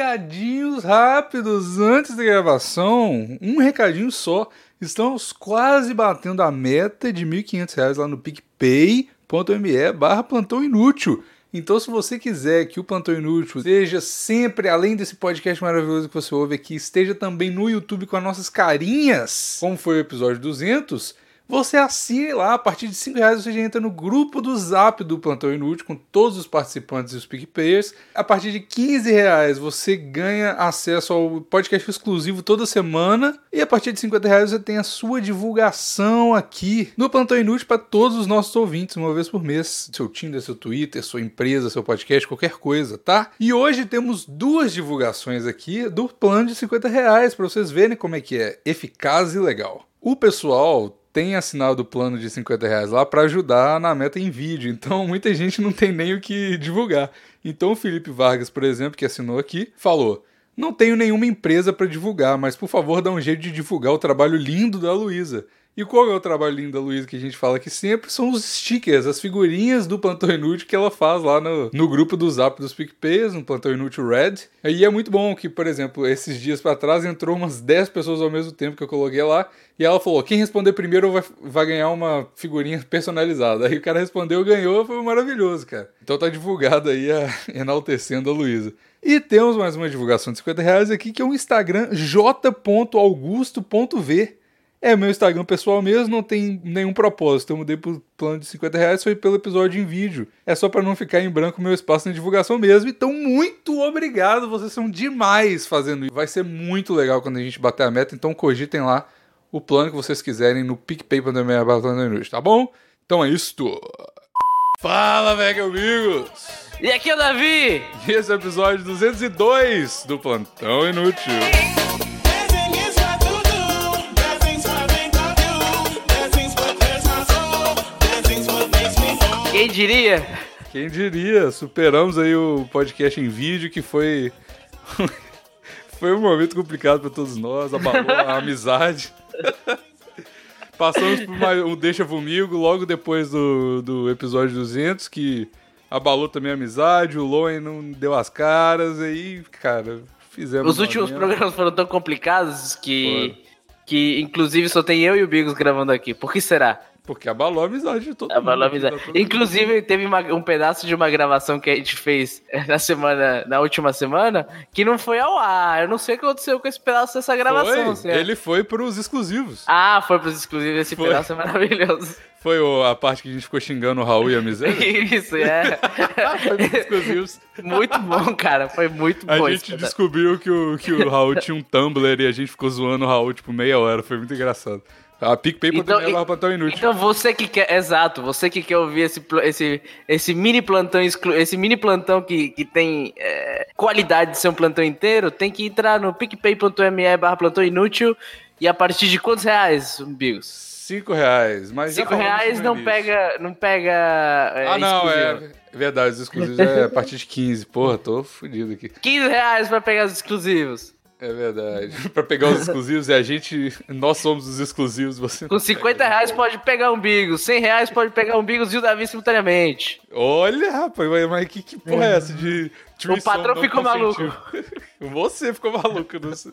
recadinhos 0.00 0.82
rápidos 0.82 1.78
antes 1.78 2.16
da 2.16 2.24
gravação. 2.24 3.38
Um 3.38 3.58
recadinho 3.58 4.10
só. 4.10 4.48
Estamos 4.80 5.30
quase 5.30 5.92
batendo 5.92 6.42
a 6.42 6.50
meta 6.50 7.12
de 7.12 7.22
R$ 7.26 7.42
1.500 7.42 7.98
lá 7.98 8.08
no 8.08 8.16
picpay.me 8.16 9.92
barra 9.92 10.22
plantão 10.22 10.64
inútil. 10.64 11.22
Então, 11.52 11.78
se 11.78 11.90
você 11.90 12.18
quiser 12.18 12.64
que 12.66 12.80
o 12.80 12.84
Plantão 12.84 13.12
Inútil 13.12 13.60
seja 13.60 14.00
sempre, 14.00 14.68
além 14.68 14.94
desse 14.94 15.16
podcast 15.16 15.60
maravilhoso 15.62 16.08
que 16.08 16.14
você 16.14 16.32
ouve 16.32 16.54
aqui, 16.54 16.76
esteja 16.76 17.12
também 17.12 17.50
no 17.50 17.68
YouTube 17.68 18.06
com 18.06 18.16
as 18.16 18.22
nossas 18.22 18.48
carinhas, 18.48 19.58
como 19.58 19.76
foi 19.76 19.96
o 19.96 20.00
episódio 20.00 20.40
200, 20.40 21.14
você 21.50 21.76
assine 21.76 22.32
lá, 22.32 22.54
a 22.54 22.58
partir 22.58 22.86
de 22.86 22.94
5 22.94 23.18
reais 23.18 23.42
você 23.42 23.52
já 23.52 23.60
entra 23.60 23.80
no 23.80 23.90
grupo 23.90 24.40
do 24.40 24.56
Zap 24.56 25.02
do 25.02 25.18
Plantão 25.18 25.52
Inútil 25.52 25.84
com 25.84 25.96
todos 25.96 26.38
os 26.38 26.46
participantes 26.46 27.12
e 27.12 27.16
os 27.16 27.26
PicPayers. 27.26 27.92
A 28.14 28.22
partir 28.22 28.52
de 28.52 28.60
15 28.60 29.10
reais 29.10 29.58
você 29.58 29.96
ganha 29.96 30.52
acesso 30.52 31.12
ao 31.12 31.40
podcast 31.40 31.90
exclusivo 31.90 32.42
toda 32.42 32.64
semana. 32.64 33.36
E 33.52 33.60
a 33.60 33.66
partir 33.66 33.92
de 33.92 33.98
50 33.98 34.28
reais 34.28 34.50
você 34.50 34.60
tem 34.60 34.78
a 34.78 34.84
sua 34.84 35.20
divulgação 35.20 36.34
aqui 36.34 36.92
no 36.96 37.10
Plantão 37.10 37.36
Inútil 37.36 37.66
para 37.66 37.78
todos 37.78 38.16
os 38.16 38.28
nossos 38.28 38.54
ouvintes, 38.54 38.96
uma 38.96 39.12
vez 39.12 39.28
por 39.28 39.42
mês. 39.42 39.90
Seu 39.92 40.08
Tinder, 40.08 40.40
seu 40.40 40.54
Twitter, 40.54 41.02
sua 41.02 41.20
empresa, 41.20 41.68
seu 41.68 41.82
podcast, 41.82 42.28
qualquer 42.28 42.52
coisa, 42.52 42.96
tá? 42.96 43.32
E 43.40 43.52
hoje 43.52 43.84
temos 43.84 44.24
duas 44.24 44.72
divulgações 44.72 45.46
aqui 45.46 45.88
do 45.88 46.08
plano 46.08 46.46
de 46.46 46.54
50 46.54 46.88
reais 46.88 47.34
para 47.34 47.48
vocês 47.48 47.72
verem 47.72 47.96
como 47.96 48.14
é 48.14 48.20
que 48.20 48.38
é 48.38 48.60
eficaz 48.64 49.34
e 49.34 49.40
legal. 49.40 49.88
O 50.00 50.14
pessoal 50.14 50.99
tem 51.12 51.34
assinado 51.34 51.82
o 51.82 51.84
plano 51.84 52.18
de 52.18 52.28
50 52.30 52.66
reais 52.66 52.90
lá 52.90 53.04
para 53.04 53.22
ajudar 53.22 53.80
na 53.80 53.94
meta 53.94 54.18
em 54.18 54.30
vídeo. 54.30 54.70
Então 54.70 55.06
muita 55.08 55.34
gente 55.34 55.60
não 55.60 55.72
tem 55.72 55.92
nem 55.92 56.14
o 56.14 56.20
que 56.20 56.56
divulgar. 56.56 57.10
Então 57.44 57.72
o 57.72 57.76
Felipe 57.76 58.10
Vargas, 58.10 58.50
por 58.50 58.62
exemplo, 58.64 58.96
que 58.96 59.04
assinou 59.04 59.38
aqui, 59.38 59.72
falou: 59.76 60.24
Não 60.56 60.72
tenho 60.72 60.96
nenhuma 60.96 61.26
empresa 61.26 61.72
para 61.72 61.86
divulgar, 61.86 62.38
mas 62.38 62.56
por 62.56 62.68
favor 62.68 63.00
dá 63.00 63.10
um 63.10 63.20
jeito 63.20 63.40
de 63.40 63.52
divulgar 63.52 63.92
o 63.92 63.98
trabalho 63.98 64.36
lindo 64.36 64.78
da 64.78 64.92
Luísa. 64.92 65.46
E 65.76 65.84
qual 65.84 66.10
é 66.10 66.14
o 66.14 66.20
trabalho 66.20 66.56
lindo 66.56 66.72
da 66.72 66.80
Luísa 66.80 67.06
que 67.06 67.16
a 67.16 67.20
gente 67.20 67.36
fala 67.36 67.56
aqui 67.56 67.70
sempre? 67.70 68.12
São 68.12 68.30
os 68.30 68.44
stickers, 68.44 69.06
as 69.06 69.20
figurinhas 69.20 69.86
do 69.86 69.98
Plantão 69.98 70.28
Inútil 70.28 70.66
que 70.66 70.74
ela 70.74 70.90
faz 70.90 71.22
lá 71.22 71.40
no, 71.40 71.70
no 71.72 71.88
grupo 71.88 72.16
do 72.16 72.28
Zap 72.28 72.60
dos 72.60 72.74
PicPayers, 72.74 73.32
no 73.34 73.44
Plantão 73.44 73.72
Inútil 73.72 74.08
Red. 74.08 74.34
E 74.64 74.84
é 74.84 74.90
muito 74.90 75.12
bom 75.12 75.34
que, 75.34 75.48
por 75.48 75.66
exemplo, 75.66 76.06
esses 76.06 76.40
dias 76.40 76.60
para 76.60 76.74
trás 76.74 77.04
entrou 77.04 77.36
umas 77.36 77.60
10 77.60 77.88
pessoas 77.88 78.20
ao 78.20 78.28
mesmo 78.30 78.50
tempo 78.50 78.76
que 78.76 78.82
eu 78.82 78.88
coloquei 78.88 79.22
lá. 79.22 79.48
E 79.78 79.84
ela 79.84 80.00
falou: 80.00 80.22
quem 80.24 80.38
responder 80.38 80.72
primeiro 80.72 81.12
vai, 81.12 81.22
vai 81.40 81.66
ganhar 81.66 81.88
uma 81.90 82.26
figurinha 82.34 82.84
personalizada. 82.90 83.68
Aí 83.68 83.76
o 83.78 83.80
cara 83.80 84.00
respondeu, 84.00 84.44
ganhou, 84.44 84.84
foi 84.84 85.00
maravilhoso, 85.02 85.66
cara. 85.66 85.88
Então 86.02 86.18
tá 86.18 86.28
divulgado 86.28 86.90
aí 86.90 87.12
a, 87.12 87.32
enaltecendo 87.54 88.28
a 88.28 88.32
Luísa. 88.32 88.74
E 89.02 89.18
temos 89.20 89.56
mais 89.56 89.76
uma 89.76 89.88
divulgação 89.88 90.32
de 90.32 90.40
50 90.40 90.60
reais 90.60 90.90
aqui, 90.90 91.12
que 91.12 91.22
é 91.22 91.24
o 91.24 91.32
Instagram 91.32 91.88
j.augusto.v. 91.92 92.40
É, 94.82 94.96
meu 94.96 95.10
Instagram 95.10 95.44
pessoal 95.44 95.82
mesmo 95.82 96.08
não 96.08 96.22
tem 96.22 96.60
nenhum 96.64 96.92
propósito. 96.92 97.50
Eu 97.50 97.58
mudei 97.58 97.76
pro 97.76 98.02
plano 98.16 98.38
de 98.38 98.46
50 98.46 98.78
reais, 98.78 99.02
foi 99.02 99.14
pelo 99.14 99.36
episódio 99.36 99.80
em 99.80 99.84
vídeo. 99.84 100.26
É 100.46 100.54
só 100.54 100.70
para 100.70 100.82
não 100.82 100.96
ficar 100.96 101.20
em 101.20 101.28
branco 101.28 101.60
meu 101.60 101.74
espaço 101.74 102.08
na 102.08 102.14
divulgação 102.14 102.58
mesmo. 102.58 102.88
Então, 102.88 103.12
muito 103.12 103.78
obrigado, 103.80 104.48
vocês 104.48 104.72
são 104.72 104.90
demais 104.90 105.66
fazendo 105.66 106.06
isso. 106.06 106.14
Vai 106.14 106.26
ser 106.26 106.42
muito 106.42 106.94
legal 106.94 107.20
quando 107.20 107.36
a 107.36 107.42
gente 107.42 107.58
bater 107.58 107.82
a 107.82 107.90
meta, 107.90 108.14
então 108.14 108.32
cogitem 108.32 108.80
lá 108.80 109.06
o 109.52 109.60
plano 109.60 109.90
que 109.90 109.96
vocês 109.96 110.22
quiserem 110.22 110.64
no 110.64 110.76
picpay.me 110.76 112.30
tá 112.30 112.40
bom? 112.40 112.72
Então 113.04 113.22
é 113.22 113.28
isto. 113.28 113.78
Fala, 114.80 115.34
velho 115.36 115.66
amigos! 115.66 116.30
E 116.80 116.90
aqui 116.90 117.10
é 117.10 117.14
o 117.14 117.18
Davi! 117.18 117.82
E 118.08 118.12
esse 118.12 118.30
é 118.30 118.34
o 118.34 118.38
episódio 118.38 118.82
202 118.84 120.04
do 120.06 120.18
Plantão 120.18 120.88
Inútil. 120.88 122.09
Diria? 129.70 130.26
Quem 130.72 130.88
diria? 130.88 131.50
Superamos 131.50 132.18
aí 132.18 132.34
o 132.34 132.68
podcast 132.70 133.20
em 133.20 133.28
vídeo 133.28 133.70
que 133.70 133.82
foi 133.82 134.32
foi 135.98 136.14
um 136.14 136.20
momento 136.20 136.56
complicado 136.56 137.00
para 137.00 137.10
todos 137.10 137.36
nós, 137.36 137.72
abalou 137.72 138.10
a 138.10 138.36
amizade. 138.38 139.12
Passamos 140.76 141.20
por 141.24 141.36
mais 141.36 141.62
um 141.62 141.76
Deixa 141.76 142.04
Vomigo 142.04 142.56
logo 142.56 142.86
depois 142.86 143.30
do, 143.30 143.82
do 143.82 144.10
episódio 144.10 144.54
200 144.54 145.08
que 145.08 145.48
abalou 145.90 146.28
também 146.28 146.52
a 146.52 146.54
amizade, 146.54 147.18
o 147.18 147.26
Loen 147.26 147.60
não 147.60 147.90
deu 147.90 148.14
as 148.14 148.30
caras 148.30 149.00
aí, 149.00 149.42
cara, 149.60 150.02
fizemos 150.30 150.72
Os 150.72 150.78
últimos 150.78 151.10
programas 151.10 151.54
foram 151.54 151.72
tão 151.72 151.86
complicados 151.86 152.74
que 152.74 153.44
que 153.86 154.20
inclusive 154.20 154.68
só 154.68 154.84
tem 154.84 155.00
eu 155.00 155.16
e 155.16 155.22
o 155.24 155.26
Bigos 155.26 155.52
gravando 155.52 155.90
aqui. 155.90 156.14
Por 156.14 156.32
que 156.32 156.40
será? 156.40 156.80
Porque 157.04 157.28
abalou 157.28 157.62
a 157.62 157.66
amizade 157.66 158.04
de 158.04 158.14
todo 158.14 158.30
Abalou 158.32 158.64
a 158.66 158.70
mundo. 158.70 158.86
amizade. 158.86 159.10
Inclusive, 159.14 159.82
teve 159.82 160.06
uma- 160.06 160.20
um 160.20 160.42
pedaço 160.42 160.86
de 160.86 160.94
uma 160.94 161.08
gravação 161.10 161.58
que 161.58 161.68
a 161.70 161.74
gente 161.74 161.96
fez 161.96 162.42
eh, 162.50 162.64
na 162.66 162.78
semana, 162.78 163.44
na 163.48 163.58
última 163.60 163.92
semana, 163.92 164.46
que 164.72 164.84
não 164.84 164.96
foi 164.98 165.18
ao 165.18 165.36
ar. 165.38 165.82
Eu 165.82 165.88
não 165.88 165.98
sei 165.98 166.14
o 166.14 166.18
que 166.18 166.24
aconteceu 166.24 166.60
com 166.60 166.68
esse 166.68 166.80
pedaço 166.80 167.14
dessa 167.14 167.34
gravação. 167.36 167.72
Foi, 167.84 167.92
assim, 167.92 168.08
é. 168.10 168.18
ele 168.18 168.36
foi 168.36 168.62
pros 168.62 168.96
exclusivos. 168.96 169.64
Ah, 169.66 170.02
foi 170.06 170.18
pros 170.18 170.36
exclusivos. 170.36 170.80
Esse 170.80 170.94
Foi. 170.94 171.08
pedaço 171.08 171.32
é 171.32 171.36
maravilhoso. 171.36 172.16
Foi 172.42 172.56
a 172.90 172.94
parte 172.94 173.22
que 173.22 173.28
a 173.28 173.32
gente 173.32 173.42
ficou 173.42 173.60
xingando 173.60 174.00
o 174.00 174.04
Raul 174.04 174.30
e 174.30 174.34
a 174.36 174.40
miséria. 174.40 174.74
Isso, 175.14 175.36
é. 175.36 175.78
foi 176.42 176.56
pros 176.56 176.72
exclusivos. 176.74 177.40
muito 177.62 177.98
bom, 177.98 178.34
cara. 178.34 178.68
Foi 178.68 178.88
muito 178.88 179.30
A 179.30 179.36
bom. 179.36 179.48
esse 179.48 179.66
gente 179.66 179.80
descobriu 179.80 180.38
que 180.38 180.50
o, 180.50 180.78
que 180.78 180.90
o 180.92 181.08
Raul 181.10 181.34
tinha 181.34 181.54
um 181.54 181.62
Tumblr 181.62 182.20
e 182.22 182.26
a 182.26 182.32
gente 182.32 182.50
ficou 182.50 182.70
zoando 182.70 183.04
o 183.04 183.08
Raul, 183.08 183.34
tipo, 183.34 183.52
meia 183.52 183.78
hora. 183.78 184.02
Foi 184.02 184.16
muito 184.16 184.32
engraçado. 184.32 184.82
A 185.20 185.36
PicPay 185.36 185.70
Então, 185.74 186.00
barra 186.12 186.24
plantão 186.24 186.52
inútil. 186.52 186.78
Então 186.78 186.94
você 186.94 187.34
que 187.34 187.46
quer, 187.46 187.70
exato, 187.72 188.22
você 188.22 188.48
que 188.48 188.62
quer 188.62 188.78
ouvir 188.78 189.02
esse, 189.02 189.22
esse, 189.42 189.82
esse 190.08 190.34
mini 190.34 190.62
plantão 190.62 191.02
exclu, 191.02 191.34
esse 191.34 191.56
mini 191.56 191.76
plantão 191.76 192.22
que, 192.22 192.48
que 192.50 192.64
tem 192.64 193.12
é, 193.18 193.68
qualidade 193.76 194.30
de 194.32 194.38
ser 194.38 194.48
um 194.48 194.54
plantão 194.54 194.82
inteiro, 194.82 195.30
tem 195.30 195.50
que 195.50 195.66
entrar 195.66 196.00
no 196.00 196.14
picpay.me 196.14 197.16
barra 197.18 197.36
plantão 197.36 197.62
inútil 197.62 198.16
e 198.60 198.66
a 198.66 198.72
partir 198.74 199.08
de 199.08 199.18
quantos 199.18 199.44
reais, 199.44 200.00
Bigos? 200.00 200.46
Cinco 200.46 201.12
reais. 201.12 201.70
Mas 201.70 201.94
Cinco 201.94 202.14
reais 202.16 202.58
não 202.60 202.72
início. 202.74 202.84
pega, 202.90 203.36
não 203.38 203.54
pega 203.54 203.92
é, 204.56 204.66
Ah, 204.66 204.78
não, 204.78 205.06
exclusivo. 205.08 205.54
é 205.72 205.76
verdade. 205.76 206.14
Os 206.14 206.20
exclusivos 206.20 206.58
é 206.58 206.84
a 206.84 206.88
partir 206.88 207.16
de 207.16 207.26
15. 207.26 207.64
Porra, 207.66 207.96
tô 207.96 208.24
fudido 208.24 208.72
aqui. 208.72 208.88
15 208.88 209.28
reais 209.28 209.68
pra 209.68 209.80
pegar 209.80 210.06
os 210.06 210.12
exclusivos. 210.12 210.92
É 211.20 211.32
verdade. 211.32 212.08
pra 212.10 212.22
pegar 212.22 212.48
os 212.48 212.62
exclusivos, 212.62 213.08
e 213.08 213.12
a 213.12 213.22
gente. 213.22 213.76
Nós 213.88 214.18
somos 214.18 214.48
os 214.48 214.58
exclusivos, 214.58 215.18
você. 215.18 215.46
Com 215.46 215.58
50 215.58 216.02
reais 216.02 216.32
pode 216.32 216.58
pegar 216.58 216.90
um 216.92 216.98
Bigos, 216.98 217.42
100 217.42 217.60
reais 217.60 217.90
pode 217.90 218.12
pegar 218.12 218.38
um 218.38 218.42
Bigos 218.42 218.72
e 218.72 218.78
o 218.78 218.80
Davi 218.80 219.06
simultaneamente. 219.06 220.00
Olha, 220.12 220.70
rapaz, 220.72 221.08
mas- 221.28 221.48
que, 221.48 221.62
que 221.62 221.78
porra 221.78 222.06
é 222.06 222.16
essa 222.16 222.32
de. 222.32 222.72
O 223.08 223.22
patrão 223.22 223.56
ficou 223.56 223.82
consentiu? 223.82 224.32
Você 225.12 225.52
ficou 225.52 225.72
maluco, 225.72 226.18
sei. 226.34 226.52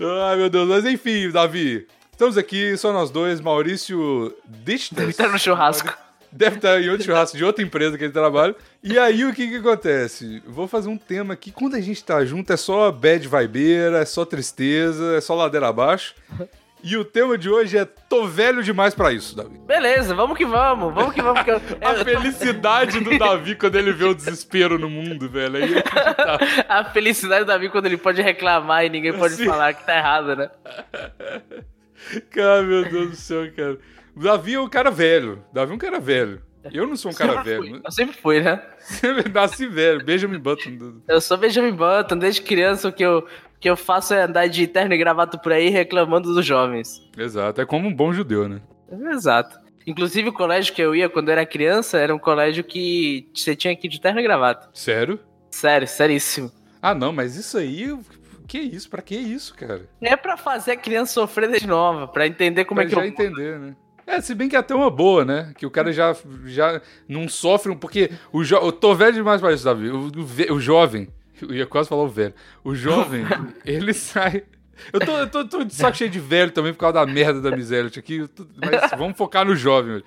Ai, 0.00 0.36
meu 0.36 0.48
Deus. 0.50 0.68
Mas 0.68 0.84
enfim, 0.84 1.30
Davi. 1.30 1.86
Estamos 2.12 2.38
aqui, 2.38 2.76
só 2.78 2.92
nós 2.92 3.10
dois, 3.10 3.40
Maurício 3.40 4.34
Distas. 4.46 5.16
Tá 5.16 5.28
no 5.28 5.38
churrasco. 5.38 6.05
Deve 6.36 6.56
estar 6.56 6.80
em 6.80 6.88
outro 6.90 7.06
churrasco 7.06 7.36
de 7.36 7.44
outra 7.44 7.64
empresa 7.64 7.96
que 7.96 8.04
ele 8.04 8.12
trabalha. 8.12 8.54
E 8.82 8.98
aí 8.98 9.24
o 9.24 9.32
que 9.32 9.48
que 9.48 9.56
acontece? 9.56 10.42
Vou 10.46 10.68
fazer 10.68 10.88
um 10.88 10.98
tema 10.98 11.34
aqui. 11.34 11.50
Quando 11.50 11.76
a 11.76 11.80
gente 11.80 12.04
tá 12.04 12.24
junto 12.24 12.52
é 12.52 12.56
só 12.56 12.92
bad 12.92 13.26
vibeira, 13.26 13.98
é 13.98 14.04
só 14.04 14.24
tristeza, 14.24 15.16
é 15.16 15.20
só 15.20 15.34
ladeira 15.34 15.68
abaixo. 15.68 16.14
E 16.84 16.96
o 16.96 17.04
tema 17.04 17.38
de 17.38 17.48
hoje 17.48 17.78
é 17.78 17.84
Tô 17.84 18.26
velho 18.26 18.62
demais 18.62 18.94
pra 18.94 19.12
isso, 19.12 19.34
Davi. 19.34 19.58
Beleza, 19.66 20.14
vamos 20.14 20.36
que 20.36 20.44
vamos, 20.44 20.94
vamos 20.94 21.14
que 21.14 21.22
vamos. 21.22 21.42
Que 21.42 21.50
eu, 21.50 21.56
A 21.82 22.04
felicidade 22.04 23.00
do 23.00 23.18
Davi 23.18 23.56
quando 23.56 23.76
ele 23.76 23.92
vê 23.92 24.04
o 24.04 24.14
desespero 24.14 24.78
no 24.78 24.88
mundo, 24.88 25.28
velho. 25.28 25.56
Aí 25.56 25.82
tá. 25.82 26.38
A 26.68 26.84
felicidade 26.84 27.44
do 27.44 27.48
Davi 27.48 27.70
quando 27.70 27.86
ele 27.86 27.96
pode 27.96 28.20
reclamar 28.20 28.84
e 28.84 28.90
ninguém 28.90 29.12
pode 29.12 29.34
Sim. 29.34 29.46
falar 29.46 29.72
que 29.74 29.84
tá 29.84 29.96
errado, 29.96 30.36
né? 30.36 30.50
Cara, 32.30 32.62
meu 32.62 32.84
Deus 32.84 33.10
do 33.10 33.16
céu, 33.16 33.50
cara. 33.56 33.78
O 34.16 34.20
Davi 34.20 34.54
é 34.54 34.60
um 34.60 34.68
cara 34.68 34.90
velho. 34.90 35.44
Davi 35.52 35.72
é 35.72 35.74
um 35.74 35.78
cara 35.78 36.00
velho. 36.00 36.40
Eu 36.72 36.86
não 36.86 36.96
sou 36.96 37.12
um 37.12 37.14
cara 37.14 37.34
Sempre 37.34 37.50
velho. 37.50 37.62
fui, 37.62 37.80
Eu 37.84 37.92
sempre 37.92 38.16
fui, 38.16 38.40
né? 38.40 38.62
Eu 39.02 39.30
nasci 39.32 39.66
velho. 39.68 40.04
Benjamin 40.04 40.38
Button. 40.38 41.00
Eu 41.06 41.20
sou 41.20 41.36
Benjamin 41.36 41.72
Button, 41.72 42.16
desde 42.18 42.42
criança 42.42 42.88
o 42.88 42.92
que 42.92 43.04
eu, 43.04 43.18
o 43.18 43.60
que 43.60 43.68
eu 43.68 43.76
faço 43.76 44.14
é 44.14 44.22
andar 44.22 44.48
de 44.48 44.66
terno 44.66 44.94
e 44.94 44.98
gravata 44.98 45.38
por 45.38 45.52
aí 45.52 45.68
reclamando 45.68 46.32
dos 46.34 46.44
jovens. 46.44 47.06
Exato. 47.16 47.60
É 47.60 47.66
como 47.66 47.86
um 47.86 47.94
bom 47.94 48.12
judeu, 48.12 48.48
né? 48.48 48.60
Exato. 49.12 49.60
Inclusive 49.86 50.30
o 50.30 50.32
colégio 50.32 50.74
que 50.74 50.82
eu 50.82 50.96
ia 50.96 51.08
quando 51.08 51.28
era 51.28 51.46
criança 51.46 51.98
era 51.98 52.12
um 52.12 52.18
colégio 52.18 52.64
que 52.64 53.30
você 53.32 53.54
tinha 53.54 53.76
que 53.76 53.86
ir 53.86 53.90
de 53.90 54.00
terno 54.00 54.18
e 54.18 54.22
gravata. 54.24 54.68
Sério? 54.72 55.20
Sério, 55.50 55.86
seríssimo. 55.86 56.50
Ah, 56.82 56.94
não, 56.94 57.12
mas 57.12 57.36
isso 57.36 57.56
aí. 57.58 57.96
Que 58.48 58.58
isso? 58.58 58.88
Pra 58.90 59.02
que 59.02 59.14
isso, 59.14 59.54
cara? 59.54 59.88
É 60.00 60.16
pra 60.16 60.36
fazer 60.36 60.72
a 60.72 60.76
criança 60.76 61.12
sofrer 61.12 61.48
desde 61.48 61.66
nova, 61.68 62.08
pra 62.08 62.26
entender 62.26 62.64
como 62.64 62.80
pra 62.80 62.84
é 62.84 62.88
que 62.88 62.94
já 62.94 63.00
eu... 63.02 63.06
entender, 63.08 63.58
né? 63.58 63.76
É, 64.06 64.20
se 64.20 64.34
bem 64.34 64.48
que 64.48 64.54
é 64.54 64.58
até 64.58 64.74
uma 64.74 64.90
boa, 64.90 65.24
né? 65.24 65.52
Que 65.56 65.66
o 65.66 65.70
cara 65.70 65.92
já, 65.92 66.14
já 66.44 66.80
não 67.08 67.28
sofre, 67.28 67.72
um- 67.72 67.76
porque 67.76 68.10
o 68.32 68.44
jo... 68.44 68.56
eu 68.56 68.70
tô 68.70 68.94
velho 68.94 69.14
demais 69.14 69.40
pra 69.40 69.52
isso, 69.52 69.64
Davi. 69.64 69.90
O, 69.90 70.06
o 70.06 70.24
ve- 70.24 70.50
o 70.52 70.60
jovem, 70.60 71.08
Eu 71.42 71.52
ia 71.52 71.66
quase 71.66 71.88
falar 71.88 72.02
o 72.02 72.08
velho. 72.08 72.34
O 72.64 72.74
jovem, 72.74 73.24
ele 73.64 73.92
sai. 73.92 74.44
Eu 74.92 75.00
tô, 75.00 75.18
eu 75.18 75.26
tô, 75.28 75.44
tô 75.44 75.64
de 75.64 75.74
saco 75.74 75.96
cheio 75.96 76.10
de 76.10 76.20
velho 76.20 76.50
também 76.50 76.72
por 76.72 76.78
causa 76.78 76.94
da 76.94 77.06
merda 77.06 77.40
da 77.40 77.54
miséria 77.54 77.90
aqui. 77.94 78.28
Mas 78.56 78.90
vamos 78.96 79.16
focar 79.16 79.44
no 79.44 79.56
jovem. 79.56 80.02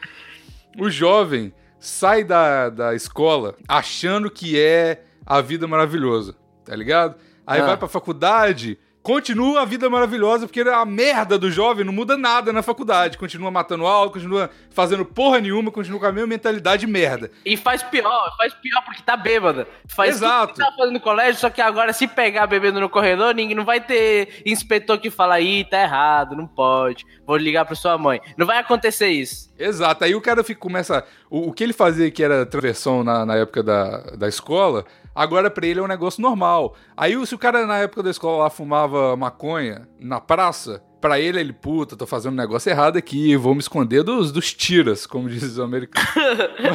O 0.78 0.90
jovem 0.90 1.54
sai 1.80 2.24
da, 2.24 2.69
da 2.69 2.96
escola 2.96 3.56
achando 3.68 4.30
que 4.30 4.60
é 4.60 5.04
a 5.25 5.42
vida 5.42 5.68
maravilhosa, 5.68 6.36
tá 6.63 6.75
ligado? 6.75 7.16
Aí 7.46 7.62
ah. 7.62 7.66
vai 7.66 7.78
pra 7.78 7.88
faculdade 7.88 8.78
continua 9.01 9.62
a 9.62 9.66
vida 9.66 9.90
maravilhosa, 9.90 10.46
porque 10.46 10.62
a 10.62 10.86
merda 10.86 11.38
do 11.38 11.50
jovem 11.50 11.86
não 11.86 11.94
muda 11.94 12.18
nada 12.18 12.51
na 12.51 12.62
faculdade. 12.62 13.18
Continua 13.18 13.50
matando 13.50 13.86
aula, 13.86 14.12
continua 14.12 14.50
fazendo 14.69 15.06
porra 15.06 15.40
nenhuma, 15.40 15.72
continua 15.72 16.00
com 16.00 16.06
a 16.06 16.12
mesma 16.12 16.28
mentalidade 16.28 16.86
merda. 16.86 17.31
E 17.46 17.56
faz 17.57 17.81
pior, 17.81 18.36
faz 18.38 18.54
pior 18.56 18.84
porque 18.84 19.01
tá 19.01 19.16
bêbada. 19.16 19.68
Faz 19.88 20.18
Exato. 20.18 20.54
tudo 20.54 20.57
que 20.57 20.69
tá 20.69 20.75
fazendo 20.75 20.94
no 20.94 21.00
colégio, 21.00 21.40
só 21.40 21.50
que 21.50 21.62
agora 21.62 21.94
se 21.94 22.07
pegar 22.07 22.48
bebendo 22.48 22.80
no 22.80 22.90
corredor, 22.90 23.34
ninguém 23.34 23.56
não 23.56 23.66
vai 23.66 23.80
ter 23.80 24.42
inspetor 24.46 25.00
que 25.00 25.10
fala 25.10 25.36
aí, 25.36 25.63
tá 25.66 25.81
errado, 25.81 26.36
não 26.36 26.48
pode. 26.48 27.06
Vou 27.25 27.38
ligar 27.38 27.66
pra 27.66 27.75
sua 27.75 27.98
mãe. 27.98 28.22
Não 28.38 28.46
vai 28.46 28.57
acontecer 28.57 29.10
isso. 29.10 29.50
Exato. 29.57 30.04
Aí 30.04 30.16
o 30.16 30.22
cara 30.22 30.44
fica, 30.44 30.60
começa. 30.60 31.06
O, 31.30 31.50
o 31.50 31.54
que 31.54 31.63
ele 31.63 31.74
fazia 31.74 32.10
que 32.10 32.24
era 32.24 32.46
transversão 32.46 33.04
na, 33.04 33.25
na 33.25 33.36
época 33.36 33.62
da, 33.62 33.98
da 34.16 34.28
escola, 34.28 34.86
Agora 35.14 35.50
para 35.50 35.66
ele 35.68 35.80
é 35.80 35.84
um 35.84 35.88
negócio 35.88 36.22
normal. 36.22 36.76
Aí 36.96 37.14
se 37.26 37.36
o 37.36 37.40
cara 37.40 37.66
na 37.66 37.78
época 37.78 38.04
da 38.04 38.10
escola 38.10 38.44
lá 38.44 38.50
fumava 38.50 39.16
maconha 39.16 39.88
na 40.00 40.22
praça, 40.22 40.84
Pra 41.01 41.19
ele, 41.19 41.40
ele, 41.40 41.54
puta, 41.54 41.96
tô 41.96 42.06
fazendo 42.06 42.34
um 42.34 42.38
negócio 42.38 42.69
errado 42.69 42.98
aqui, 42.98 43.36
vou 43.38 43.54
me 43.54 43.62
esconder 43.62 44.04
dos, 44.04 44.31
dos 44.31 44.54
tiras, 44.54 45.06
como 45.06 45.30
diz 45.30 45.44
os 45.44 45.60
americanos. 45.60 46.10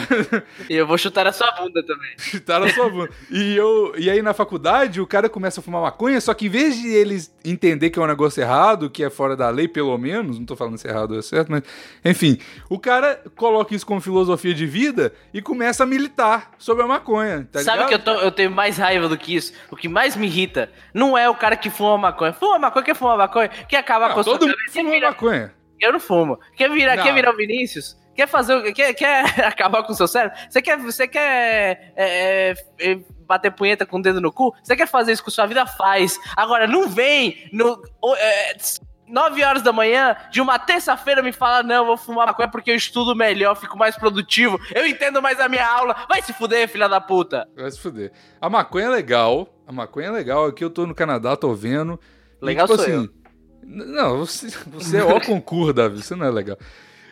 e 0.69 0.75
eu 0.75 0.87
vou 0.87 0.97
chutar 0.97 1.27
a 1.27 1.33
sua 1.33 1.51
bunda 1.53 1.85
também. 1.85 2.11
chutar 2.17 2.63
a 2.63 2.71
sua 2.71 2.89
bunda. 2.89 3.11
E, 3.31 3.55
eu, 3.55 3.95
e 3.99 4.09
aí 4.09 4.23
na 4.23 4.33
faculdade, 4.33 4.99
o 5.01 5.07
cara 5.07 5.29
começa 5.29 5.61
a 5.61 5.63
fumar 5.63 5.83
maconha, 5.83 6.19
só 6.21 6.33
que 6.33 6.47
em 6.47 6.49
vez 6.49 6.81
de 6.81 6.89
eles 6.89 7.35
entender 7.45 7.91
que 7.91 7.99
é 7.99 8.03
um 8.03 8.07
negócio 8.07 8.41
errado, 8.41 8.89
que 8.89 9.05
é 9.05 9.11
fora 9.11 9.37
da 9.37 9.51
lei, 9.51 9.69
pelo 9.69 9.97
menos, 9.99 10.39
não 10.39 10.47
tô 10.47 10.57
falando 10.57 10.79
se 10.79 10.89
é 10.89 10.91
errado 10.91 11.13
ou 11.13 11.19
é 11.19 11.23
certo, 11.23 11.51
mas 11.51 11.63
enfim, 12.03 12.39
o 12.71 12.79
cara 12.79 13.21
coloca 13.37 13.75
isso 13.75 13.87
como 13.87 14.01
filosofia 14.01 14.55
de 14.55 14.67
vida 14.67 15.13
e 15.35 15.43
começa 15.43 15.83
a 15.83 15.87
militar 15.87 16.53
sobre 16.57 16.83
a 16.83 16.87
maconha. 16.87 17.47
Tá 17.53 17.61
Sabe 17.61 17.85
ligado? 17.85 17.89
que 17.89 17.95
eu, 17.95 17.99
tô, 17.99 18.21
eu 18.21 18.33
tenho 18.33 18.51
mais 18.51 18.79
raiva 18.79 19.07
do 19.07 19.19
que 19.19 19.35
isso? 19.35 19.53
O 19.71 19.77
que 19.77 19.89
mais 19.89 20.17
me 20.17 20.27
irrita 20.27 20.71
não 20.95 21.17
é 21.19 21.29
o 21.29 21.35
cara 21.35 21.57
que 21.57 21.69
fuma 21.69 21.99
maconha. 21.99 22.33
Fuma 22.33 22.59
maconha, 22.59 22.85
quer 22.85 22.97
fumar 22.97 23.19
maconha, 23.19 23.49
quer 23.49 23.77
acabar 23.77 24.14
não, 24.17 24.25
todo 24.25 24.47
mundo 24.47 24.57
fuma 24.71 25.01
maconha. 25.01 25.55
Eu 25.81 25.93
não 25.93 26.01
fumo. 26.01 26.39
Quer 26.57 26.71
virar, 26.71 26.97
quer 27.03 27.13
virar 27.15 27.33
o 27.33 27.37
Vinícius? 27.37 27.97
Quer 28.15 28.29
fazer 28.29 28.73
quer, 28.73 28.95
quer 28.95 29.25
acabar 29.45 29.83
com 29.83 29.93
o 29.93 29.95
seu 29.95 30.07
cérebro? 30.07 30.39
Você 30.49 30.63
quer, 30.63 30.79
você 30.79 31.09
quer 31.09 31.93
é, 31.97 32.55
é, 32.79 32.93
é, 32.93 32.99
bater 33.27 33.51
punheta 33.51 33.85
com 33.85 33.99
o 33.99 34.03
dedo 34.03 34.21
no 34.21 34.33
cu? 34.33 34.55
Você 34.63 34.77
quer 34.77 34.87
fazer 34.87 35.13
isso 35.13 35.25
com 35.25 35.31
sua 35.31 35.47
vida? 35.47 35.67
Faz. 35.67 36.19
Agora, 36.37 36.67
não 36.67 36.89
vem 36.89 37.49
no. 37.53 37.83
É, 38.17 38.57
9 39.07 39.45
horas 39.45 39.63
da 39.63 39.73
manhã 39.73 40.17
de 40.31 40.41
uma 40.41 40.59
terça-feira 40.59 41.23
me 41.23 41.33
fala: 41.33 41.63
não, 41.63 41.87
vou 41.87 41.97
fumar 41.97 42.27
maconha 42.27 42.49
porque 42.49 42.71
eu 42.71 42.77
estudo 42.77 43.15
melhor, 43.15 43.55
fico 43.55 43.77
mais 43.77 43.97
produtivo, 43.97 44.59
eu 44.75 44.87
entendo 44.87 45.21
mais 45.21 45.39
a 45.41 45.49
minha 45.49 45.67
aula. 45.67 46.07
Vai 46.09 46.23
se 46.23 46.33
fuder, 46.33 46.69
filha 46.69 46.89
da 46.89 47.01
puta. 47.01 47.49
Vai 47.57 47.71
se 47.71 47.81
fuder. 47.81 48.13
A 48.41 48.49
maconha 48.49 48.87
é 48.87 48.91
legal. 48.91 49.49
A 49.67 49.73
maconha 49.73 50.09
é 50.09 50.11
legal. 50.11 50.47
Aqui 50.47 50.65
eu 50.65 50.71
tô 50.71 50.87
no 50.87 50.95
Canadá, 50.95 51.37
tô 51.37 51.53
vendo. 51.55 51.99
Legal 52.41 52.67
e, 52.67 52.69
tipo, 52.69 52.81
assim, 52.81 52.93
eu. 52.93 53.24
Não, 53.67 54.19
você, 54.19 54.49
você 54.67 54.99
é 54.99 55.05
ó 55.05 55.21
concurso, 55.21 55.73
Davi, 55.73 56.03
você 56.03 56.15
não 56.15 56.27
é 56.27 56.31
legal. 56.31 56.59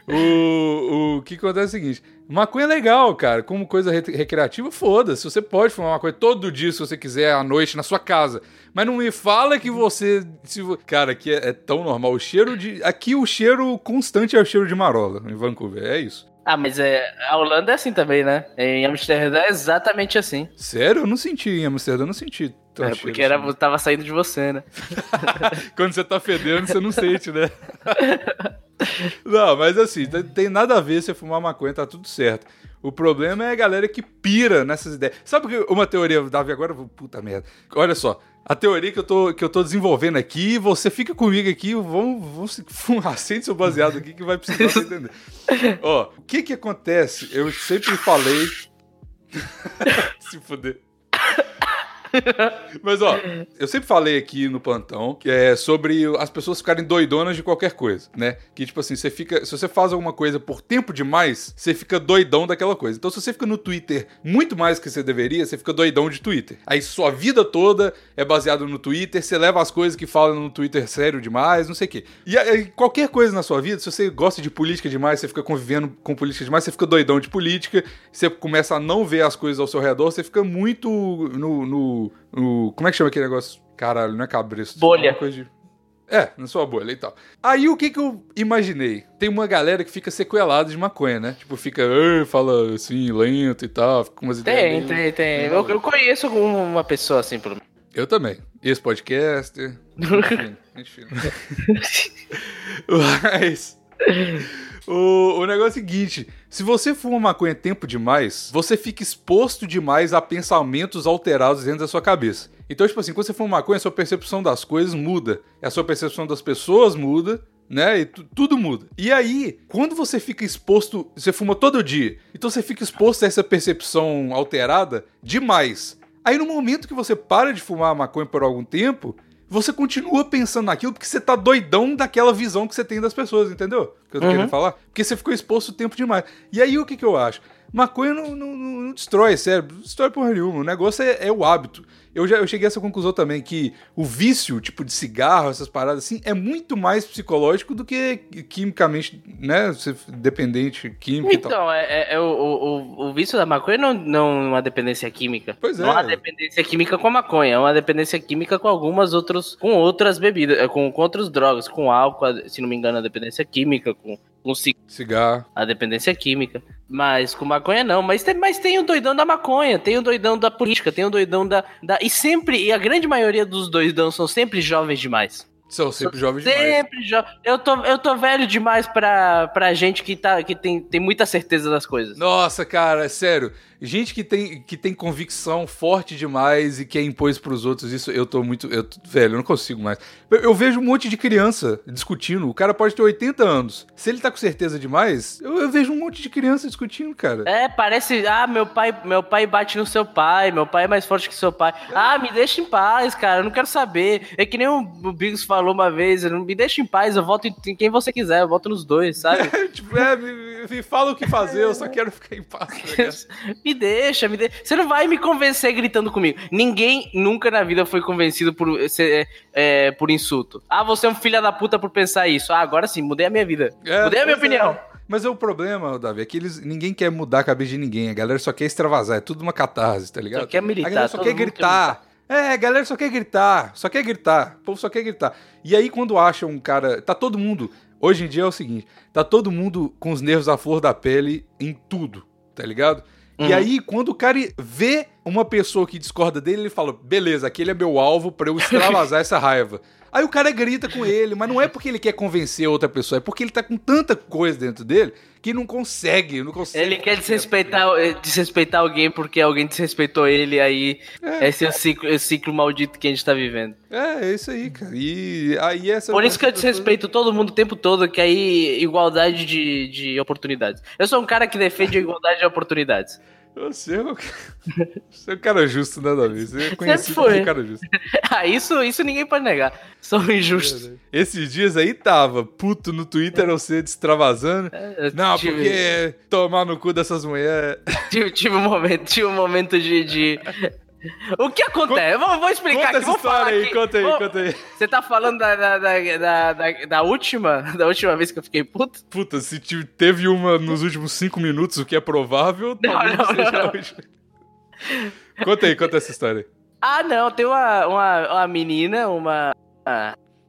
O, 0.07 1.19
o 1.19 1.23
que 1.23 1.35
acontece 1.35 1.77
é 1.77 1.79
o 1.79 1.83
seguinte: 1.83 2.03
maconha 2.29 2.65
é 2.65 2.69
legal, 2.69 3.15
cara. 3.15 3.43
Como 3.43 3.67
coisa 3.67 3.91
recreativa, 3.93 4.71
foda-se. 4.71 5.25
Você 5.25 5.41
pode 5.41 5.73
fumar 5.73 5.93
maconha 5.93 6.13
todo 6.13 6.51
dia 6.51 6.73
se 6.73 6.81
você 6.81 6.97
quiser, 6.97 7.33
à 7.33 7.45
noite, 7.45 7.77
na 7.77 7.83
sua 7.83 7.99
casa. 7.99 8.43
Mas 8.75 8.87
não 8.87 8.97
me 8.97 9.11
fala 9.11 9.59
que 9.59 9.71
você. 9.71 10.27
Se, 10.45 10.61
cara, 10.87 11.13
aqui 11.13 11.33
é, 11.33 11.49
é 11.49 11.53
tão 11.53 11.85
normal. 11.85 12.13
O 12.13 12.19
cheiro 12.19 12.57
de. 12.57 12.83
Aqui 12.83 13.15
o 13.15 13.25
cheiro 13.25 13.79
constante 13.79 14.37
é 14.37 14.41
o 14.41 14.45
cheiro 14.45 14.67
de 14.67 14.75
marola, 14.75 15.23
em 15.29 15.35
Vancouver. 15.35 15.85
É 15.85 15.99
isso. 15.99 16.31
Ah, 16.45 16.57
mas 16.57 16.81
é, 16.81 17.05
a 17.31 17.37
Holanda 17.37 17.71
é 17.71 17.75
assim 17.77 17.93
também, 17.93 18.25
né? 18.25 18.47
Em 18.59 18.85
Amsterdã 18.85 19.39
é 19.39 19.49
exatamente 19.49 20.19
assim. 20.19 20.49
Sério? 20.57 21.03
Eu 21.03 21.07
não 21.07 21.17
senti. 21.17 21.51
Em 21.51 21.67
Amsterdã 21.67 22.03
eu 22.03 22.07
não 22.09 22.13
senti. 22.13 22.53
Tão 22.75 22.87
é, 22.87 22.95
porque 22.95 23.21
era, 23.21 23.53
tava 23.55 23.79
saindo 23.79 24.03
de 24.03 24.11
você, 24.11 24.53
né? 24.53 24.65
Quando 25.77 25.93
você 25.93 26.03
tá 26.03 26.19
fedendo, 26.19 26.67
você 26.67 26.81
não 26.81 26.91
sente, 26.91 27.31
né? 27.31 27.51
não, 29.25 29.57
mas 29.57 29.77
assim, 29.77 30.07
tem 30.35 30.49
nada 30.49 30.79
a 30.79 30.81
ver 30.81 31.03
você 31.03 31.13
fumar 31.13 31.41
maconha, 31.41 31.75
tá 31.75 31.87
tudo 31.87 32.09
certo. 32.09 32.47
O 32.83 32.91
problema 32.91 33.45
é 33.45 33.53
a 33.53 33.55
galera 33.55 33.87
que 33.87 34.03
pira 34.03 34.65
nessas 34.65 34.95
ideias. 34.95 35.15
Sabe 35.25 35.55
uma 35.69 35.87
teoria, 35.87 36.23
Davi, 36.23 36.51
agora? 36.51 36.75
Puta 36.75 37.21
merda. 37.21 37.47
Olha 37.77 37.95
só, 37.95 38.21
a 38.45 38.57
teoria 38.57 38.91
que 38.91 38.99
eu 38.99 39.05
tô, 39.05 39.33
que 39.33 39.45
eu 39.45 39.49
tô 39.49 39.63
desenvolvendo 39.63 40.17
aqui, 40.17 40.59
você 40.59 40.91
fica 40.91 41.15
comigo 41.15 41.49
aqui, 41.49 41.75
vamos, 41.75 42.59
vamos 42.87 43.07
acende 43.07 43.45
seu 43.45 43.55
baseado 43.55 43.99
aqui 43.99 44.15
que 44.15 44.25
vai 44.25 44.37
precisar 44.37 44.81
entender. 44.81 45.11
Ó, 45.81 46.11
o 46.17 46.23
que 46.23 46.43
que 46.43 46.55
acontece? 46.55 47.29
Eu 47.33 47.53
sempre 47.53 47.97
falei. 47.99 48.47
Se 50.19 50.41
fuder. 50.41 50.81
Mas, 52.83 53.03
ó, 53.03 53.17
eu 53.59 53.67
sempre 53.67 53.87
falei 53.87 54.19
aqui 54.19 54.49
no 54.49 54.61
plantão 54.61 55.15
que 55.15 55.31
é 55.31 55.57
sobre 55.57 56.05
as 56.19 56.31
pessoas 56.31 56.59
ficarem 56.59 56.85
doidonas 56.85 57.37
de 57.37 57.43
qualquer 57.43 57.73
coisa, 57.73 58.09
né? 58.17 58.37
Que, 58.55 58.67
tipo 58.67 58.81
assim, 58.81 58.97
você 58.97 59.11
fica. 59.11 59.45
Se 59.45 59.53
você 59.53 59.69
faz 59.69 59.93
alguma 59.93 60.13
coisa 60.13 60.39
por 60.39 60.61
tempo 60.61 60.93
demais, 60.93 61.55
você 61.57 61.75
fica 61.75 61.99
doidão 61.99 62.47
daquela 62.47 62.77
coisa. 62.77 62.99
Então, 62.99 63.11
se 63.11 63.21
você 63.21 63.33
fica 63.33 63.47
no 63.47 63.59
Twitter 63.59 64.07
muito 64.23 64.57
mais 64.57 64.79
que 64.79 64.91
você 64.91 65.03
deveria, 65.03 65.45
você 65.45 65.57
fica 65.57 65.73
doidão 65.73 66.09
de 66.09 66.21
Twitter. 66.21 66.59
Aí 66.67 66.83
sua 66.83 67.11
vida 67.11 67.45
toda 67.45 67.93
é 68.17 68.25
baseada 68.25 68.65
no 68.67 68.79
Twitter, 68.79 69.23
você 69.23 69.39
leva 69.39 69.61
as 69.61 69.71
coisas 69.71 69.97
que 69.97 70.07
falam 70.07 70.39
no 70.39 70.51
Twitter 70.51 70.87
sério 70.89 71.21
demais, 71.21 71.69
não 71.69 71.75
sei 71.75 71.87
o 71.87 71.91
quê. 71.91 72.05
E 72.27 72.37
aí, 72.37 72.67
qualquer 72.67 73.09
coisa 73.09 73.35
na 73.35 73.43
sua 73.43 73.61
vida, 73.61 73.79
se 73.79 73.91
você 73.91 74.11
gosta 74.11 74.43
de 74.43 74.51
política 74.51 74.89
demais, 74.89 75.21
você 75.21 75.29
fica 75.29 75.43
convivendo 75.43 75.93
com 76.03 76.15
política 76.15 76.45
demais, 76.45 76.65
você 76.65 76.73
fica 76.73 76.87
doidão 76.87 77.21
de 77.21 77.29
política, 77.29 77.85
você 78.11 78.29
começa 78.29 78.77
a 78.77 78.81
não 78.81 79.05
ver 79.05 79.23
as 79.23 79.37
coisas 79.37 79.59
ao 79.61 79.67
seu 79.67 79.81
redor, 79.81 80.11
você 80.11 80.23
fica 80.23 80.43
muito 80.45 80.89
no, 80.91 81.67
no 81.67 82.02
o, 82.33 82.73
como 82.73 82.89
é 82.89 82.91
que 82.91 82.97
chama 82.97 83.09
aquele 83.09 83.27
negócio? 83.27 83.61
Caralho, 83.77 84.15
não 84.15 84.25
é 84.25 84.27
cabresto. 84.27 84.79
Bolha. 84.79 85.17
É, 85.21 85.29
de... 85.29 85.49
é, 86.09 86.31
na 86.37 86.47
sua 86.47 86.65
bolha 86.65 86.93
e 86.93 86.97
tal. 86.97 87.15
Aí 87.43 87.69
o 87.69 87.77
que 87.77 87.91
que 87.91 87.99
eu 87.99 88.25
imaginei? 88.37 89.05
Tem 89.19 89.29
uma 89.29 89.47
galera 89.47 89.85
que 89.85 89.91
fica 89.91 90.11
sequelada 90.11 90.71
de 90.71 90.77
maconha, 90.77 91.21
né? 91.21 91.37
Tipo, 91.39 91.57
fica, 91.57 91.83
fala 92.27 92.75
assim, 92.75 93.13
lento 93.13 93.65
e 93.65 93.69
tal, 93.69 94.05
fica 94.05 94.17
com 94.17 94.27
umas 94.27 94.43
tem, 94.43 94.55
ideias. 94.55 94.87
Tem, 94.87 94.97
tem, 94.97 95.13
tem. 95.13 95.47
Eu, 95.47 95.69
eu 95.69 95.81
conheço 95.81 96.29
uma 96.29 96.85
pessoa 96.85 97.21
assim, 97.21 97.39
pelo 97.39 97.57
menos. 97.57 97.69
Eu 97.95 98.07
também. 98.07 98.39
Esse 98.63 98.81
podcast. 98.81 99.59
enfim, 100.77 101.07
enfim. 101.07 102.13
Mas. 102.89 103.79
O, 104.87 105.39
o 105.39 105.47
negócio 105.47 105.69
é 105.69 105.71
o 105.71 105.87
seguinte: 105.87 106.29
se 106.49 106.63
você 106.63 106.95
fuma 106.95 107.19
maconha 107.19 107.55
tempo 107.55 107.87
demais, 107.87 108.51
você 108.53 108.77
fica 108.77 109.03
exposto 109.03 109.67
demais 109.67 110.13
a 110.13 110.21
pensamentos 110.21 111.07
alterados 111.07 111.65
dentro 111.65 111.81
da 111.81 111.89
sua 111.89 112.03
cabeça. 112.03 112.51
Então, 112.69 112.87
tipo 112.87 112.99
assim, 112.99 113.13
quando 113.13 113.27
você 113.27 113.33
fuma 113.33 113.59
maconha, 113.59 113.77
a 113.77 113.81
sua 113.81 113.91
percepção 113.91 114.43
das 114.43 114.65
coisas 114.65 114.95
muda. 114.95 115.41
A 115.61 115.71
sua 115.71 115.85
percepção 115.85 116.27
das 116.27 116.41
pessoas 116.41 116.95
muda 116.95 117.43
né? 117.73 118.01
E 118.01 118.05
tudo 118.05 118.59
muda. 118.59 118.87
E 118.99 119.11
aí, 119.11 119.59
quando 119.67 119.97
você 119.97 120.21
fica 120.21 120.45
exposto, 120.45 121.11
você 121.17 121.33
fuma 121.33 121.55
todo 121.55 121.83
dia, 121.83 122.19
então 122.35 122.51
você 122.51 122.63
fica 122.63 122.85
exposto 122.85 123.25
a 123.25 123.27
essa 123.27 123.43
percepção 123.43 124.29
alterada 124.33 125.07
demais. 125.23 125.99
Aí 126.23 126.37
no 126.37 126.47
momento 126.47 126.87
que 126.87 126.93
você 126.93 127.17
para 127.17 127.53
de 127.53 127.63
fumar 127.63 127.95
maconha 127.95 128.27
por 128.27 128.43
algum 128.43 128.63
tempo, 128.63 129.17
você 129.53 129.71
continua 129.71 130.25
pensando 130.25 130.67
naquilo 130.67 130.95
porque 130.95 131.07
você 131.07 131.21
tá 131.21 131.37
doidão 131.37 131.95
daquela 131.95 132.33
visão 132.33 132.67
que 132.67 132.75
você 132.75 132.83
tem 132.83 133.03
das 133.03 133.13
pessoas, 133.13 133.51
entendeu? 133.51 133.95
Que 134.11 134.17
eu 134.17 134.21
tô 134.23 134.27
uhum. 134.27 134.33
querendo 134.33 134.49
falar? 134.49 134.73
Porque 134.73 135.05
você 135.05 135.15
ficou 135.15 135.33
exposto 135.33 135.69
o 135.69 135.73
tempo 135.73 135.95
demais. 135.95 136.25
E 136.51 136.63
aí 136.63 136.79
o 136.79 136.87
que, 136.87 136.97
que 136.97 137.05
eu 137.05 137.19
acho? 137.19 137.43
Maconha 137.73 138.13
não, 138.13 138.37
não, 138.37 138.57
não 138.57 138.93
destrói 138.93 139.37
cérebro, 139.37 139.77
não 139.77 139.83
destrói 139.83 140.11
porra 140.11 140.31
nenhuma. 140.31 140.61
O 140.61 140.65
negócio 140.65 141.03
é, 141.03 141.27
é 141.27 141.33
o 141.33 141.45
hábito 141.45 141.85
eu 142.15 142.29
já 142.29 142.37
eu 142.37 142.47
cheguei 142.47 142.67
a 142.67 142.69
essa 142.69 142.81
conclusão 142.81 143.13
também 143.13 143.41
que 143.41 143.73
o 143.97 144.05
vício, 144.05 144.61
tipo 144.61 144.85
de 144.85 144.93
cigarro, 144.93 145.51
essas 145.51 145.69
paradas 145.69 146.05
assim, 146.05 146.21
é 146.25 146.35
muito 146.35 146.77
mais 146.77 147.07
psicológico 147.07 147.75
do 147.75 147.85
que 147.85 148.19
quimicamente, 148.49 149.23
né? 149.39 149.73
Ser 149.73 149.97
dependente 150.09 150.91
químico 151.01 151.35
então, 151.35 151.73
é, 151.73 151.85
é, 151.85 152.15
é 152.15 152.21
o, 152.21 152.25
o, 152.25 153.09
o, 153.09 153.15
vício 153.15 153.39
da 153.39 153.47
maconha 153.47 153.79
não, 153.79 153.95
não 153.95 154.43
é 154.43 154.49
uma 154.49 154.63
dependência 154.63 155.11
química. 155.11 155.57
Pois 155.59 155.81
é. 155.81 155.83
Não 155.83 155.91
é 155.91 155.93
uma 155.93 156.03
dependência 156.03 156.63
química 156.63 156.99
com 156.99 157.09
a 157.09 157.11
maconha, 157.11 157.55
é 157.55 157.59
uma 157.59 157.73
dependência 157.73 158.21
química 158.21 158.59
com 158.59 158.69
algumas 158.69 159.15
outras, 159.15 159.55
com 159.57 159.73
outras 159.73 160.19
bebidas, 160.19 160.59
é, 160.59 160.69
com, 160.69 160.93
com 160.93 161.03
outras 161.03 161.31
drogas, 161.31 161.67
com 161.67 161.91
álcool, 161.91 162.47
se 162.47 162.61
não 162.61 162.69
me 162.69 162.77
engano, 162.77 162.99
a 162.99 163.03
dependência 163.03 163.45
química, 163.45 163.95
com 163.95 164.19
com 164.43 164.55
cigarro. 164.55 165.45
A 165.55 165.65
dependência 165.65 166.15
química. 166.15 166.63
Mas 166.89 167.35
com 167.35 167.45
maconha 167.45 167.85
não. 167.85 168.03
Mas 168.03 168.23
tem, 168.23 168.35
mas 168.35 168.59
tem 168.59 168.79
o 168.79 168.83
doidão 168.83 169.15
da 169.15 169.25
maconha, 169.25 169.79
tem 169.79 169.97
o 169.97 170.03
doidão 170.03 170.37
da 170.37 170.51
política, 170.51 170.93
tem 170.93 171.05
o 171.05 171.11
doidão 171.11 171.47
da, 171.47 171.65
da. 171.83 171.99
E 172.03 172.11
sempre, 172.11 172.63
e 172.63 172.73
a 172.73 172.79
grande 172.79 173.07
maioria 173.07 173.47
dos 173.47 173.71
doidão 173.71 174.11
são 174.11 174.27
sempre 174.27 174.61
jovens 174.61 175.01
demais. 175.01 175.51
São 175.73 175.91
sempre 175.91 176.19
jovens 176.19 176.45
demais. 176.45 176.61
Sempre 176.61 176.99
eu, 177.43 177.59
tô, 177.59 177.83
eu 177.83 177.97
tô 177.97 178.15
velho 178.15 178.47
demais 178.47 178.87
pra, 178.87 179.49
pra 179.49 179.73
gente 179.73 180.03
que, 180.03 180.15
tá, 180.15 180.43
que 180.43 180.55
tem, 180.55 180.79
tem 180.83 181.01
muita 181.01 181.25
certeza 181.25 181.71
das 181.71 181.87
coisas. 181.87 182.19
Nossa, 182.19 182.63
cara, 182.63 183.09
sério. 183.09 183.51
Gente 183.85 184.15
que 184.15 184.23
tem, 184.23 184.63
que 184.63 184.77
tem 184.77 184.95
convicção 184.95 185.67
forte 185.67 186.15
demais 186.15 186.79
e 186.79 186.85
quer 186.85 187.03
impor 187.03 187.29
isso 187.31 187.43
pros 187.43 187.65
outros, 187.65 187.91
isso 187.91 188.13
eu 188.13 188.25
tô 188.25 188.41
muito. 188.41 188.69
Eu, 188.69 188.87
velho, 189.05 189.33
eu 189.33 189.37
não 189.39 189.43
consigo 189.43 189.83
mais. 189.83 189.99
Eu, 190.31 190.39
eu 190.39 190.55
vejo 190.55 190.79
um 190.79 190.85
monte 190.85 191.09
de 191.09 191.17
criança 191.17 191.81
discutindo. 191.85 192.49
O 192.49 192.55
cara 192.55 192.73
pode 192.73 192.95
ter 192.95 193.03
80 193.03 193.43
anos. 193.43 193.87
Se 193.97 194.09
ele 194.09 194.21
tá 194.21 194.31
com 194.31 194.37
certeza 194.37 194.79
demais, 194.79 195.41
eu, 195.41 195.63
eu 195.63 195.69
vejo 195.69 195.93
um 195.93 195.99
monte 195.99 196.23
de 196.23 196.31
criança 196.31 196.69
discutindo, 196.69 197.13
cara. 197.13 197.43
É, 197.45 197.69
parece. 197.69 198.25
Ah, 198.25 198.47
meu 198.47 198.67
pai, 198.67 198.95
meu 199.05 199.21
pai 199.21 199.49
bate 199.49 199.77
no 199.77 199.87
seu 199.87 200.07
pai, 200.07 200.53
meu 200.53 200.67
pai 200.67 200.85
é 200.85 200.89
mais 200.89 201.05
forte 201.05 201.29
que 201.29 201.35
seu 201.35 201.51
pai. 201.51 201.75
Ah, 201.93 202.17
me 202.19 202.31
deixa 202.31 202.61
em 202.61 202.65
paz, 202.65 203.17
cara. 203.17 203.41
Eu 203.41 203.45
não 203.45 203.51
quero 203.51 203.67
saber. 203.67 204.29
É 204.39 204.47
que 204.47 204.57
nem 204.57 204.69
o, 204.69 204.79
o 205.03 205.13
Biggs 205.13 205.45
falou 205.45 205.62
uma 205.71 205.91
vez, 205.91 206.25
não 206.25 206.41
me 206.41 206.55
deixa 206.55 206.81
em 206.81 206.87
paz, 206.87 207.17
eu 207.17 207.25
voto 207.25 207.47
em 207.47 207.77
quem 207.77 207.91
você 207.91 208.13
quiser, 208.13 208.41
eu 208.41 208.49
voto 208.49 208.69
nos 208.69 208.85
dois, 208.85 209.19
sabe? 209.19 209.49
tipo, 209.73 209.97
é, 209.97 210.17
me, 210.17 210.67
me, 210.69 210.83
fala 210.83 211.13
o 211.13 211.17
que 211.17 211.27
fazer, 211.27 211.63
eu 211.63 211.75
só 211.75 211.89
quero 211.89 212.11
ficar 212.11 212.37
em 212.37 212.43
paz. 212.43 213.25
Tá 213.25 213.55
me 213.65 213.75
deixa, 213.75 214.29
me 214.29 214.37
deixa. 214.37 214.55
Você 214.65 214.75
não 214.77 214.89
vai 214.89 215.07
me 215.07 215.19
convencer 215.19 215.73
gritando 215.73 216.11
comigo. 216.11 216.39
Ninguém 216.51 217.11
nunca 217.15 217.51
na 217.51 217.63
vida 217.63 217.87
foi 217.87 218.01
convencido 218.01 218.53
por, 218.53 218.81
é, 218.81 219.27
é, 219.53 219.91
por 219.93 220.11
insulto. 220.11 220.63
Ah, 220.69 220.83
você 220.83 221.07
é 221.07 221.11
um 221.11 221.15
filho 221.15 221.41
da 221.41 221.53
puta 221.53 221.79
por 221.79 221.91
pensar 221.91 222.29
isso. 222.29 222.53
Ah, 222.53 222.61
agora 222.61 222.87
sim, 222.87 223.03
mudei 223.03 223.27
a 223.27 223.31
minha 223.31 223.47
vida. 223.47 223.75
É, 223.85 224.05
mudei 224.05 224.21
a 224.21 224.25
minha 224.25 224.37
opinião. 224.37 224.73
É. 224.73 224.93
Mas 225.09 225.25
é 225.25 225.29
o 225.29 225.37
problema, 225.37 225.99
Davi, 225.99 226.23
é 226.23 226.25
que 226.25 226.39
eles, 226.39 226.61
ninguém 226.61 226.95
quer 226.95 227.11
mudar 227.11 227.41
a 227.41 227.45
cabeça 227.45 227.73
de 227.73 227.79
ninguém. 227.79 228.09
A 228.09 228.15
galera 228.15 228.39
só 228.39 228.53
quer 228.53 228.65
extravasar. 228.65 229.19
É 229.19 229.21
tudo 229.21 229.43
uma 229.43 229.53
catarse, 229.53 230.11
tá 230.11 230.21
ligado? 230.21 230.43
Só 230.43 230.47
quer 230.47 230.63
militar. 230.63 230.87
A 230.87 230.91
galera 230.91 231.09
só 231.09 231.19
quer 231.19 231.35
gritar. 231.35 231.97
Quer 231.97 232.12
é, 232.29 232.53
a 232.53 232.57
galera 232.57 232.85
só 232.85 232.97
quer 232.97 233.11
gritar. 233.11 233.73
Só 233.75 233.89
quer 233.89 234.03
gritar. 234.03 234.59
O 234.61 234.65
povo 234.65 234.79
só 234.79 234.89
quer 234.89 235.03
gritar. 235.03 235.35
E 235.65 235.77
aí, 235.77 235.91
quando 235.91 236.19
acha 236.19 236.47
um 236.47 236.59
cara. 236.59 237.01
Tá 237.03 237.15
todo 237.15 237.39
mundo. 237.39 237.71
Hoje 238.01 238.25
em 238.25 238.29
dia 238.29 238.43
é 238.43 238.47
o 238.47 238.53
seguinte: 238.53 238.87
tá 239.13 239.23
todo 239.23 239.51
mundo 239.51 239.95
com 240.01 240.11
os 240.11 240.21
nervos 240.21 240.49
à 240.49 240.57
flor 240.57 240.81
da 240.81 240.93
pele 240.93 241.47
em 241.61 241.73
tudo, 241.89 242.27
tá 242.55 242.65
ligado? 242.65 243.05
Uhum. 243.39 243.47
E 243.47 243.53
aí, 243.53 243.81
quando 243.81 244.09
o 244.09 244.15
cara 244.15 244.39
vê 244.59 245.07
uma 245.25 245.45
pessoa 245.45 245.87
que 245.87 245.99
discorda 245.99 246.41
dele, 246.41 246.63
ele 246.63 246.71
fala: 246.71 246.93
beleza, 246.93 247.47
aquele 247.47 247.71
é 247.71 247.75
meu 247.75 247.99
alvo 247.99 248.33
para 248.33 248.49
eu 248.49 248.57
extravasar 248.59 249.21
essa 249.21 249.39
raiva. 249.39 249.81
Aí 250.11 250.25
o 250.25 250.29
cara 250.29 250.51
grita 250.51 250.91
com 250.91 251.07
ele, 251.07 251.35
mas 251.35 251.49
não 251.49 251.61
é 251.61 251.67
porque 251.67 251.89
ele 251.89 251.99
quer 251.99 252.13
convencer 252.13 252.69
outra 252.69 252.89
pessoa, 252.89 253.17
é 253.17 253.21
porque 253.21 253.45
ele 253.45 253.51
tá 253.51 253.63
com 253.63 253.79
tanta 253.79 254.15
coisa 254.15 254.59
dentro 254.59 254.85
dele 254.85 255.15
que 255.43 255.53
não 255.53 255.67
consegue, 255.67 256.41
não 256.41 256.53
consegue. 256.53 256.85
Ele 256.85 256.97
quer 256.97 257.17
desrespeitar, 257.17 257.89
eh, 257.99 258.15
desrespeitar 258.23 258.81
alguém 258.81 259.11
porque 259.11 259.41
alguém 259.41 259.67
desrespeitou 259.67 260.29
ele, 260.29 260.61
aí 260.61 261.01
é. 261.21 261.49
esse 261.49 261.65
é 261.67 261.69
o 261.69 261.73
ciclo, 261.73 262.09
esse 262.09 262.27
ciclo 262.27 262.55
maldito 262.55 262.97
que 262.97 263.09
a 263.09 263.11
gente 263.11 263.25
tá 263.25 263.35
vivendo. 263.35 263.75
É, 263.91 264.25
é 264.25 264.35
isso 264.35 264.53
aí, 264.53 264.71
cara. 264.71 264.93
E 264.95 265.59
aí 265.61 265.91
essa 265.91 266.13
Por 266.13 266.23
isso 266.23 266.39
que 266.39 266.47
eu 266.47 266.53
desrespeito 266.53 267.09
todo 267.09 267.33
mundo 267.33 267.51
o 267.51 267.55
tempo 267.55 267.75
todo, 267.75 268.09
que 268.09 268.21
aí 268.21 268.81
igualdade 268.81 269.45
de, 269.45 269.89
de 269.89 270.21
oportunidades. 270.21 270.81
Eu 270.97 271.09
sou 271.09 271.21
um 271.21 271.27
cara 271.27 271.49
que 271.49 271.59
defende 271.59 271.99
a 271.99 272.01
igualdade 272.01 272.39
de 272.39 272.47
oportunidades. 272.47 273.21
Você 273.55 273.97
é 273.97 274.03
um, 274.03 274.15
você 275.11 275.31
é 275.31 275.35
um 275.35 275.39
cara 275.39 275.67
justo, 275.67 276.01
né, 276.01 276.17
Davi? 276.17 276.47
Você 276.47 276.63
é 276.69 276.77
conhecido 276.77 277.15
como 277.15 277.37
um 277.37 277.45
cara 277.45 277.65
justo. 277.65 277.87
ah, 278.31 278.47
isso, 278.47 278.83
isso 278.83 279.05
ninguém 279.05 279.27
pode 279.27 279.45
negar. 279.45 279.79
Sou 280.01 280.23
injusto. 280.31 280.99
Esses 281.13 281.53
dias 281.53 281.77
aí 281.77 281.93
tava 281.93 282.45
puto 282.45 282.93
no 282.93 283.05
Twitter 283.05 283.47
você 283.47 283.83
destravasando. 283.83 284.71
É, 284.73 285.11
Não, 285.15 285.37
tive... 285.37 285.53
porque 285.53 286.15
tomar 286.31 286.65
no 286.65 286.79
cu 286.79 286.93
dessas 286.93 287.25
mulheres. 287.25 287.79
Tive, 288.11 288.31
tive, 288.31 288.55
um 288.57 288.61
momento, 288.61 289.05
tive 289.05 289.27
um 289.27 289.35
momento 289.35 289.81
de, 289.81 290.05
de 290.05 290.41
o 291.39 291.51
que 291.51 291.63
acontece? 291.63 292.19
Conta, 292.19 292.27
vou, 292.27 292.41
vou 292.41 292.51
explicar 292.51 292.87
conta 292.87 292.99
aqui, 292.99 293.07
vou 293.07 293.19
falar 293.19 293.47
aí, 293.47 293.63
aqui. 293.65 293.75
Conta 293.75 293.99
aí, 293.99 294.05
vou, 294.05 294.19
conta 294.19 294.39
aí. 294.39 294.57
Você 294.77 294.89
tá 294.89 295.03
falando 295.03 295.39
da, 295.39 295.57
da, 295.57 295.79
da, 295.79 296.53
da, 296.53 296.73
da, 296.87 297.03
última? 297.03 297.63
Da 297.77 297.87
última 297.87 298.17
vez 298.17 298.31
que 298.31 298.39
eu 298.39 298.43
fiquei 298.43 298.63
puto? 298.63 299.05
Puta, 299.07 299.41
se 299.41 299.59
teve 299.85 300.29
uma 300.29 300.59
nos 300.59 300.83
últimos 300.83 301.13
cinco 301.13 301.41
minutos, 301.41 301.79
o 301.79 301.85
que 301.85 301.97
é 301.97 302.01
provável, 302.01 302.79
não, 302.83 302.93
talvez 302.93 303.19
não, 303.19 303.27
seja 303.27 303.51
não. 303.51 303.61
a 303.61 303.65
última. 303.65 304.01
Conta 305.45 305.67
aí, 305.67 305.77
conta 305.77 305.97
essa 305.97 306.11
história. 306.11 306.47
Ah, 306.81 307.03
não, 307.03 307.31
tem 307.31 307.47
uma, 307.47 307.87
uma, 307.87 308.33
uma 308.33 308.49
menina, 308.49 309.09
uma, 309.09 309.55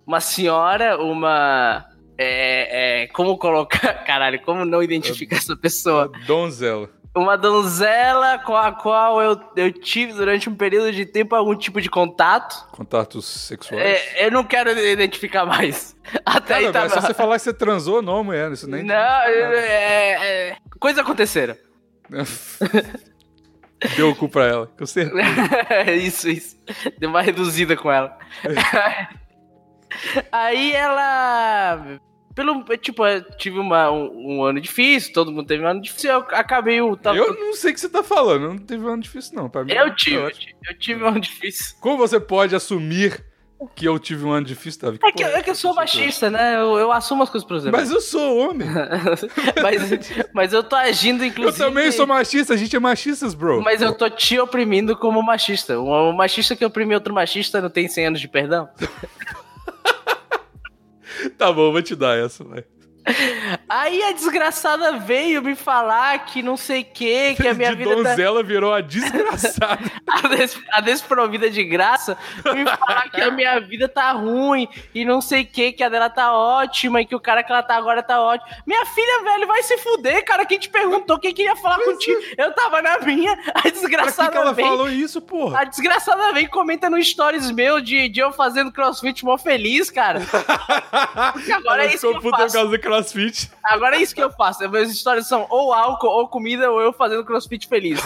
uma 0.05 0.19
senhora, 0.19 0.97
uma... 0.97 1.85
É, 2.17 3.03
é, 3.03 3.07
como 3.07 3.37
colocar... 3.37 3.93
Caralho, 4.05 4.41
como 4.41 4.65
não 4.65 4.83
identificar 4.83 5.37
essa 5.37 5.55
pessoa? 5.55 6.11
Donzela 6.27 6.89
uma 7.15 7.37
donzela 7.37 8.39
com 8.39 8.55
a 8.55 8.71
qual 8.71 9.21
eu, 9.21 9.39
eu 9.55 9.71
tive 9.71 10.13
durante 10.13 10.49
um 10.49 10.55
período 10.55 10.91
de 10.91 11.05
tempo 11.05 11.35
algum 11.35 11.55
tipo 11.55 11.79
de 11.79 11.89
contato. 11.89 12.67
Contatos 12.71 13.25
sexuais? 13.25 13.83
É, 13.83 14.25
eu 14.25 14.31
não 14.31 14.43
quero 14.43 14.71
identificar 14.71 15.45
mais. 15.45 15.95
Até 16.25 16.55
Cara, 16.55 16.67
aí 16.67 16.71
tá. 16.71 16.89
Se 16.89 17.01
você 17.01 17.13
falar 17.13 17.35
que 17.35 17.43
você 17.43 17.53
transou, 17.53 18.01
não, 18.01 18.23
mulher, 18.23 18.51
isso 18.51 18.67
nem. 18.67 18.83
Não, 18.83 18.95
é, 18.95 20.49
é, 20.49 20.57
coisas 20.79 21.03
aconteceram. 21.03 21.55
Deu 23.95 24.09
o 24.11 24.15
cu 24.15 24.29
pra 24.29 24.45
ela, 24.45 24.67
com 24.67 24.85
certeza. 24.85 25.91
isso, 25.93 26.29
isso. 26.29 26.57
Deu 26.97 27.09
uma 27.09 27.21
reduzida 27.21 27.75
com 27.75 27.91
ela. 27.91 28.17
aí 30.31 30.71
ela 30.71 31.99
pelo, 32.35 32.63
tipo, 32.77 33.05
eu 33.05 33.23
tive 33.37 33.59
uma, 33.59 33.91
um, 33.91 34.37
um, 34.37 34.43
ano 34.43 34.59
difícil, 34.59 35.13
todo 35.13 35.31
mundo 35.31 35.47
teve 35.47 35.63
um 35.63 35.67
ano 35.67 35.81
difícil, 35.81 36.11
eu 36.11 36.19
acabei 36.31 36.81
o. 36.81 36.95
Tava... 36.95 37.17
Eu 37.17 37.33
não 37.33 37.53
sei 37.53 37.71
o 37.71 37.73
que 37.73 37.79
você 37.79 37.89
tá 37.89 38.03
falando, 38.03 38.49
não 38.49 38.57
teve 38.57 38.83
um 38.83 38.89
ano 38.89 39.01
difícil, 39.01 39.35
não. 39.35 39.49
Pra 39.49 39.63
mim, 39.63 39.71
eu 39.71 39.95
tive, 39.95 40.15
eu 40.15 40.31
tive, 40.31 40.55
eu 40.67 40.77
tive 40.77 41.03
um 41.03 41.07
ano 41.07 41.19
difícil. 41.19 41.75
Como 41.79 41.97
você 41.97 42.19
pode 42.19 42.55
assumir 42.55 43.23
que 43.75 43.87
eu 43.87 43.97
tive 43.97 44.25
um 44.25 44.31
ano 44.31 44.45
difícil, 44.45 44.81
Davi? 44.81 44.99
É 45.03 45.11
que, 45.11 45.23
é 45.23 45.41
que 45.41 45.49
eu 45.49 45.55
sou 45.55 45.73
machista, 45.73 46.29
né? 46.29 46.55
Eu, 46.55 46.77
eu 46.77 46.91
assumo 46.91 47.23
as 47.23 47.29
coisas 47.29 47.47
por 47.47 47.57
exemplo. 47.57 47.79
Mas 47.79 47.91
eu 47.91 48.01
sou 48.01 48.37
homem. 48.37 48.67
mas, 49.61 50.11
mas 50.33 50.53
eu 50.53 50.63
tô 50.63 50.75
agindo, 50.75 51.23
inclusive. 51.23 51.63
Eu 51.63 51.67
também 51.67 51.91
sou 51.91 52.07
machista, 52.07 52.53
a 52.53 52.57
gente 52.57 52.75
é 52.75 52.79
machistas, 52.79 53.33
bro. 53.33 53.61
Mas 53.61 53.81
eu 53.81 53.93
tô 53.93 54.09
te 54.09 54.39
oprimindo 54.39 54.97
como 54.97 55.21
machista. 55.21 55.79
Um 55.79 56.13
machista 56.13 56.55
que 56.55 56.65
oprime 56.65 56.93
outro 56.93 57.13
machista 57.13 57.61
não 57.61 57.69
tem 57.69 57.87
100 57.87 58.07
anos 58.07 58.21
de 58.21 58.27
perdão? 58.27 58.69
tá 61.29 61.51
bom, 61.51 61.71
vou 61.71 61.81
te 61.81 61.95
dar 61.95 62.17
essa, 62.17 62.43
vai. 62.43 62.63
Aí 63.75 64.03
a 64.03 64.11
desgraçada 64.11 64.99
veio 64.99 65.41
me 65.41 65.55
falar 65.55 66.25
que 66.25 66.43
não 66.43 66.55
sei 66.55 66.81
o 66.81 66.85
que, 66.85 67.33
que 67.33 67.47
a 67.47 67.55
minha 67.55 67.71
de 67.71 67.77
vida. 67.77 67.91
A 67.91 67.95
tá 67.95 68.03
donzela 68.03 68.41
tá... 68.41 68.47
virou 68.47 68.71
a 68.71 68.81
desgraçada. 68.81 69.91
a, 70.07 70.27
des... 70.27 70.59
a 70.71 70.79
desprovida 70.79 71.49
de 71.49 71.63
graça 71.63 72.15
me 72.53 72.65
falar 72.65 73.09
que 73.09 73.19
a 73.19 73.31
minha 73.31 73.59
vida 73.59 73.89
tá 73.89 74.11
ruim 74.11 74.67
e 74.93 75.03
não 75.03 75.19
sei 75.19 75.41
o 75.41 75.47
que, 75.47 75.71
que 75.71 75.83
a 75.83 75.89
dela 75.89 76.07
tá 76.07 76.31
ótima 76.33 77.01
e 77.01 77.05
que 77.07 77.15
o 77.15 77.19
cara 77.19 77.41
que 77.41 77.51
ela 77.51 77.63
tá 77.63 77.75
agora 77.75 78.03
tá 78.03 78.21
ótimo. 78.21 78.47
Minha 78.67 78.85
filha, 78.85 79.23
velho, 79.23 79.47
vai 79.47 79.63
se 79.63 79.75
fuder, 79.79 80.23
cara. 80.23 80.45
Quem 80.45 80.59
te 80.59 80.69
perguntou 80.69 81.17
quem 81.17 81.33
queria 81.33 81.55
falar 81.55 81.77
Mas 81.77 81.85
contigo? 81.87 82.21
É. 82.37 82.45
Eu 82.45 82.53
tava 82.53 82.79
na 82.79 82.99
minha. 82.99 83.35
A 83.55 83.69
desgraçada 83.69 84.29
que 84.29 84.37
que 84.37 84.37
ela 84.37 84.53
vem. 84.53 84.67
falou 84.67 84.87
isso, 84.87 85.19
porra? 85.19 85.61
A 85.61 85.63
desgraçada 85.63 86.31
vem 86.31 86.43
e 86.43 86.47
comenta 86.47 86.91
no 86.91 87.03
stories 87.03 87.49
meu 87.49 87.81
de, 87.81 88.07
de 88.07 88.19
eu 88.19 88.31
fazendo 88.31 88.71
crossfit 88.71 89.25
mó 89.25 89.35
feliz, 89.35 89.89
cara. 89.89 90.19
Porque 91.33 91.51
agora 91.51 91.85
é 91.85 91.95
isso 91.95 92.07
que 92.07 92.27
eu 92.27 92.29
faço 92.29 92.79
crossfit. 92.79 93.49
Agora 93.63 93.95
é 93.95 94.01
isso 94.01 94.13
que 94.13 94.21
eu 94.21 94.31
faço. 94.31 94.67
Minhas 94.69 94.91
histórias 94.91 95.27
são 95.27 95.47
ou 95.49 95.73
álcool, 95.73 96.07
ou 96.07 96.27
comida, 96.27 96.69
ou 96.69 96.81
eu 96.81 96.91
fazendo 96.91 97.23
crossfit 97.23 97.67
feliz. 97.67 97.99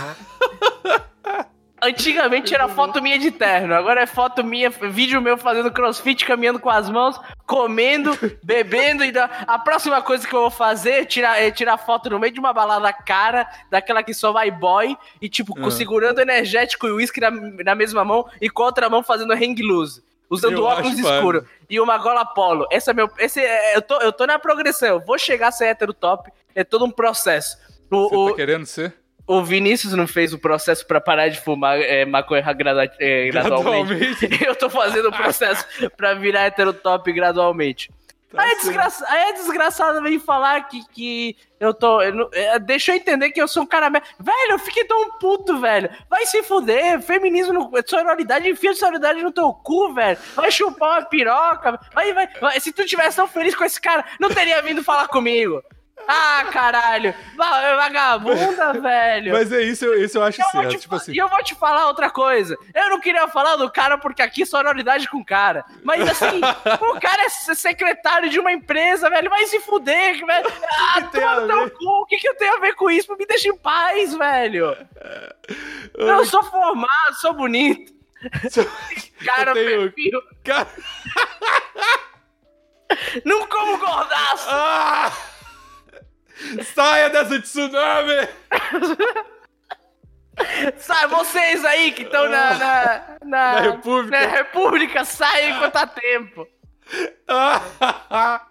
Antigamente 1.79 2.55
era 2.55 2.67
foto 2.67 2.99
minha 3.03 3.19
de 3.19 3.29
terno, 3.29 3.75
agora 3.75 4.01
é 4.01 4.07
foto 4.07 4.43
minha, 4.43 4.67
vídeo 4.67 5.21
meu 5.21 5.37
fazendo 5.37 5.71
crossfit, 5.71 6.25
caminhando 6.25 6.59
com 6.59 6.71
as 6.71 6.89
mãos, 6.89 7.21
comendo, 7.45 8.17
bebendo. 8.43 9.03
E 9.03 9.13
a 9.45 9.59
próxima 9.59 10.01
coisa 10.01 10.27
que 10.27 10.33
eu 10.33 10.41
vou 10.41 10.49
fazer 10.49 10.91
é 10.91 11.05
tirar, 11.05 11.39
é 11.39 11.51
tirar 11.51 11.77
foto 11.77 12.09
no 12.09 12.17
meio 12.17 12.33
de 12.33 12.39
uma 12.39 12.51
balada 12.51 12.91
cara, 12.91 13.47
daquela 13.69 14.01
que 14.01 14.11
só 14.11 14.31
vai 14.31 14.49
boy, 14.49 14.97
e 15.21 15.29
tipo, 15.29 15.53
uhum. 15.55 15.69
segurando 15.69 16.19
energético 16.19 16.87
e 16.87 16.91
uísque 16.91 17.21
na, 17.21 17.29
na 17.29 17.75
mesma 17.75 18.03
mão 18.03 18.27
e 18.41 18.49
com 18.49 18.63
a 18.63 18.65
outra 18.65 18.89
mão 18.89 19.03
fazendo 19.03 19.33
hang 19.33 19.61
loose 19.61 20.01
usando 20.29 20.57
eu 20.57 20.63
óculos 20.63 20.97
escuros 20.97 21.43
e 21.69 21.79
uma 21.79 21.97
gola 21.97 22.25
polo. 22.25 22.67
Esse 22.71 22.89
é 22.89 22.93
meu. 22.93 23.09
Esse 23.19 23.41
é, 23.41 23.75
eu, 23.75 23.81
tô, 23.81 23.99
eu 24.01 24.11
tô 24.11 24.25
na 24.25 24.39
progressão. 24.39 24.89
Eu 24.89 24.99
vou 24.99 25.17
chegar 25.17 25.49
a 25.49 25.51
ser 25.51 25.65
hétero 25.65 25.93
top. 25.93 26.31
É 26.55 26.63
todo 26.63 26.85
um 26.85 26.91
processo. 26.91 27.57
O, 27.91 28.09
Você 28.09 28.15
o, 28.15 28.29
tá 28.29 28.35
querendo 28.35 28.65
ser? 28.65 28.93
O 29.25 29.43
Vinícius 29.43 29.93
não 29.93 30.07
fez 30.07 30.33
o 30.33 30.39
processo 30.39 30.87
para 30.87 31.01
parar 31.01 31.27
de 31.27 31.39
fumar 31.41 31.79
é, 31.81 32.05
maconha 32.05 32.41
gradu, 32.53 32.93
é, 32.99 33.29
gradualmente. 33.29 33.93
gradualmente. 33.93 34.43
eu 34.47 34.55
tô 34.55 34.69
fazendo 34.69 35.09
o 35.09 35.11
processo 35.11 35.65
para 35.97 36.13
virar 36.13 36.43
hétero 36.43 36.73
top 36.73 37.11
gradualmente. 37.11 37.89
Tá 38.31 38.43
aí, 38.43 38.51
a 38.51 38.55
desgraça, 38.55 39.05
aí 39.07 39.29
a 39.29 39.31
desgraçada 39.31 40.01
vem 40.01 40.19
falar 40.19 40.67
que, 40.67 40.83
que 40.89 41.37
eu 41.59 41.73
tô. 41.73 42.01
Eu, 42.01 42.29
é, 42.33 42.59
deixa 42.59 42.91
eu 42.91 42.97
entender 42.97 43.31
que 43.31 43.41
eu 43.41 43.47
sou 43.47 43.63
um 43.63 43.65
cara. 43.65 43.89
Velho, 43.89 44.51
eu 44.51 44.59
fiquei 44.59 44.83
tão 44.83 45.11
puto, 45.17 45.59
velho. 45.59 45.89
Vai 46.09 46.25
se 46.25 46.43
fuder. 46.43 47.01
Feminismo, 47.01 47.53
no, 47.53 47.71
sororidade, 47.85 48.49
enfia 48.49 48.73
sororidade 48.73 49.23
no 49.23 49.31
teu 49.31 49.53
cu, 49.53 49.93
velho. 49.93 50.17
Vai 50.35 50.51
chupar 50.51 50.99
uma 50.99 51.05
piroca. 51.05 51.79
Vai, 51.93 52.13
vai, 52.13 52.27
vai. 52.41 52.59
Se 52.59 52.73
tu 52.73 52.85
tivesse 52.85 53.15
tão 53.15 53.27
feliz 53.29 53.55
com 53.55 53.63
esse 53.63 53.79
cara, 53.79 54.03
não 54.19 54.29
teria 54.29 54.61
vindo 54.61 54.83
falar 54.83 55.07
comigo. 55.07 55.63
Ah, 56.07 56.45
caralho! 56.51 57.13
Va- 57.35 57.75
Vagabunda, 57.75 58.73
velho! 58.81 59.33
Mas 59.33 59.51
é 59.51 59.61
isso, 59.61 59.83
eu- 59.85 60.01
isso 60.03 60.17
eu 60.17 60.23
acho 60.23 60.41
Eu 60.41 60.45
certo. 60.51 60.69
te 60.69 60.77
Tipo 60.79 60.95
assim. 60.95 61.11
E 61.13 61.17
eu 61.17 61.27
vou 61.27 61.43
te 61.43 61.55
falar 61.55 61.87
outra 61.87 62.09
coisa. 62.09 62.55
Eu 62.73 62.89
não 62.89 62.99
queria 62.99 63.27
falar 63.27 63.55
do 63.57 63.69
cara 63.71 63.97
porque 63.97 64.21
aqui 64.21 64.45
sonoridade 64.45 65.09
com 65.09 65.23
cara. 65.23 65.65
Mas 65.83 66.07
assim, 66.09 66.39
o 66.95 66.99
cara 66.99 67.23
é 67.25 67.29
se- 67.29 67.55
secretário 67.55 68.29
de 68.29 68.39
uma 68.39 68.51
empresa, 68.51 69.09
velho. 69.09 69.29
Vai 69.29 69.45
se 69.47 69.59
fuder, 69.59 70.25
velho. 70.25 70.47
Ah, 70.95 71.01
teu 71.01 71.71
cu. 71.71 71.85
O 72.01 72.05
que, 72.05 72.17
que 72.17 72.27
eu 72.29 72.35
tenho 72.35 72.55
a 72.55 72.59
ver 72.59 72.73
com 72.75 72.89
isso? 72.89 73.13
Me 73.17 73.25
deixa 73.25 73.49
em 73.49 73.57
paz, 73.57 74.13
velho. 74.13 74.77
Eu 75.95 76.25
sou 76.25 76.43
formado, 76.43 77.15
sou 77.19 77.33
bonito. 77.33 77.91
Cara, 79.25 79.51
Eu 79.51 79.53
tenho- 79.53 79.91
perfil. 79.91 80.21
Cara- 80.43 80.67
Não 83.25 83.45
como 83.47 83.77
gordaço. 83.77 84.47
Ah! 84.49 85.11
Saia 86.73 87.09
dessa 87.09 87.41
tsunami! 87.41 88.27
Sabe, 90.77 91.15
vocês 91.15 91.65
aí 91.65 91.91
que 91.91 92.03
estão 92.03 92.29
na, 92.29 92.53
na, 92.53 93.01
na, 93.23 93.53
Na 93.53 93.59
República. 93.59 94.21
na 94.21 94.27
República, 94.27 95.05
saiam 95.05 95.57
enquanto 95.57 95.75
há 95.77 95.87
tempo. 95.87 96.47
Ah! 97.29 98.47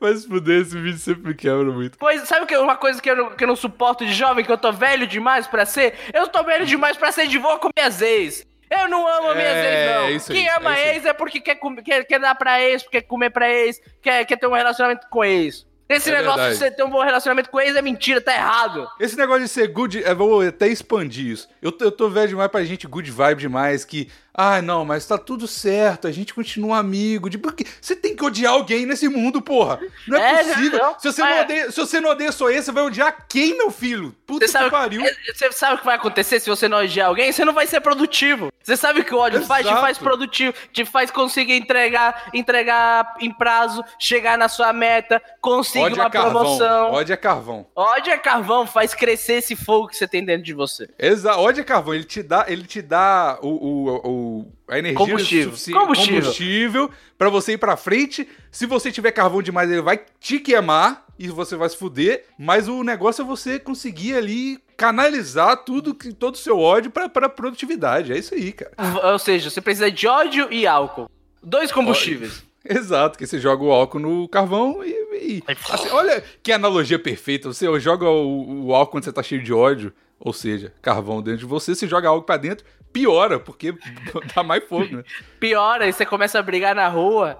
Mas 0.00 0.24
fuder, 0.24 0.60
esse 0.62 0.78
vídeo 0.78 0.96
sempre 0.98 1.34
quebra 1.34 1.64
muito. 1.72 1.98
Pois, 1.98 2.22
sabe 2.28 2.46
que, 2.46 2.56
uma 2.56 2.76
coisa 2.76 3.02
que 3.02 3.10
eu, 3.10 3.16
não, 3.16 3.30
que 3.32 3.42
eu 3.42 3.48
não 3.48 3.56
suporto 3.56 4.06
de 4.06 4.12
jovem, 4.12 4.44
que 4.44 4.52
eu 4.52 4.56
tô 4.56 4.70
velho 4.72 5.04
demais 5.08 5.48
pra 5.48 5.66
ser? 5.66 5.94
Eu 6.14 6.28
tô 6.28 6.44
velho 6.44 6.64
demais 6.64 6.96
pra 6.96 7.10
ser 7.10 7.26
de 7.26 7.36
boa 7.40 7.58
com 7.58 7.68
minhas 7.76 8.00
ex. 8.00 8.46
Eu 8.70 8.86
não 8.88 9.08
amo 9.08 9.34
minhas 9.34 9.56
É, 9.56 9.72
ex, 9.72 10.00
não. 10.02 10.10
isso 10.10 10.32
aí, 10.32 10.38
Quem 10.38 10.48
ama 10.50 10.70
é 10.70 10.80
isso 10.82 10.88
aí. 10.90 10.96
ex 10.98 11.04
é 11.06 11.12
porque 11.12 11.40
quer, 11.40 11.56
comer- 11.56 11.82
quer, 11.82 12.04
quer 12.04 12.20
dar 12.20 12.36
pra 12.36 12.62
ex, 12.62 12.86
quer 12.88 13.02
comer 13.02 13.30
pra 13.30 13.50
ex, 13.50 13.80
quer, 14.00 14.24
quer 14.24 14.36
ter 14.36 14.46
um 14.46 14.52
relacionamento 14.54 15.08
com 15.10 15.24
ex. 15.24 15.66
Esse 15.90 16.08
É 16.08 16.12
negócio 16.12 16.38
verdade. 16.38 16.52
de 16.58 16.64
você 16.64 16.70
ter 16.70 16.84
um 16.84 16.90
bom 16.90 17.02
relacionamento 17.02 17.50
com 17.50 17.60
ex 17.60 17.74
é 17.74 17.82
mentira, 17.82 18.20
tá 18.20 18.32
errado. 18.32 18.88
Esse 19.00 19.16
negócio 19.16 19.42
de 19.42 19.48
ser 19.48 19.66
good, 19.68 19.98
eu 20.00 20.16
vou 20.16 20.40
até 20.40 20.68
expandir 20.68 21.26
isso. 21.26 21.48
Eu 21.60 21.72
tô, 21.72 21.84
eu 21.86 21.90
tô 21.92 22.08
velho 22.08 22.28
demais 22.28 22.50
pra 22.50 22.62
gente 22.64 22.86
good 22.86 23.10
vibe 23.10 23.40
demais, 23.40 23.84
que, 23.84 24.08
ah, 24.40 24.62
não, 24.62 24.84
mas 24.84 25.06
tá 25.06 25.18
tudo 25.18 25.46
certo, 25.46 26.06
a 26.06 26.12
gente 26.12 26.32
continua 26.34 26.78
amigo. 26.78 27.28
De, 27.28 27.38
porque 27.38 27.64
você 27.80 27.94
tem 27.94 28.14
que 28.16 28.24
odiar 28.24 28.52
alguém 28.52 28.86
nesse 28.86 29.08
mundo, 29.08 29.40
porra. 29.42 29.80
Não 30.08 30.18
é, 30.18 30.32
É, 30.40 30.44
possível. 30.44 30.78
não, 30.78 30.98
se, 30.98 31.12
você 31.12 31.22
não 31.22 31.28
mas- 31.30 31.40
odeia, 31.44 31.70
se 31.70 31.76
você 31.80 32.00
não 32.00 32.10
odeia 32.10 32.32
só 32.32 32.50
esse, 32.50 32.64
você 32.66 32.72
vai 32.72 32.82
odiar 32.84 33.26
quem, 33.28 33.56
meu 33.56 33.70
filho? 33.70 34.14
Puta 34.26 34.46
Você 34.46 34.58
que 34.58 34.70
pariu. 34.70 35.02
é, 35.04 35.12
você 35.34 35.50
sabe 35.52 35.74
o 35.74 35.78
que 35.78 35.84
vai 35.84 35.96
acontecer 35.96 36.40
se 36.40 36.48
você 36.48 36.68
não 36.68 36.78
odiar 36.78 37.08
alguém? 37.08 37.32
Você 37.32 37.44
não 37.44 37.52
vai 37.52 37.66
ser 37.66 37.80
produtivo. 37.80 38.50
Você 38.62 38.76
sabe 38.76 39.00
o 39.00 39.04
que 39.04 39.14
o 39.14 39.18
ódio 39.18 39.40
faz? 39.46 39.62
Te 39.64 39.68
Exato. 39.68 39.80
faz 39.80 39.98
produtivo, 39.98 40.54
te 40.72 40.84
faz 40.84 41.10
conseguir 41.10 41.54
entregar, 41.54 42.28
entregar 42.32 43.14
em 43.20 43.32
prazo, 43.32 43.82
chegar 43.98 44.36
na 44.38 44.48
sua 44.48 44.72
meta, 44.72 45.20
conseguir 45.40 45.84
Ódio 45.86 45.96
uma 45.96 46.06
é 46.06 46.10
promoção. 46.10 46.92
Ódio 46.92 47.12
é 47.12 47.16
carvão. 47.16 47.66
Ódio 47.74 48.12
é 48.12 48.18
carvão, 48.18 48.66
faz 48.66 48.94
crescer 48.94 49.34
esse 49.34 49.56
fogo 49.56 49.88
que 49.88 49.96
você 49.96 50.06
tem 50.06 50.24
dentro 50.24 50.44
de 50.44 50.52
você. 50.54 50.88
Exa 50.98 51.36
ódio 51.36 51.62
é 51.62 51.64
carvão, 51.64 51.94
ele 51.94 52.04
te 52.04 52.22
dá, 52.22 52.44
ele 52.48 52.64
te 52.64 52.80
dá 52.82 53.38
o, 53.42 53.48
o, 53.48 53.88
o- 54.08 54.29
a 54.68 54.78
energia 54.78 54.98
Combustível. 54.98 55.52
Combustível. 55.80 56.20
combustível 56.20 56.90
pra 57.18 57.28
você 57.28 57.52
ir 57.52 57.58
pra 57.58 57.76
frente. 57.76 58.26
Se 58.50 58.66
você 58.66 58.90
tiver 58.92 59.12
carvão 59.12 59.42
demais, 59.42 59.70
ele 59.70 59.82
vai 59.82 60.00
te 60.18 60.38
queimar 60.38 61.04
e 61.18 61.28
você 61.28 61.56
vai 61.56 61.68
se 61.68 61.76
fuder. 61.76 62.24
Mas 62.38 62.68
o 62.68 62.82
negócio 62.82 63.22
é 63.22 63.24
você 63.24 63.58
conseguir 63.58 64.14
ali 64.14 64.58
canalizar 64.76 65.64
tudo, 65.64 65.94
que- 65.94 66.12
todo 66.12 66.34
o 66.34 66.38
seu 66.38 66.58
ódio 66.58 66.90
pra 66.90 67.08
produtividade. 67.28 68.12
É 68.12 68.18
isso 68.18 68.34
aí, 68.34 68.52
cara. 68.52 68.72
V- 68.78 69.06
Ou 69.06 69.18
seja, 69.18 69.50
você 69.50 69.60
precisa 69.60 69.90
de 69.90 70.06
ódio 70.06 70.48
e 70.50 70.66
álcool. 70.66 71.08
Dois 71.42 71.70
combustíveis. 71.72 72.42
Exato, 72.62 73.16
que 73.16 73.26
você 73.26 73.38
joga 73.38 73.64
o 73.64 73.72
álcool 73.72 73.98
no 73.98 74.28
carvão 74.28 74.82
e. 74.84 74.90
e- 75.38 75.42
assim, 75.70 75.88
olha 75.90 76.22
que 76.42 76.52
analogia 76.52 76.98
perfeita. 76.98 77.48
Você 77.52 77.66
joga 77.80 78.06
o, 78.08 78.66
o 78.66 78.74
álcool 78.74 78.92
quando 78.92 79.04
você 79.04 79.12
tá 79.12 79.22
cheio 79.22 79.42
de 79.42 79.52
ódio, 79.52 79.92
ou 80.20 80.32
seja, 80.32 80.72
carvão 80.82 81.20
dentro 81.22 81.40
de 81.40 81.46
você, 81.46 81.74
você 81.74 81.88
joga 81.88 82.08
álcool 82.08 82.26
pra 82.26 82.36
dentro, 82.36 82.64
piora, 82.92 83.40
porque 83.40 83.74
dá 84.36 84.42
mais 84.42 84.62
fogo, 84.64 84.96
né? 84.98 85.02
Pior, 85.40 85.80
aí 85.82 85.92
você 85.92 86.04
começa 86.06 86.38
a 86.38 86.42
brigar 86.42 86.74
na 86.74 86.86
rua. 86.88 87.38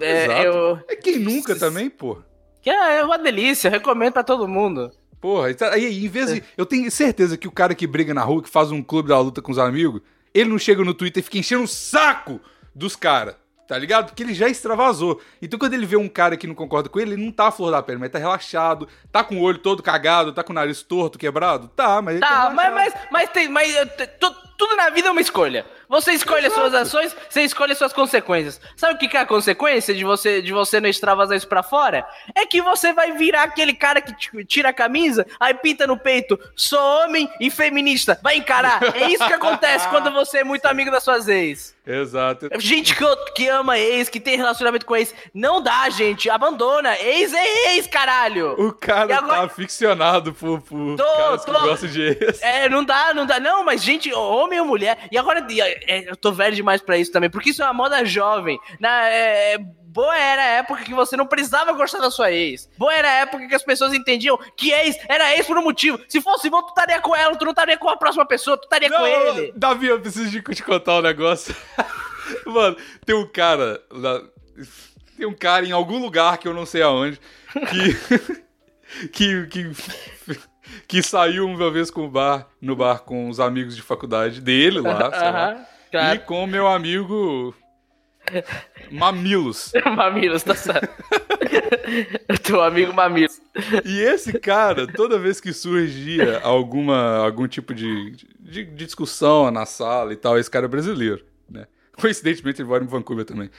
É, 0.00 0.24
Exato. 0.24 0.42
eu- 0.42 0.80
É 0.88 0.96
quem 0.96 1.18
nunca 1.18 1.54
também, 1.54 1.90
pô. 1.90 2.18
que 2.62 2.70
é 2.70 3.04
uma 3.04 3.18
delícia, 3.18 3.70
recomendo 3.70 4.12
pra 4.14 4.24
todo 4.24 4.48
mundo. 4.48 4.90
Porra, 5.20 5.50
e 5.50 5.54
tá- 5.54 5.72
aí 5.74 6.04
em 6.04 6.08
vez 6.08 6.32
de. 6.34 6.42
Eu 6.56 6.64
tenho 6.66 6.90
certeza 6.90 7.36
que 7.36 7.46
o 7.46 7.52
cara 7.52 7.74
que 7.74 7.86
briga 7.86 8.12
na 8.14 8.22
rua, 8.24 8.42
que 8.42 8.48
faz 8.48 8.72
um 8.72 8.82
clube 8.82 9.08
da 9.10 9.18
luta 9.20 9.40
com 9.42 9.52
os 9.52 9.58
amigos, 9.58 10.00
ele 10.34 10.48
não 10.50 10.58
chega 10.58 10.82
no 10.82 10.94
Twitter 10.94 11.20
e 11.20 11.24
fica 11.24 11.38
enchendo 11.38 11.62
o 11.64 11.68
saco 11.68 12.40
dos 12.74 12.96
caras. 12.96 13.36
Tá 13.66 13.78
ligado? 13.78 14.06
Porque 14.06 14.22
ele 14.22 14.34
já 14.34 14.48
extravasou. 14.48 15.20
Então 15.40 15.58
quando 15.58 15.74
ele 15.74 15.86
vê 15.86 15.96
um 15.96 16.08
cara 16.08 16.36
que 16.36 16.46
não 16.46 16.54
concorda 16.54 16.88
com 16.88 17.00
ele, 17.00 17.12
ele 17.12 17.24
não 17.24 17.32
tá 17.32 17.48
a 17.48 17.52
flor 17.52 17.70
da 17.70 17.82
pele, 17.82 17.98
mas 17.98 18.10
tá 18.10 18.18
relaxado, 18.18 18.88
tá 19.10 19.22
com 19.24 19.36
o 19.36 19.42
olho 19.42 19.58
todo 19.58 19.82
cagado, 19.82 20.32
tá 20.32 20.42
com 20.42 20.52
o 20.52 20.54
nariz 20.54 20.82
torto, 20.82 21.18
quebrado. 21.18 21.68
Tá, 21.68 22.02
mas 22.02 22.16
ele 22.16 22.26
Tá, 22.26 22.50
mas, 22.50 22.72
mas, 22.72 22.94
mas, 23.10 23.30
tem, 23.30 23.48
mas 23.48 23.74
tudo 24.62 24.76
na 24.76 24.90
vida 24.90 25.08
é 25.08 25.10
uma 25.10 25.20
escolha. 25.20 25.66
Você 25.88 26.12
escolhe 26.12 26.46
as 26.46 26.52
suas 26.52 26.72
ações, 26.72 27.16
você 27.28 27.42
escolhe 27.42 27.72
as 27.72 27.78
suas 27.78 27.92
consequências. 27.92 28.60
Sabe 28.76 28.94
o 28.94 28.98
que 28.98 29.08
que 29.08 29.16
é 29.16 29.20
a 29.20 29.26
consequência 29.26 29.92
de 29.92 30.04
você, 30.04 30.40
de 30.40 30.52
você 30.52 30.80
não 30.80 30.88
extravasar 30.88 31.36
isso 31.36 31.48
pra 31.48 31.62
fora? 31.62 32.06
É 32.34 32.46
que 32.46 32.62
você 32.62 32.92
vai 32.92 33.12
virar 33.12 33.42
aquele 33.42 33.74
cara 33.74 34.00
que 34.00 34.44
tira 34.44 34.68
a 34.68 34.72
camisa, 34.72 35.26
aí 35.40 35.52
pinta 35.52 35.86
no 35.86 35.98
peito, 35.98 36.38
sou 36.54 36.78
homem 36.78 37.28
e 37.40 37.50
feminista. 37.50 38.18
Vai 38.22 38.36
encarar. 38.36 38.80
É 38.94 39.10
isso 39.10 39.26
que 39.26 39.32
acontece 39.32 39.88
quando 39.88 40.12
você 40.12 40.38
é 40.38 40.44
muito 40.44 40.64
amigo 40.66 40.90
das 40.90 41.02
suas 41.02 41.28
ex. 41.28 41.74
Exato. 41.84 42.48
Gente 42.60 42.94
que, 42.94 43.04
que 43.34 43.48
ama 43.48 43.76
ex, 43.78 44.08
que 44.08 44.20
tem 44.20 44.36
relacionamento 44.36 44.86
com 44.86 44.94
ex, 44.94 45.12
não 45.34 45.60
dá, 45.60 45.90
gente. 45.90 46.30
Abandona. 46.30 46.96
Ex 46.98 47.32
é 47.32 47.74
ex, 47.74 47.86
caralho. 47.88 48.52
O 48.58 48.72
cara 48.72 49.10
E 49.10 49.16
agora- 49.16 49.32
tá 49.38 49.44
aficionado 49.44 50.32
por, 50.32 50.60
por 50.60 50.96
Tô, 50.96 51.04
caras 51.04 51.44
que 51.44 51.52
tô. 51.52 51.60
gostam 51.60 51.90
de 51.90 52.02
ex. 52.02 52.40
É, 52.42 52.68
não 52.68 52.84
dá, 52.84 53.12
não 53.12 53.26
dá. 53.26 53.40
Não, 53.40 53.64
mas 53.64 53.82
gente, 53.82 54.12
homem 54.14 54.60
ou 54.60 54.66
mulher. 54.66 55.08
E 55.10 55.18
agora, 55.18 55.44
é, 55.50 56.08
eu 56.08 56.16
tô 56.16 56.30
velho 56.30 56.54
demais 56.54 56.80
pra 56.80 56.96
isso 56.96 57.10
também, 57.10 57.28
porque 57.28 57.50
isso 57.50 57.62
é 57.62 57.64
uma 57.66 57.74
moda 57.74 58.04
jovem. 58.04 58.58
Na, 58.78 59.08
é, 59.08 59.58
boa 59.92 60.16
era 60.16 60.42
a 60.42 60.46
época 60.46 60.84
que 60.84 60.94
você 60.94 61.16
não 61.16 61.26
precisava 61.26 61.72
gostar 61.72 61.98
da 61.98 62.10
sua 62.10 62.32
ex. 62.32 62.68
Boa 62.78 62.94
era 62.94 63.08
a 63.08 63.14
época 63.20 63.46
que 63.46 63.54
as 63.54 63.62
pessoas 63.62 63.92
entendiam 63.92 64.38
que 64.56 64.70
ex 64.70 64.96
era 65.08 65.36
ex 65.36 65.46
por 65.46 65.58
um 65.58 65.62
motivo. 65.62 66.00
Se 66.08 66.20
fosse 66.20 66.48
bom, 66.48 66.62
tu 66.62 66.68
estaria 66.68 67.00
com 67.00 67.14
ela, 67.14 67.36
tu 67.36 67.44
não 67.44 67.52
estaria 67.52 67.76
com 67.76 67.88
a 67.88 67.96
próxima 67.96 68.26
pessoa, 68.26 68.56
tu 68.56 68.64
estaria 68.64 68.90
com 68.90 69.06
ele. 69.06 69.52
Davi, 69.54 69.86
eu 69.86 70.00
preciso 70.00 70.30
de 70.30 70.40
te 70.40 70.62
contar 70.62 70.98
um 70.98 71.02
negócio. 71.02 71.54
Mano, 72.46 72.76
tem 73.04 73.14
um 73.14 73.26
cara 73.26 73.82
lá. 73.90 74.22
Tem 75.16 75.26
um 75.26 75.34
cara 75.34 75.66
em 75.66 75.72
algum 75.72 75.98
lugar 75.98 76.38
que 76.38 76.48
eu 76.48 76.54
não 76.54 76.64
sei 76.64 76.82
aonde 76.82 77.20
que. 77.52 79.08
que. 79.12 79.46
que, 79.46 79.72
que 80.88 81.02
saiu 81.02 81.46
uma 81.46 81.70
vez 81.70 81.90
com 81.90 82.06
o 82.06 82.10
bar, 82.10 82.48
no 82.60 82.74
bar 82.74 83.00
com 83.00 83.28
os 83.28 83.40
amigos 83.40 83.76
de 83.76 83.82
faculdade 83.82 84.40
dele 84.40 84.80
lá, 84.80 84.94
lá, 84.94 85.06
Aham, 85.06 85.66
claro. 85.90 86.14
e 86.14 86.18
com 86.20 86.44
o 86.44 86.46
meu 86.46 86.66
amigo 86.66 87.54
Mamilos. 88.90 89.72
Mamilos, 89.96 90.42
tá 90.42 90.54
certo. 90.54 90.88
Teu 92.42 92.62
amigo 92.62 92.92
Mamilos. 92.92 93.40
E 93.84 94.00
esse 94.00 94.38
cara, 94.38 94.86
toda 94.86 95.18
vez 95.18 95.40
que 95.40 95.52
surgia 95.52 96.40
alguma, 96.42 97.16
algum 97.18 97.46
tipo 97.46 97.74
de, 97.74 98.12
de, 98.12 98.64
de 98.64 98.64
discussão 98.64 99.50
na 99.50 99.66
sala 99.66 100.12
e 100.12 100.16
tal, 100.16 100.38
esse 100.38 100.50
cara 100.50 100.66
é 100.66 100.68
brasileiro, 100.68 101.24
né? 101.50 101.66
Coincidentemente 102.00 102.60
ele 102.62 102.68
mora 102.68 102.82
em 102.82 102.86
Vancouver 102.86 103.24
também. 103.24 103.50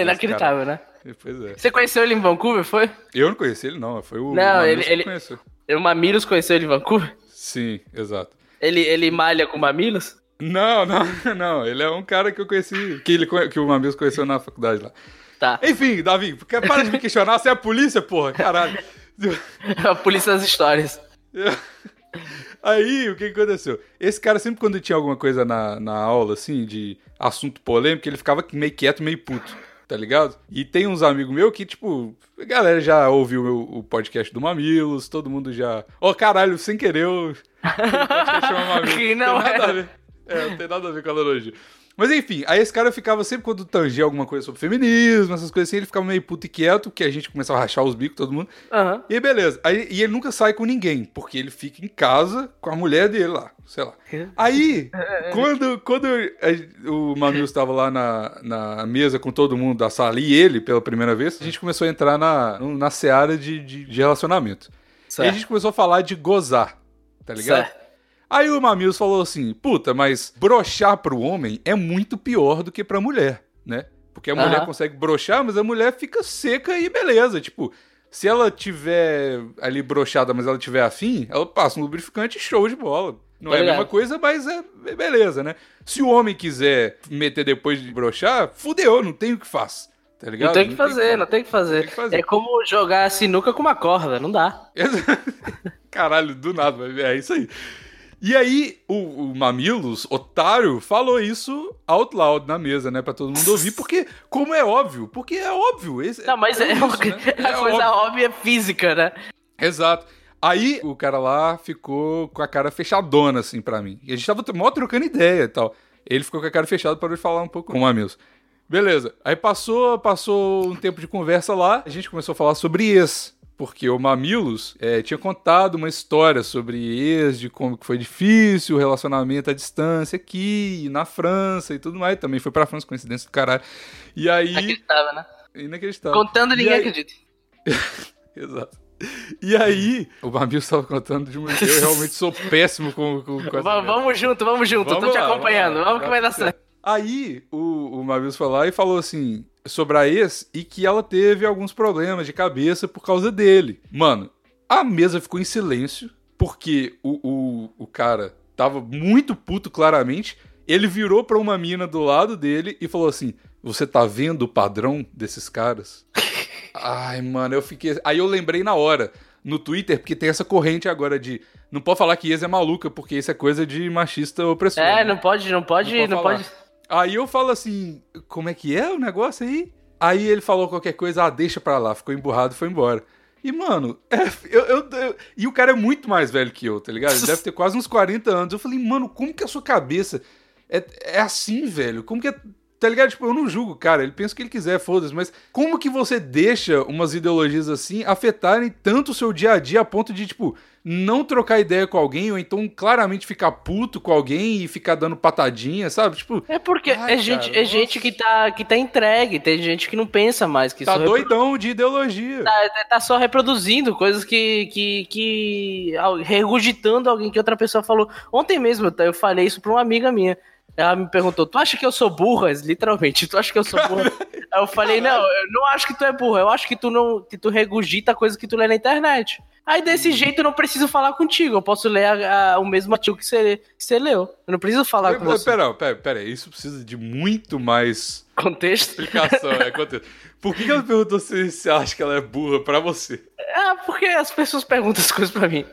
Inacreditável, 0.00 0.64
né? 0.64 0.80
Pois 1.22 1.40
é. 1.42 1.54
Você 1.56 1.70
conheceu 1.70 2.02
ele 2.02 2.14
em 2.14 2.20
Vancouver, 2.20 2.62
foi? 2.62 2.90
Eu 3.14 3.28
não 3.28 3.34
conheci 3.34 3.66
ele, 3.68 3.78
não. 3.78 4.02
Foi 4.02 4.18
o 4.20 4.34
Não, 4.34 4.64
ele- 4.64 4.76
Mamilos 4.76 4.86
que 4.86 4.92
ele- 4.92 5.04
conheceu. 5.04 5.38
O 5.70 5.80
Mamilos 5.80 6.24
conheceu 6.24 6.56
ele 6.56 6.64
em 6.66 6.68
Vancouver? 6.68 7.16
Sim, 7.28 7.80
exato. 7.94 8.36
Ele, 8.60 8.80
ele 8.80 9.10
malha 9.10 9.46
com 9.46 9.56
Mamilos? 9.56 10.19
Não, 10.40 10.84
não, 10.86 11.34
não. 11.36 11.66
Ele 11.66 11.82
é 11.82 11.90
um 11.90 12.02
cara 12.02 12.32
que 12.32 12.40
eu 12.40 12.46
conheci, 12.46 13.00
que, 13.04 13.12
ele, 13.12 13.26
que 13.48 13.58
o 13.60 13.66
Mamilos 13.66 13.94
conheceu 13.94 14.24
na 14.26 14.38
faculdade 14.40 14.82
lá. 14.82 14.90
Tá. 15.38 15.58
Enfim, 15.62 16.02
Davi, 16.02 16.34
porque- 16.34 16.60
para 16.60 16.82
de 16.84 16.90
me 16.90 16.98
questionar, 16.98 17.38
você 17.38 17.48
é 17.48 17.52
a 17.52 17.56
polícia, 17.56 18.02
porra, 18.02 18.32
caralho. 18.32 18.78
A 19.86 19.94
polícia 19.94 20.32
das 20.32 20.42
histórias. 20.42 20.98
Aí, 22.62 23.08
o 23.08 23.16
que 23.16 23.26
aconteceu? 23.26 23.80
Esse 23.98 24.20
cara, 24.20 24.38
sempre 24.38 24.60
quando 24.60 24.80
tinha 24.80 24.96
alguma 24.96 25.16
coisa 25.16 25.44
na, 25.44 25.78
na 25.80 25.94
aula, 25.94 26.34
assim, 26.34 26.64
de 26.64 26.98
assunto 27.18 27.60
polêmico, 27.60 28.08
ele 28.08 28.16
ficava 28.16 28.44
meio 28.52 28.72
quieto, 28.72 29.02
meio 29.02 29.18
puto, 29.18 29.54
tá 29.88 29.96
ligado? 29.96 30.36
E 30.50 30.64
tem 30.64 30.86
uns 30.86 31.02
amigos 31.02 31.34
meus 31.34 31.52
que, 31.52 31.64
tipo, 31.64 32.14
a 32.38 32.44
galera 32.44 32.80
já 32.80 33.08
ouviu 33.08 33.44
o, 33.44 33.78
o 33.78 33.82
podcast 33.82 34.32
do 34.32 34.40
Mamilos, 34.40 35.08
todo 35.08 35.30
mundo 35.30 35.52
já. 35.52 35.84
Ô, 36.00 36.14
caralho, 36.14 36.58
sem 36.58 36.76
querer, 36.76 37.04
eu. 37.04 37.30
o 37.30 37.34
podcast 37.62 38.46
chama 38.46 38.64
Mamilos. 38.74 38.94
Que 38.94 39.14
não 39.14 39.38
nada 39.38 39.80
é. 39.80 39.88
É, 40.30 40.48
não 40.50 40.56
tem 40.56 40.68
nada 40.68 40.88
a 40.88 40.92
ver 40.92 41.02
com 41.02 41.08
a 41.08 41.12
analogia. 41.12 41.52
Mas 41.96 42.10
enfim, 42.12 42.44
aí 42.46 42.60
esse 42.60 42.72
cara 42.72 42.90
ficava 42.90 43.22
sempre 43.24 43.44
quando 43.44 43.62
tangia 43.64 44.04
alguma 44.04 44.24
coisa 44.24 44.46
sobre 44.46 44.58
feminismo, 44.58 45.34
essas 45.34 45.50
coisas 45.50 45.68
assim, 45.68 45.76
ele 45.78 45.84
ficava 45.86 46.06
meio 46.06 46.22
puto 46.22 46.46
e 46.46 46.48
quieto, 46.48 46.84
porque 46.88 47.04
a 47.04 47.10
gente 47.10 47.28
começava 47.28 47.58
a 47.58 47.62
rachar 47.62 47.84
os 47.84 47.94
bicos, 47.94 48.16
todo 48.16 48.32
mundo. 48.32 48.48
Aham. 48.72 49.02
E 49.10 49.20
beleza. 49.20 49.60
Aí, 49.62 49.86
e 49.90 50.02
ele 50.02 50.12
nunca 50.12 50.32
sai 50.32 50.54
com 50.54 50.64
ninguém, 50.64 51.04
porque 51.04 51.36
ele 51.36 51.50
fica 51.50 51.84
em 51.84 51.88
casa 51.88 52.48
com 52.58 52.70
a 52.70 52.76
mulher 52.76 53.08
dele 53.08 53.26
lá, 53.26 53.50
sei 53.66 53.84
lá. 53.84 53.92
Aí, 54.34 54.90
quando, 55.34 55.78
quando 55.80 56.06
a- 56.06 56.88
o 56.90 57.14
Mamilos 57.18 57.50
estava 57.50 57.72
lá 57.72 57.90
na, 57.90 58.40
na 58.42 58.86
mesa 58.86 59.18
com 59.18 59.30
todo 59.30 59.54
mundo 59.56 59.76
da 59.78 59.90
sala 59.90 60.18
e 60.20 60.32
ele 60.32 60.60
pela 60.60 60.80
primeira 60.80 61.14
vez, 61.14 61.38
a 61.38 61.44
gente 61.44 61.60
começou 61.60 61.86
a 61.86 61.90
entrar 61.90 62.16
na, 62.16 62.58
na 62.60 62.88
seara 62.90 63.36
de, 63.36 63.58
de, 63.58 63.84
de 63.84 63.98
relacionamento. 64.00 64.70
Certo. 65.06 65.26
E 65.26 65.28
a 65.28 65.32
gente 65.32 65.46
começou 65.46 65.68
a 65.68 65.72
falar 65.72 66.00
de 66.00 66.14
gozar, 66.14 66.78
tá 67.26 67.34
ligado? 67.34 67.64
Certo. 67.66 67.79
Aí 68.30 68.48
o 68.48 68.60
Mamilos 68.60 68.96
falou 68.96 69.20
assim: 69.20 69.52
puta, 69.52 69.92
mas 69.92 70.32
brochar 70.36 70.96
pro 70.98 71.18
homem 71.18 71.60
é 71.64 71.74
muito 71.74 72.16
pior 72.16 72.62
do 72.62 72.70
que 72.70 72.84
pra 72.84 73.00
mulher, 73.00 73.42
né? 73.66 73.86
Porque 74.14 74.30
a 74.30 74.36
mulher 74.36 74.64
consegue 74.64 74.96
brochar, 74.96 75.42
mas 75.42 75.56
a 75.56 75.64
mulher 75.64 75.96
fica 75.96 76.22
seca 76.22 76.78
e 76.78 76.88
beleza. 76.88 77.40
Tipo, 77.40 77.72
se 78.10 78.28
ela 78.28 78.50
tiver 78.50 79.40
ali 79.60 79.82
brochada, 79.82 80.34
mas 80.34 80.46
ela 80.46 80.58
tiver 80.58 80.82
afim, 80.82 81.26
ela 81.30 81.46
passa 81.46 81.78
um 81.78 81.82
lubrificante 81.82 82.38
show 82.38 82.68
de 82.68 82.76
bola. 82.76 83.16
Não 83.40 83.54
é 83.54 83.60
a 83.60 83.64
mesma 83.64 83.86
coisa, 83.86 84.18
mas 84.18 84.46
é, 84.46 84.62
é 84.86 84.94
beleza, 84.94 85.42
né? 85.42 85.54
Se 85.86 86.02
o 86.02 86.08
homem 86.08 86.34
quiser 86.34 86.98
meter 87.08 87.44
depois 87.44 87.80
de 87.80 87.90
brochar, 87.90 88.50
fudeu, 88.54 89.02
não 89.02 89.12
tem 89.12 89.32
o 89.32 89.38
que 89.38 89.46
faz. 89.46 89.88
Tá 90.18 90.30
ligado? 90.30 90.48
Não 90.48 90.54
tem 90.54 90.66
o 90.66 90.70
que 90.70 90.76
fazer, 90.76 91.16
não 91.16 91.26
tem 91.26 91.40
o 91.40 91.44
que 91.44 91.50
fazer. 91.50 91.86
que 91.88 91.94
fazer. 91.94 92.16
É 92.18 92.22
como 92.22 92.62
jogar 92.66 93.10
sinuca 93.10 93.54
com 93.54 93.62
uma 93.62 93.74
corda, 93.74 94.20
não 94.20 94.30
dá. 94.30 94.68
Caralho, 95.90 96.34
do 96.34 96.52
nada, 96.52 96.84
é 97.02 97.16
isso 97.16 97.32
aí. 97.32 97.48
E 98.22 98.36
aí, 98.36 98.78
o, 98.86 98.94
o, 98.94 99.34
Mamilos, 99.34 100.06
otário, 100.10 100.78
falou 100.78 101.18
isso 101.18 101.74
out 101.86 102.14
loud 102.14 102.46
na 102.46 102.58
mesa, 102.58 102.90
né? 102.90 103.00
Pra 103.00 103.14
todo 103.14 103.28
mundo 103.28 103.50
ouvir, 103.50 103.70
porque, 103.72 104.06
como 104.28 104.52
é 104.52 104.62
óbvio, 104.62 105.08
porque 105.08 105.36
é 105.36 105.50
óbvio. 105.50 106.02
Esse, 106.02 106.26
não, 106.26 106.36
mas 106.36 106.60
é, 106.60 106.70
é, 106.70 106.72
isso, 106.74 106.86
né? 106.86 107.22
é 107.38 107.42
a 107.42 107.56
coisa 107.56 107.90
óbvia 107.90 108.30
física, 108.30 108.94
né? 108.94 109.12
Exato. 109.58 110.06
Aí 110.42 110.80
o 110.82 110.94
cara 110.94 111.18
lá 111.18 111.56
ficou 111.56 112.28
com 112.28 112.42
a 112.42 112.48
cara 112.48 112.70
fechadona, 112.70 113.40
assim, 113.40 113.62
pra 113.62 113.80
mim. 113.80 113.98
E 114.02 114.12
a 114.12 114.16
gente 114.16 114.26
tava 114.26 114.44
mó 114.54 114.70
trocando 114.70 115.06
ideia 115.06 115.44
e 115.44 115.48
tal. 115.48 115.74
Ele 116.04 116.24
ficou 116.24 116.40
com 116.40 116.46
a 116.46 116.50
cara 116.50 116.66
fechada 116.66 116.96
para 116.96 117.14
de 117.14 117.20
falar 117.20 117.42
um 117.42 117.48
pouco 117.48 117.72
com 117.72 117.78
o 117.78 117.82
Mamilos. 117.82 118.18
Beleza. 118.68 119.14
Aí 119.24 119.34
passou, 119.34 119.98
passou 119.98 120.68
um 120.68 120.76
tempo 120.76 121.00
de 121.00 121.08
conversa 121.08 121.54
lá, 121.54 121.82
a 121.84 121.88
gente 121.88 122.08
começou 122.08 122.32
a 122.32 122.36
falar 122.36 122.54
sobre 122.54 122.86
ex 122.86 123.34
porque 123.60 123.90
o 123.90 123.98
Mamilos 123.98 124.74
é, 124.80 125.02
tinha 125.02 125.18
contado 125.18 125.74
uma 125.74 125.86
história 125.86 126.42
sobre 126.42 126.78
ex, 126.98 127.38
de 127.38 127.50
como 127.50 127.76
que 127.76 127.84
foi 127.84 127.98
difícil 127.98 128.76
o 128.76 128.78
relacionamento 128.78 129.50
à 129.50 129.52
distância 129.52 130.16
aqui, 130.16 130.88
na 130.90 131.04
França 131.04 131.74
e 131.74 131.78
tudo 131.78 131.98
mais. 131.98 132.18
Também 132.18 132.40
foi 132.40 132.50
pra 132.50 132.64
França, 132.64 132.86
coincidência 132.86 133.28
do 133.28 133.32
caralho. 133.32 133.60
E 134.16 134.30
aí. 134.30 134.52
Inacreditável, 134.52 135.14
né? 135.14 135.26
Inacreditável. 135.54 136.18
Contando, 136.18 136.56
ninguém 136.56 136.72
aí... 136.72 136.78
acredita. 136.78 137.12
Exato. 138.34 138.78
E 139.42 139.54
aí, 139.54 140.08
o 140.22 140.30
Mamilos 140.30 140.64
estava 140.64 140.82
contando 140.82 141.30
de 141.30 141.36
uma. 141.36 141.50
Eu 141.50 141.80
realmente 141.80 142.14
sou 142.14 142.32
péssimo 142.32 142.94
com. 142.94 143.20
com, 143.20 143.44
com 143.44 143.62
vamos 143.62 144.18
junto, 144.18 144.42
vamos 144.42 144.66
junto, 144.70 144.88
vamos 144.88 145.00
tô 145.00 145.06
lá, 145.08 145.12
te 145.12 145.18
acompanhando, 145.18 145.74
vamos, 145.74 145.84
vamos 145.84 146.02
que 146.04 146.08
vai 146.08 146.22
dar 146.22 146.32
certo. 146.32 146.58
Aí, 146.82 147.44
o, 147.52 148.00
o 148.00 148.04
Mamilos 148.04 148.36
foi 148.36 148.48
lá 148.48 148.66
e 148.66 148.72
falou 148.72 148.96
assim: 148.96 149.44
sobre 149.66 149.96
a 149.96 150.08
ex 150.08 150.48
e 150.52 150.64
que 150.64 150.86
ela 150.86 151.02
teve 151.02 151.44
alguns 151.44 151.72
problemas 151.72 152.26
de 152.26 152.32
cabeça 152.32 152.88
por 152.88 153.02
causa 153.02 153.30
dele. 153.30 153.80
Mano, 153.90 154.30
a 154.68 154.84
mesa 154.84 155.20
ficou 155.20 155.40
em 155.40 155.44
silêncio, 155.44 156.10
porque 156.38 156.94
o, 157.02 157.20
o, 157.28 157.70
o 157.78 157.86
cara 157.86 158.34
tava 158.56 158.80
muito 158.80 159.34
puto 159.34 159.70
claramente. 159.70 160.38
Ele 160.66 160.86
virou 160.86 161.24
pra 161.24 161.38
uma 161.38 161.58
mina 161.58 161.86
do 161.86 162.00
lado 162.00 162.36
dele 162.36 162.76
e 162.80 162.86
falou 162.86 163.08
assim: 163.08 163.34
Você 163.62 163.86
tá 163.86 164.06
vendo 164.06 164.42
o 164.42 164.48
padrão 164.48 165.04
desses 165.12 165.48
caras? 165.48 166.06
Ai, 166.74 167.20
mano, 167.20 167.54
eu 167.54 167.62
fiquei. 167.62 167.98
Aí 168.04 168.18
eu 168.18 168.26
lembrei 168.26 168.62
na 168.62 168.74
hora 168.74 169.12
no 169.42 169.58
Twitter, 169.58 169.98
porque 169.98 170.14
tem 170.14 170.28
essa 170.28 170.44
corrente 170.44 170.88
agora 170.88 171.18
de. 171.18 171.40
Não 171.70 171.80
pode 171.80 171.98
falar 171.98 172.16
que 172.16 172.30
ex 172.30 172.42
é 172.42 172.48
maluca, 172.48 172.90
porque 172.90 173.16
isso 173.16 173.30
é 173.30 173.34
coisa 173.34 173.66
de 173.66 173.88
machista 173.88 174.46
opressor. 174.46 174.82
É, 174.82 175.04
não 175.04 175.16
pode, 175.16 175.50
não 175.50 175.62
pode, 175.62 176.06
não 176.06 176.22
pode. 176.22 176.42
Não 176.42 176.44
pode... 176.44 176.59
Aí 176.90 177.14
eu 177.14 177.26
falo 177.26 177.50
assim, 177.50 178.02
como 178.28 178.48
é 178.48 178.54
que 178.54 178.76
é 178.76 178.90
o 178.90 178.98
negócio 178.98 179.46
aí? 179.46 179.72
Aí 179.98 180.26
ele 180.26 180.40
falou 180.40 180.68
qualquer 180.68 180.94
coisa, 180.94 181.24
ah, 181.24 181.30
deixa 181.30 181.60
pra 181.60 181.78
lá, 181.78 181.94
ficou 181.94 182.12
emburrado 182.12 182.54
e 182.54 182.56
foi 182.56 182.68
embora. 182.68 183.04
E, 183.42 183.52
mano, 183.52 183.98
é, 184.10 184.16
eu, 184.50 184.60
eu, 184.62 184.90
eu, 184.90 185.16
e 185.36 185.46
o 185.46 185.52
cara 185.52 185.72
é 185.72 185.74
muito 185.74 186.08
mais 186.08 186.30
velho 186.30 186.50
que 186.50 186.66
eu, 186.66 186.80
tá 186.80 186.92
ligado? 186.92 187.14
Ele 187.14 187.26
deve 187.26 187.42
ter 187.42 187.52
quase 187.52 187.76
uns 187.76 187.86
40 187.86 188.30
anos. 188.30 188.52
Eu 188.52 188.58
falei, 188.58 188.78
mano, 188.78 189.08
como 189.08 189.32
que 189.32 189.44
a 189.44 189.48
sua 189.48 189.62
cabeça 189.62 190.20
é, 190.68 190.84
é 191.02 191.20
assim, 191.20 191.66
velho? 191.66 192.02
Como 192.02 192.20
que 192.20 192.28
é. 192.28 192.34
Tá 192.78 192.88
ligado? 192.88 193.10
Tipo, 193.10 193.26
eu 193.26 193.34
não 193.34 193.46
julgo, 193.46 193.76
cara. 193.76 194.02
Ele 194.02 194.12
pensa 194.12 194.32
o 194.32 194.36
que 194.36 194.42
ele 194.42 194.48
quiser, 194.48 194.78
foda-se. 194.78 195.14
Mas 195.14 195.30
como 195.52 195.78
que 195.78 195.90
você 195.90 196.18
deixa 196.18 196.82
umas 196.84 197.14
ideologias 197.14 197.68
assim 197.68 198.04
afetarem 198.04 198.74
tanto 198.82 199.10
o 199.10 199.14
seu 199.14 199.34
dia 199.34 199.52
a 199.52 199.58
dia 199.58 199.82
a 199.82 199.84
ponto 199.84 200.14
de, 200.14 200.26
tipo, 200.26 200.56
não 200.84 201.22
trocar 201.22 201.60
ideia 201.60 201.86
com 201.86 201.98
alguém, 201.98 202.32
ou 202.32 202.38
então 202.38 202.66
claramente 202.68 203.26
ficar 203.26 203.52
puto 203.52 204.00
com 204.00 204.12
alguém 204.12 204.62
e 204.62 204.68
ficar 204.68 204.94
dando 204.94 205.16
patadinha, 205.16 205.90
sabe? 205.90 206.16
Tipo. 206.16 206.42
É 206.48 206.58
porque 206.58 206.92
ai, 206.92 207.14
é, 207.14 207.16
gente, 207.18 207.56
é 207.56 207.64
gente 207.64 208.00
que 208.00 208.10
tá, 208.10 208.50
que 208.50 208.64
tá 208.64 208.76
entregue, 208.76 209.38
tem 209.38 209.62
gente 209.62 209.88
que 209.88 209.96
não 209.96 210.06
pensa 210.06 210.48
mais 210.48 210.72
que 210.72 210.84
Tá 210.84 210.96
doidão 210.96 211.58
de 211.58 211.70
ideologia. 211.70 212.42
Tá, 212.44 212.84
tá, 212.88 213.00
só 213.00 213.18
reproduzindo 213.18 213.94
coisas 213.94 214.24
que. 214.24 214.66
que, 214.66 215.06
que 215.06 215.94
regurgitando 216.22 217.10
alguém 217.10 217.30
que 217.30 217.38
outra 217.38 217.56
pessoa 217.56 217.84
falou. 217.84 218.08
Ontem 218.32 218.58
mesmo 218.58 218.92
eu 218.98 219.12
falei 219.12 219.46
isso 219.46 219.60
pra 219.60 219.72
uma 219.72 219.80
amiga 219.80 220.10
minha. 220.10 220.36
Ela 220.76 220.96
me 220.96 221.08
perguntou: 221.08 221.46
Tu 221.46 221.58
acha 221.58 221.76
que 221.76 221.84
eu 221.84 221.92
sou 221.92 222.10
burra? 222.10 222.52
Literalmente, 222.52 223.26
tu 223.26 223.38
acha 223.38 223.52
que 223.52 223.58
eu 223.58 223.64
sou 223.64 223.80
burra? 223.88 224.12
Aí 224.52 224.60
eu 224.62 224.66
falei: 224.66 225.00
Não, 225.00 225.20
eu 225.20 225.50
não 225.50 225.66
acho 225.66 225.86
que 225.86 225.96
tu 225.96 226.04
é 226.04 226.12
burra. 226.12 226.40
Eu 226.40 226.48
acho 226.48 226.66
que 226.66 226.76
tu 226.76 226.90
não 226.90 227.20
que 227.22 227.38
tu 227.38 227.48
regurgita 227.48 228.14
coisa 228.14 228.38
que 228.38 228.46
tu 228.46 228.56
lê 228.56 228.66
na 228.66 228.74
internet. 228.74 229.42
Aí 229.64 229.82
desse 229.82 230.08
uhum. 230.08 230.16
jeito 230.16 230.38
eu 230.40 230.44
não 230.44 230.52
preciso 230.52 230.88
falar 230.88 231.12
contigo. 231.12 231.56
Eu 231.56 231.62
posso 231.62 231.88
ler 231.88 232.04
a, 232.04 232.54
a, 232.54 232.58
o 232.58 232.64
mesmo 232.64 232.92
artigo 232.92 233.16
que 233.16 233.24
você, 233.24 233.58
que 233.78 233.84
você 233.84 233.98
leu. 233.98 234.22
Eu 234.46 234.52
não 234.52 234.58
preciso 234.58 234.84
falar 234.84 235.14
com 235.14 235.24
você. 235.24 235.44
Pera, 235.44 235.72
pera, 235.74 235.96
pera, 235.96 236.22
isso 236.22 236.50
precisa 236.50 236.84
de 236.84 236.96
muito 236.96 237.60
mais 237.60 238.26
contexto. 238.34 239.00
Explicação, 239.00 239.52
é 239.52 239.70
contexto. 239.72 240.08
Por 240.40 240.54
que, 240.54 240.64
que 240.64 240.70
ela 240.70 240.82
perguntou 240.82 241.20
se 241.20 241.50
você 241.50 241.70
acha 241.70 241.94
que 241.94 242.02
ela 242.02 242.16
é 242.16 242.20
burra 242.20 242.64
pra 242.64 242.80
você? 242.80 243.22
Ah, 243.54 243.76
porque 243.86 244.06
as 244.06 244.30
pessoas 244.30 244.64
perguntam 244.64 245.04
as 245.04 245.12
coisas 245.12 245.32
pra 245.32 245.48
mim. 245.48 245.64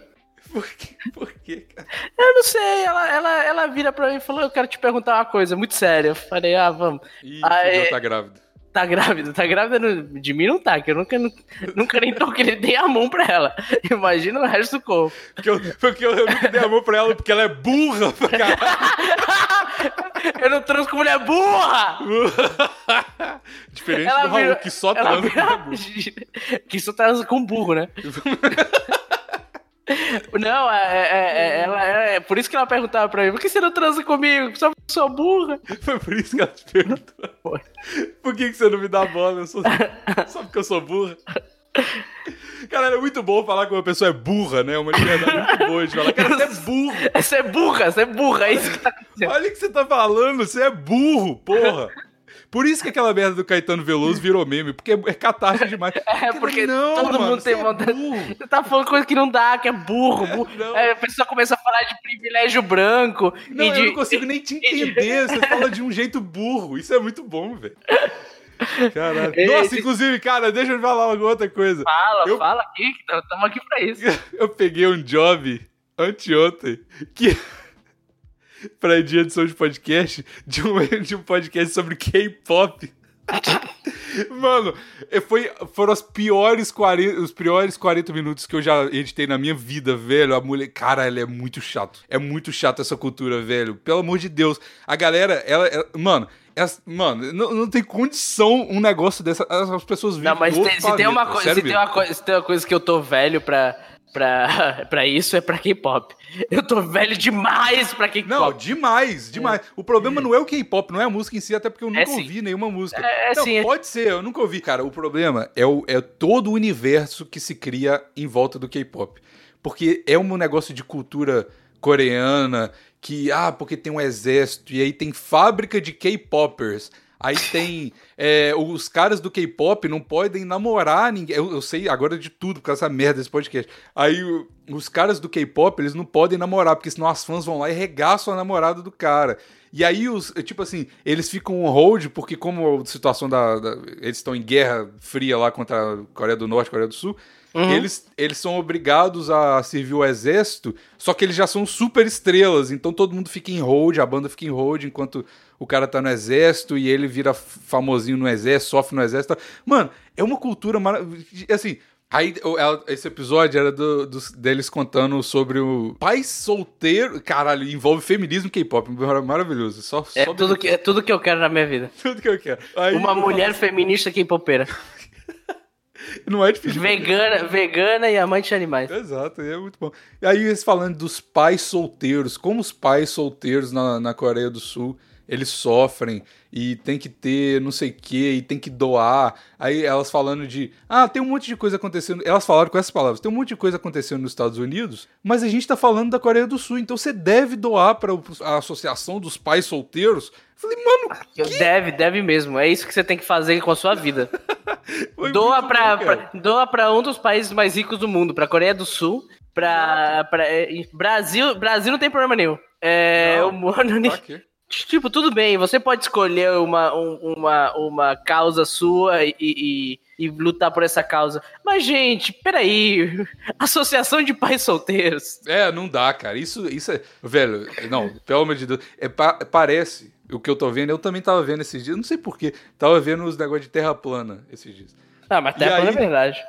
Por 0.52 0.68
quê? 0.68 0.96
Por 1.14 1.34
quê, 1.44 1.66
cara? 1.76 1.88
Eu 2.18 2.34
não 2.34 2.44
sei, 2.44 2.84
ela, 2.86 3.10
ela, 3.10 3.44
ela 3.44 3.68
vira 3.68 3.92
pra 3.92 4.10
mim 4.10 4.18
e 4.18 4.22
falou: 4.22 4.42
Eu 4.42 4.50
quero 4.50 4.68
te 4.68 4.78
perguntar 4.78 5.16
uma 5.16 5.26
coisa 5.26 5.56
muito 5.56 5.74
séria. 5.74 6.10
Eu 6.10 6.16
falei: 6.16 6.56
Ah, 6.56 6.72
vamos. 6.72 7.02
Ih, 7.24 7.42
Aí, 7.44 7.90
tá 7.90 8.00
grávida. 8.00 8.48
Tá 8.78 8.86
grávida, 8.86 9.34
tá 9.34 9.48
grávida 9.48 10.04
de 10.04 10.34
mim 10.36 10.46
não 10.46 10.60
tá, 10.60 10.80
que 10.80 10.92
eu 10.92 10.96
nunca, 10.96 11.18
nunca 11.76 12.00
nem 12.00 12.14
toquei, 12.14 12.56
dei 12.56 12.76
a 12.76 12.88
mão 12.88 13.10
pra 13.10 13.26
ela. 13.26 13.56
Imagina 13.90 14.40
o 14.40 14.46
resto 14.46 14.78
do 14.78 14.84
corpo. 14.84 15.18
Porque 15.34 15.50
eu, 15.50 15.60
porque 15.80 16.06
eu, 16.06 16.14
eu 16.14 16.28
nunca 16.28 16.48
dei 16.48 16.62
a 16.62 16.68
mão 16.68 16.84
pra 16.84 16.98
ela 16.98 17.16
porque 17.16 17.32
ela 17.32 17.42
é 17.42 17.48
burra 17.48 18.14
pra 18.14 18.30
caralho. 18.30 18.58
eu 20.44 20.50
não 20.52 20.62
transo 20.62 20.90
com 20.90 20.98
mulher 20.98 21.18
burra! 21.20 22.00
Diferente 23.74 24.10
ela 24.10 24.28
do 24.28 24.36
Raul, 24.36 24.56
que 24.58 24.70
só 24.70 24.94
transa 24.94 25.22
com 25.22 25.30
burro. 25.32 25.78
Que 26.70 26.80
só 26.80 26.94
transa 26.94 27.26
com 27.26 27.46
burro, 27.46 27.74
né? 27.74 27.90
Não, 30.40 30.72
é, 30.72 31.08
é, 31.08 31.38
é, 31.38 31.62
ela, 31.62 31.84
é, 31.84 32.20
por 32.20 32.38
isso 32.38 32.50
que 32.50 32.56
ela 32.56 32.68
perguntava 32.68 33.10
pra 33.10 33.24
mim, 33.24 33.32
por 33.32 33.40
que 33.40 33.50
você 33.50 33.62
não 33.62 33.72
transa 33.72 34.04
comigo? 34.04 34.56
Só 34.58 34.70
porque 34.70 34.82
eu 34.90 34.94
sou 34.94 35.10
burra. 35.10 35.60
Foi 35.82 36.00
por 36.00 36.14
isso 36.14 36.36
que 36.36 36.42
ela 36.42 36.52
te 36.52 36.66
perguntou. 36.66 37.30
Foi. 37.42 37.62
Por 38.22 38.36
que, 38.36 38.50
que 38.50 38.54
você 38.56 38.70
não 38.70 38.80
me 38.80 38.88
dá 38.88 39.06
bola? 39.06 39.42
Eu 39.42 39.48
sou... 39.48 39.64
Só 40.28 40.44
porque 40.44 40.60
eu 40.60 40.64
sou 40.64 40.82
burra. 40.82 41.18
Cara, 42.70 42.96
é 42.96 42.98
muito 42.98 43.22
bom 43.24 43.46
falar 43.46 43.68
que 43.68 43.74
uma 43.74 43.84
pessoa 43.84 44.10
é 44.10 44.14
burra, 44.14 44.64
né? 44.64 44.78
Uma 44.78 44.92
liberdade 44.92 45.48
muito 45.48 45.68
boa 45.68 45.88
de 45.88 45.96
falar. 45.96 46.14
Cara, 46.14 46.36
você 46.36 46.44
é 46.44 46.48
burro. 46.48 46.96
Você 47.14 47.36
é 47.36 47.44
burra, 47.44 47.92
você 47.92 48.02
é 48.02 48.06
burra, 48.06 48.48
é 48.48 48.54
isso 48.54 48.72
que 48.72 48.80
tá 48.80 48.90
acontecendo. 48.90 49.32
Olha 49.32 49.48
o 49.48 49.52
que 49.52 49.56
você 49.58 49.70
tá 49.70 49.86
falando, 49.86 50.38
você 50.46 50.64
é 50.64 50.70
burro, 50.70 51.38
porra. 51.38 51.90
Por 52.50 52.66
isso 52.66 52.82
que 52.82 52.90
aquela 52.90 53.14
merda 53.14 53.36
do 53.36 53.46
Caetano 53.46 53.84
Veloso 53.84 54.22
virou 54.22 54.46
meme, 54.46 54.74
porque 54.74 54.92
é 54.92 55.14
catástrofe 55.14 55.68
demais. 55.72 55.94
É, 55.96 56.32
porque 56.34 56.66
não, 56.66 56.96
todo 56.96 57.20
mano, 57.20 57.32
mundo 57.32 57.44
tem 57.44 57.54
é 57.54 57.58
vontade. 57.58 57.92
É 57.92 58.34
você 58.36 58.48
tá 58.48 58.64
falando 58.64 58.88
coisa 58.88 59.06
que 59.06 59.16
não 59.16 59.30
dá, 59.30 59.58
que 59.58 59.68
é 59.68 59.72
burro. 59.72 60.26
burro. 60.28 60.76
É, 60.76 60.92
a 60.92 60.96
pessoa 60.96 61.26
começa 61.26 61.56
a 61.56 61.58
falar 61.58 61.82
de 61.84 62.02
privilégio 62.02 62.62
branco. 62.62 63.34
Não, 63.50 63.66
eu 63.66 63.74
de... 63.74 63.86
não 63.88 63.94
consigo 63.94 64.26
nem 64.26 64.40
te 64.40 64.56
entender. 64.56 65.28
Você 65.28 65.40
fala 65.48 65.70
de 65.70 65.82
um 65.82 65.92
jeito 65.92 66.22
burro. 66.22 66.78
Isso 66.78 66.94
é 66.94 67.00
muito 67.00 67.24
bom, 67.24 67.56
velho. 67.56 67.76
Caralho. 68.94 69.34
Esse... 69.36 69.46
Nossa, 69.46 69.80
inclusive, 69.80 70.20
cara, 70.20 70.52
deixa 70.52 70.72
eu 70.72 70.82
falar 70.82 71.14
uma 71.14 71.26
outra 71.26 71.50
coisa. 71.50 71.84
Fala, 71.84 72.28
eu... 72.28 72.38
fala 72.38 72.62
aqui, 72.62 72.92
estamos 73.02 73.46
aqui 73.46 73.60
pra 73.68 73.82
isso. 73.82 74.02
Eu 74.34 74.50
peguei 74.50 74.88
um 74.88 75.02
job 75.02 75.62
anteontem 75.98 76.80
que 77.14 77.38
pra 78.80 79.02
de 79.02 79.20
edição 79.20 79.46
de 79.46 79.54
podcast 79.54 80.26
de 80.46 80.62
um, 80.68 80.80
de 81.02 81.16
um 81.16 81.22
podcast 81.22 81.74
sobre 81.74 81.96
K-pop. 81.96 82.92
Mano, 84.32 84.74
foi, 85.28 85.52
foram 85.74 85.94
os 85.94 86.02
piores, 86.02 86.72
40, 86.72 87.20
os 87.20 87.32
piores 87.32 87.78
40 87.78 88.14
minutos 88.14 88.46
que 88.46 88.56
eu 88.56 88.62
já 88.62 88.86
editei 88.86 89.28
na 89.28 89.38
minha 89.38 89.54
vida, 89.54 89.96
velho. 89.96 90.34
A 90.34 90.42
mulher. 90.42 90.68
Cara, 90.68 91.06
ela 91.06 91.20
é 91.20 91.26
muito 91.26 91.62
chato. 91.62 92.00
É 92.10 92.18
muito 92.18 92.52
chato 92.52 92.82
essa 92.82 92.96
cultura, 92.96 93.42
velho. 93.42 93.76
Pelo 93.76 94.00
amor 94.00 94.18
de 94.18 94.30
Deus. 94.30 94.60
A 94.86 94.96
galera, 94.96 95.36
ela. 95.46 95.68
ela 95.68 95.86
mano, 95.96 96.28
essa, 96.56 96.82
mano, 96.86 97.32
não, 97.34 97.54
não 97.54 97.70
tem 97.70 97.84
condição 97.84 98.68
um 98.70 98.80
negócio 98.80 99.24
dessa. 99.24 99.46
As 99.50 99.84
pessoas 99.84 100.16
vivem. 100.16 100.32
Não, 100.32 100.40
mas 100.40 100.58
tem, 100.58 100.82
se, 100.82 100.96
tem 100.96 101.08
uma 101.08 101.28
coisa, 101.28 101.54
se, 101.54 101.62
tem 101.62 101.76
uma 101.76 102.06
se 102.06 102.24
tem 102.24 102.36
uma 102.36 102.42
coisa 102.42 102.66
que 102.68 102.74
eu 102.74 102.80
tô 102.80 103.00
velho 103.00 103.40
pra 103.40 103.78
pra, 104.18 104.88
pra 104.90 105.06
isso 105.06 105.36
é 105.38 105.42
pra 105.42 105.60
K-pop. 105.60 106.16
Eu 106.50 106.64
tô 106.66 106.82
velho 106.82 107.16
demais 107.16 107.94
pra 107.94 108.10
K-pop. 108.10 108.30
Não, 108.30 108.52
demais, 108.52 109.32
demais. 109.32 109.62
O 109.76 109.84
problema 109.84 110.20
não 110.20 110.34
é 110.34 110.40
o 110.40 110.46
K-pop, 110.46 110.92
não 110.92 111.00
é 111.00 111.04
a 111.04 111.10
música 111.10 111.38
em 111.38 111.40
si, 111.40 111.54
até 111.54 111.70
porque 111.70 111.84
eu 111.84 111.90
nunca 111.90 112.02
É 112.02 112.06
sim. 112.06 112.22
ouvi 112.22 112.42
nenhuma 112.42 112.70
música. 112.72 113.00
É, 113.06 113.32
é 113.32 113.36
não, 113.36 113.44
sim, 113.44 113.58
é- 113.58 113.62
pode 113.62 113.86
ser, 113.86 114.08
eu 114.08 114.22
nunca 114.24 114.42
ouvi. 114.42 114.60
Cara, 114.60 114.84
o 114.84 114.90
problema 114.90 115.50
é, 115.56 115.66
o, 115.66 115.84
é 115.88 116.02
todo 116.02 116.50
o 116.50 116.54
universo 116.54 117.26
que 117.26 117.40
se 117.40 117.54
cria 117.54 118.04
em 118.16 118.26
volta 118.26 118.58
do 118.58 118.68
K-pop. 118.68 119.22
Porque 119.62 120.04
é 120.08 120.18
um 120.18 120.36
negócio 120.38 120.74
de 120.74 120.84
cultura 120.84 121.48
coreana, 121.80 122.72
que, 123.00 123.32
ah, 123.32 123.52
porque 123.52 123.78
tem 123.78 123.94
um 123.94 124.02
exército, 124.02 124.74
e 124.74 124.82
aí 124.82 124.92
tem 124.92 125.14
fábrica 125.14 125.80
de 125.80 125.92
K-popers. 125.92 126.92
Aí 127.20 127.36
tem. 127.52 127.92
é, 128.18 128.54
os 128.56 128.88
caras 128.88 129.20
do 129.20 129.32
K-pop 129.32 129.88
não 129.88 130.00
podem 130.00 130.46
namorar 130.46 131.12
ninguém. 131.12 131.36
Eu, 131.36 131.52
eu 131.52 131.62
sei 131.62 131.90
agora 131.90 132.18
de 132.18 132.30
tudo 132.30 132.60
por 132.60 132.68
causa 132.68 132.82
dessa 132.82 132.94
merda 132.94 133.16
desse 133.20 133.30
podcast. 133.30 133.72
Aí 133.96 134.24
o- 134.24 134.48
os 134.70 134.88
caras 134.90 135.20
do 135.20 135.30
K-pop, 135.30 135.82
eles 135.82 135.94
não 135.94 136.04
podem 136.06 136.38
namorar, 136.38 136.76
porque 136.76 136.92
senão 136.92 137.08
as 137.08 137.24
fãs 137.24 137.46
vão 137.46 137.60
lá 137.60 137.70
e 137.70 137.74
regaçam 137.74 138.34
a 138.34 138.38
namorada 138.38 138.82
do 138.82 138.92
cara. 138.92 139.38
E 139.74 139.84
aí, 139.84 140.08
os, 140.10 140.32
tipo 140.44 140.62
assim, 140.64 140.88
eles 141.06 141.30
ficam 141.30 141.64
on 141.64 141.70
hold, 141.72 142.08
porque 142.08 142.36
como 142.38 142.82
a 142.82 142.86
situação 142.86 143.28
da. 143.30 143.60
da- 143.60 143.78
eles 144.02 144.18
estão 144.18 144.36
em 144.36 144.42
guerra 144.42 144.90
fria 145.00 145.38
lá 145.38 145.52
contra 145.52 145.94
a 145.94 145.98
Coreia 146.14 146.38
do 146.38 146.48
Norte 146.48 146.68
e 146.68 146.72
Coreia 146.72 146.88
do 146.88 146.94
Sul. 146.94 147.16
Eles, 147.72 148.06
eles 148.16 148.38
são 148.38 148.60
obrigados 148.60 149.32
a 149.32 149.64
servir 149.64 149.94
o 149.96 150.06
exército, 150.06 150.76
só 150.98 151.12
que 151.12 151.26
eles 151.26 151.36
já 151.36 151.48
são 151.48 151.66
super 151.66 152.06
estrelas, 152.06 152.70
então 152.70 152.94
todo 152.94 153.16
mundo 153.16 153.30
fica 153.30 153.50
em 153.50 153.60
hold, 153.60 153.98
a 153.98 154.06
banda 154.06 154.30
fica 154.30 154.46
em 154.46 154.50
hold 154.52 154.84
enquanto 154.84 155.26
o 155.60 155.66
cara 155.68 155.88
tá 155.88 156.02
no 156.02 156.10
exército 156.10 156.78
e 156.78 156.88
ele 156.90 157.08
vira 157.08 157.34
famosinho 157.34 158.18
no 158.18 158.28
exército, 158.28 158.70
sofre 158.72 158.96
no 158.96 159.02
exército. 159.04 159.36
Mano, 159.66 159.90
é 160.16 160.24
uma 160.24 160.38
cultura 160.38 160.80
maravilhosa. 160.80 161.26
Assim, 161.50 161.78
aí 162.10 162.36
ela- 162.44 162.84
esse 162.88 163.08
episódio 163.08 163.60
era 163.60 163.72
do- 163.72 164.06
dos- 164.06 164.32
deles 164.32 164.70
contando 164.70 165.22
sobre 165.24 165.60
o 165.60 165.96
pai 166.00 166.24
solteiro. 166.24 167.20
Caralho, 167.22 167.64
envolve 167.68 168.02
feminismo 168.04 168.48
e 168.48 168.52
K-pop, 168.52 168.90
mar- 168.92 169.22
maravilhoso. 169.24 169.82
Só, 169.82 170.06
É 170.16 170.26
só 170.26 170.34
tudo, 170.34 170.56
que, 170.58 170.68
é 170.68 170.78
tudo 170.78 171.02
que 171.02 171.12
eu 171.12 171.20
quero 171.20 171.40
na 171.40 171.50
minha 171.50 171.66
vida. 171.66 171.92
tudo 172.02 172.22
que 172.22 172.30
eu 172.30 172.40
quero. 172.40 172.60
Aí- 172.76 172.96
Uma 172.96 173.16
mulher 173.16 173.54
feminista 173.54 174.12
K-popeira. 174.12 174.68
Não 176.30 176.46
é 176.46 176.52
difícil. 176.52 176.80
Vegana, 176.82 177.46
vegana 177.48 178.10
e 178.10 178.18
amante 178.18 178.50
de 178.50 178.56
animais. 178.56 178.90
Exato, 178.90 179.42
é 179.42 179.58
muito 179.58 179.78
bom. 179.80 179.92
E 180.22 180.26
aí 180.28 180.44
eles 180.44 180.64
falando 180.64 180.96
dos 180.96 181.20
pais 181.20 181.62
solteiros, 181.62 182.38
como 182.38 182.62
os 182.62 182.72
pais 182.72 183.10
solteiros 183.10 183.72
na, 183.72 184.00
na 184.00 184.14
Coreia 184.14 184.50
do 184.50 184.60
Sul, 184.60 184.98
eles 185.28 185.50
sofrem 185.50 186.24
e 186.52 186.76
tem 186.78 186.98
que 186.98 187.10
ter 187.10 187.60
não 187.62 187.72
sei 187.72 187.90
o 187.90 187.94
que, 187.94 188.32
e 188.34 188.42
tem 188.42 188.58
que 188.58 188.70
doar. 188.70 189.36
Aí 189.60 189.84
elas 189.84 190.10
falando 190.10 190.48
de, 190.48 190.72
ah, 190.88 191.08
tem 191.08 191.22
um 191.22 191.26
monte 191.26 191.48
de 191.48 191.56
coisa 191.58 191.76
acontecendo. 191.76 192.24
Elas 192.26 192.46
falaram 192.46 192.70
com 192.70 192.78
essas 192.78 192.92
palavras, 192.92 193.20
tem 193.20 193.32
um 193.32 193.36
monte 193.36 193.50
de 193.50 193.56
coisa 193.56 193.78
acontecendo 193.78 194.22
nos 194.22 194.32
Estados 194.32 194.58
Unidos, 194.58 195.08
mas 195.24 195.44
a 195.44 195.48
gente 195.48 195.68
tá 195.68 195.76
falando 195.76 196.12
da 196.12 196.20
Coreia 196.20 196.48
do 196.48 196.58
Sul, 196.58 196.78
então 196.80 196.96
você 196.98 197.12
deve 197.12 197.56
doar 197.56 197.96
para 197.96 198.14
a 198.42 198.58
Associação 198.58 199.20
dos 199.20 199.38
Pais 199.38 199.66
Solteiros. 199.66 200.32
Eu 200.32 200.70
falei, 200.70 200.78
mano, 200.84 201.22
Deve, 201.60 201.92
deve 201.92 202.22
mesmo. 202.24 202.58
É 202.58 202.68
isso 202.68 202.88
que 202.88 202.94
você 202.94 203.04
tem 203.04 203.18
que 203.18 203.26
fazer 203.26 203.62
com 203.62 203.70
a 203.70 203.76
sua 203.76 203.94
vida. 203.94 204.30
doa, 205.32 205.62
pra- 205.68 206.30
doa 206.34 206.66
pra 206.66 206.92
um 206.92 207.02
dos 207.02 207.18
países 207.18 207.52
mais 207.52 207.76
ricos 207.76 208.00
do 208.00 208.08
mundo, 208.08 208.34
pra 208.34 208.48
Coreia 208.48 208.74
do 208.74 208.86
Sul. 208.86 209.24
Pra, 209.54 210.24
pra, 210.26 210.46
é, 210.48 210.70
Brasil, 210.94 211.56
Brasil 211.56 211.92
não 211.92 211.98
tem 212.00 212.10
problema 212.12 212.36
nenhum. 212.36 212.58
É, 212.82 213.38
Não, 213.40 213.50
o 213.68 213.74
Tá 213.74 214.16
aqui. 214.16 214.42
Tipo, 214.70 215.10
tudo 215.10 215.32
bem, 215.34 215.58
você 215.58 215.80
pode 215.80 216.04
escolher 216.04 216.52
uma, 216.58 216.94
um- 216.94 217.34
uma, 217.38 217.74
uma 217.78 218.16
causa 218.18 218.66
sua 218.66 219.24
e, 219.24 219.34
e, 219.40 220.00
e 220.20 220.30
lutar 220.30 220.72
por 220.72 220.84
essa 220.84 221.02
causa. 221.02 221.42
Mas, 221.64 221.86
gente, 221.86 222.34
peraí. 222.34 223.10
Associação 223.58 224.22
de 224.22 224.34
pais 224.34 224.62
solteiros. 224.62 225.40
É, 225.48 225.72
não 225.72 225.88
dá, 225.88 226.14
cara. 226.14 226.38
Isso, 226.38 226.68
isso 226.68 226.92
é. 226.92 227.02
Velho, 227.24 227.66
não, 227.90 228.10
pelo 228.26 228.42
amor 228.42 228.56
de 228.56 228.66
Deus. 228.66 228.80
É, 229.00 229.08
pa- 229.08 229.40
parece 229.50 230.14
o 230.32 230.38
que 230.40 230.50
eu 230.50 230.56
tô 230.56 230.70
vendo. 230.70 230.90
Eu 230.90 230.98
também 231.00 231.22
tava 231.22 231.42
vendo 231.44 231.62
esses 231.62 231.84
dias. 231.86 231.96
Não 231.96 232.04
sei 232.04 232.18
porquê. 232.18 232.54
Tava 232.78 233.00
vendo 233.00 233.24
os 233.24 233.38
negócios 233.38 233.66
de 233.68 233.70
terra 233.72 233.96
plana 233.96 234.46
esses 234.52 234.76
dias. 234.76 234.94
Ah, 235.30 235.40
mas 235.40 235.56
E 235.56 235.64
até 235.64 235.74
é 235.74 235.88
aí- 235.88 235.92
verdade. 235.96 236.44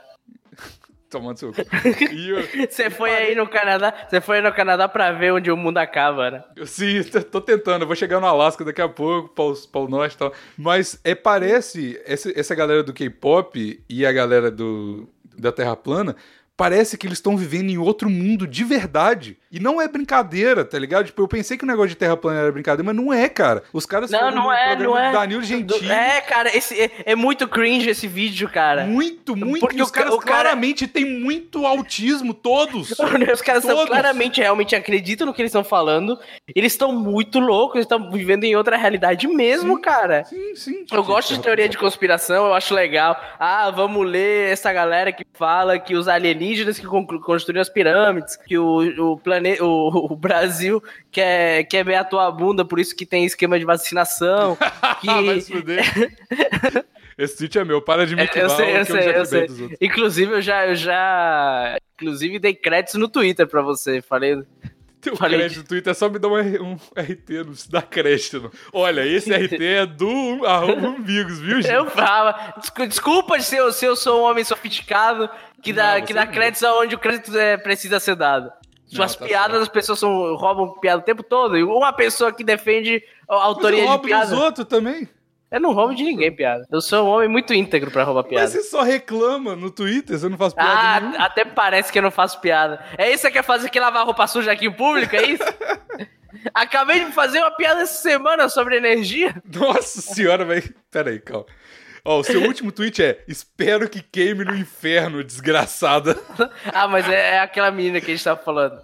Tomando 1.11 1.53
cu. 1.53 1.63
E 2.13 2.29
eu, 2.29 2.69
Você 2.69 2.91
foi 2.91 3.11
aí 3.11 3.35
no 3.35 3.49
Canadá, 3.49 3.95
você 4.09 4.21
foi 4.21 4.41
no 4.41 4.53
Canadá 4.53 4.89
pra 4.89 5.13
ver 5.13 5.33
onde 5.33 5.51
o 5.51 5.57
mundo 5.57 5.79
acaba, 5.79 6.31
né? 6.31 6.45
eu 6.55 6.67
sim, 6.67 7.03
tô, 7.31 7.41
tentando. 7.41 7.83
Eu 7.83 7.87
vou 7.87 7.97
chegar 7.97 8.21
no 8.21 8.27
Alasca 8.27 8.65
daqui 8.65 8.83
a 8.83 8.89
pouco, 8.89 9.29
Pau, 9.31 9.55
Pau 9.73 9.89
Norte 9.89 10.15
e 10.15 10.19
tal. 10.19 10.33
Mas 10.57 11.01
é, 11.03 11.15
parece. 11.15 12.01
Essa, 12.05 12.31
essa 12.39 12.55
galera 12.55 12.83
do 12.83 12.93
K-pop 12.93 13.83
e 13.89 14.07
a 14.07 14.13
galera 14.13 14.51
do, 14.51 15.09
da 15.37 15.51
Terra 15.51 15.77
Plana. 15.77 16.15
Parece 16.57 16.99
que 16.99 17.07
eles 17.07 17.19
estão 17.19 17.37
vivendo 17.37 17.71
em 17.71 17.79
outro 17.79 18.11
mundo 18.11 18.45
de 18.45 18.65
verdade. 18.65 19.39
E 19.51 19.59
não 19.59 19.81
é 19.81 19.89
brincadeira, 19.89 20.65
tá 20.65 20.79
ligado? 20.79 21.07
Tipo, 21.07 21.23
eu 21.23 21.29
pensei 21.29 21.57
que 21.57 21.65
o 21.65 21.67
negócio 21.67 21.89
de 21.91 21.97
Terra 21.97 22.17
plana 22.17 22.41
era 22.41 22.53
brincadeira, 22.53 22.83
mas 22.85 22.95
não 22.95 23.13
é, 23.13 23.29
cara. 23.29 23.63
Os 23.73 23.87
caras 23.87 24.11
Não, 24.11 24.31
não 24.31 24.53
é, 24.53 24.77
não 24.77 24.99
é. 24.99 25.11
Danilo 25.13 25.43
Gentili. 25.43 25.91
É, 25.91 26.21
cara, 26.21 26.55
esse, 26.57 26.79
é, 26.81 26.91
é 27.07 27.15
muito 27.15 27.49
cringe 27.49 27.89
esse 27.89 28.07
vídeo, 28.07 28.49
cara. 28.49 28.85
Muito, 28.85 29.35
muito. 29.35 29.61
Porque 29.61 29.81
os 29.83 29.91
caras 29.91 30.13
o 30.13 30.19
cara- 30.19 30.41
claramente 30.51 30.87
têm 30.87 31.05
muito 31.05 31.67
autismo, 31.67 32.35
todos. 32.35 32.91
Os 33.33 33.41
caras 33.43 33.63
são, 33.63 33.75
Todos. 33.75 33.89
claramente, 33.91 34.41
realmente 34.41 34.75
acreditam 34.77 35.27
no 35.27 35.33
que 35.35 35.41
eles 35.43 35.51
estão 35.51 35.65
falando. 35.65 36.19
Eles 36.55 36.73
estão 36.73 36.93
muito 36.93 37.39
loucos, 37.39 37.77
eles 37.77 37.85
estão 37.85 38.11
vivendo 38.11 38.45
em 38.45 38.57
outra 38.57 38.77
realidade 38.77 39.27
mesmo, 39.29 39.81
cara. 39.81 40.25
Sim, 40.25 40.55
sim. 40.55 40.85
Eu 40.91 41.03
gosto 41.05 41.35
de 41.35 41.41
teoria 41.41 41.69
de 41.69 41.79
conspiração, 41.79 42.47
eu 42.47 42.55
acho 42.55 42.75
legal. 42.75 43.19
Ah, 43.39 43.71
vamos 43.71 44.07
ler 44.07 44.51
essa 44.51 44.73
galera 44.73 45.13
que 45.13 45.25
fala 45.35 45.79
que 45.79 45.95
os 45.95 46.09
alienígenas 46.09 46.79
que 46.79 46.87
con- 46.87 47.07
construíram 47.21 47.61
as 47.63 47.69
pirâmides, 47.69 48.37
que 48.37 48.59
o, 48.59 49.13
o, 49.13 49.17
plane... 49.41 49.61
o, 49.61 50.13
o 50.13 50.17
Brasil 50.17 50.83
quer, 51.11 51.65
quer 51.65 51.85
ver 51.85 51.97
a 51.97 52.05
tua 52.05 52.31
bunda, 52.31 52.65
por 52.65 52.79
isso 52.79 52.95
que 52.97 53.07
tem 53.07 53.25
esquema 53.25 53.59
de 53.59 53.65
vacinação. 53.65 54.57
Que... 55.01 55.07
Vai 55.07 55.41
se 55.41 55.53
fuder. 55.53 55.85
Esse 57.17 57.37
tweet 57.37 57.59
é 57.59 57.65
meu, 57.65 57.81
para 57.83 58.07
de 58.07 58.15
me 58.15 58.23
É, 58.23 58.31
eu 58.37 58.49
sei, 58.51 58.77
eu 58.79 58.85
sei, 58.85 59.09
eu 59.11 59.27
bem 59.27 59.49
sei. 59.49 59.77
Inclusive, 59.81 60.33
eu 60.35 60.41
já, 60.43 60.67
eu 60.67 60.75
já. 60.77 61.77
Inclusive, 61.95 62.39
dei 62.39 62.55
créditos 62.55 62.95
no 62.95 63.09
Twitter 63.09 63.47
pra 63.47 63.61
você. 63.61 64.01
Falei. 64.01 64.41
Teu 65.01 65.17
Falei 65.17 65.39
crédito 65.39 65.63
do 65.63 65.69
Twitter 65.69 65.91
é 65.93 65.95
só 65.95 66.09
me 66.09 66.19
dar 66.19 66.27
um, 66.29 66.35
um 66.73 66.75
RT, 66.97 67.47
não 67.47 67.55
se 67.55 67.71
dá 67.71 67.81
crédito. 67.81 68.51
Olha, 68.73 69.07
esse 69.07 69.33
RT 69.33 69.53
é 69.63 69.87
do 69.87 70.45
arroba 70.45 70.89
umbigos, 70.89 71.39
viu, 71.41 71.61
gente? 71.63 71.73
Eu 71.73 71.87
falo. 71.91 72.35
descu- 72.59 72.87
Desculpa 72.87 73.41
se 73.41 73.57
eu, 73.57 73.73
se 73.73 73.85
eu 73.85 73.95
sou 73.95 74.21
um 74.21 74.25
homem 74.25 74.43
sofisticado 74.45 75.31
que 75.63 75.73
dá, 75.73 75.99
Não, 75.99 76.07
que 76.07 76.13
dá 76.15 76.25
não. 76.25 76.33
créditos 76.33 76.65
aonde 76.65 76.95
o 76.97 76.99
crédito 76.99 77.37
é, 77.37 77.57
precisa 77.57 78.01
ser 78.01 78.17
dado. 78.17 78.51
Suas 78.89 79.15
tá 79.17 79.27
piadas, 79.27 79.51
certo. 79.53 79.63
as 79.63 79.69
pessoas 79.69 79.99
são, 79.99 80.35
roubam 80.37 80.79
piada 80.81 80.99
o 81.01 81.05
tempo 81.05 81.23
todo. 81.23 81.57
E 81.57 81.63
uma 81.63 81.93
pessoa 81.93 82.33
que 82.33 82.43
defende 82.43 82.97
a 83.29 83.35
Mas 83.35 83.41
eu 83.41 83.47
autoria 83.47 83.81
de 83.83 83.87
roubo 83.87 84.03
dos 84.03 84.09
piada. 84.11 84.37
outros 84.37 84.67
também. 84.67 85.09
Eu 85.51 85.61
não 85.61 85.73
roubo 85.73 85.95
de 85.95 86.05
ninguém 86.05 86.35
piada. 86.35 86.67
Eu 86.71 86.81
sou 86.81 87.07
um 87.07 87.09
homem 87.11 87.29
muito 87.29 87.55
íntegro 87.55 87.91
pra 87.91 88.03
roubar 88.05 88.25
piada. 88.25 88.45
Mas 88.45 88.53
você 88.53 88.63
só 88.65 88.83
reclama 88.83 89.57
no 89.57 89.71
Twitter, 89.71 90.19
você 90.19 90.29
não 90.29 90.37
faz 90.37 90.53
piada 90.53 90.71
Ah, 90.71 91.01
nenhuma. 91.01 91.25
até 91.25 91.45
parece 91.45 91.91
que 91.93 91.99
eu 91.99 92.03
não 92.03 92.11
faço 92.11 92.39
piada. 92.41 92.85
É 92.99 93.09
isso 93.11 93.23
que 93.23 93.29
você 93.29 93.31
quer 93.31 93.45
fazer 93.45 93.71
que 93.71 93.81
lavar 93.81 94.05
roupa 94.05 94.27
suja 94.27 94.53
aqui 94.53 94.67
em 94.67 94.73
público, 94.73 95.17
é 95.17 95.23
isso? 95.25 95.45
Acabei 96.53 97.05
de 97.05 97.13
fazer 97.13 97.39
uma 97.41 97.51
piada 97.51 97.81
essa 97.81 98.01
semana 98.03 98.49
sobre 98.49 98.77
energia. 98.77 99.35
Nossa 99.55 100.01
senhora, 100.03 100.45
velho. 100.45 100.75
Pera 100.91 101.11
aí, 101.11 101.19
calma. 101.19 101.47
Ó, 102.09 102.21
o 102.21 102.25
seu 102.25 102.41
último 102.43 102.73
tweet 102.73 103.03
é 103.03 103.23
Espero 103.29 103.87
que 103.87 104.01
queime 104.01 104.43
no 104.43 104.57
inferno, 104.57 105.23
desgraçada. 105.23 106.17
Ah, 106.73 106.89
mas 106.89 107.07
é, 107.07 107.35
é 107.37 107.41
aquela 107.41 107.71
menina 107.71 108.01
que 108.01 108.11
a 108.11 108.15
gente 108.15 108.25
tava 108.25 108.41
falando. 108.43 108.81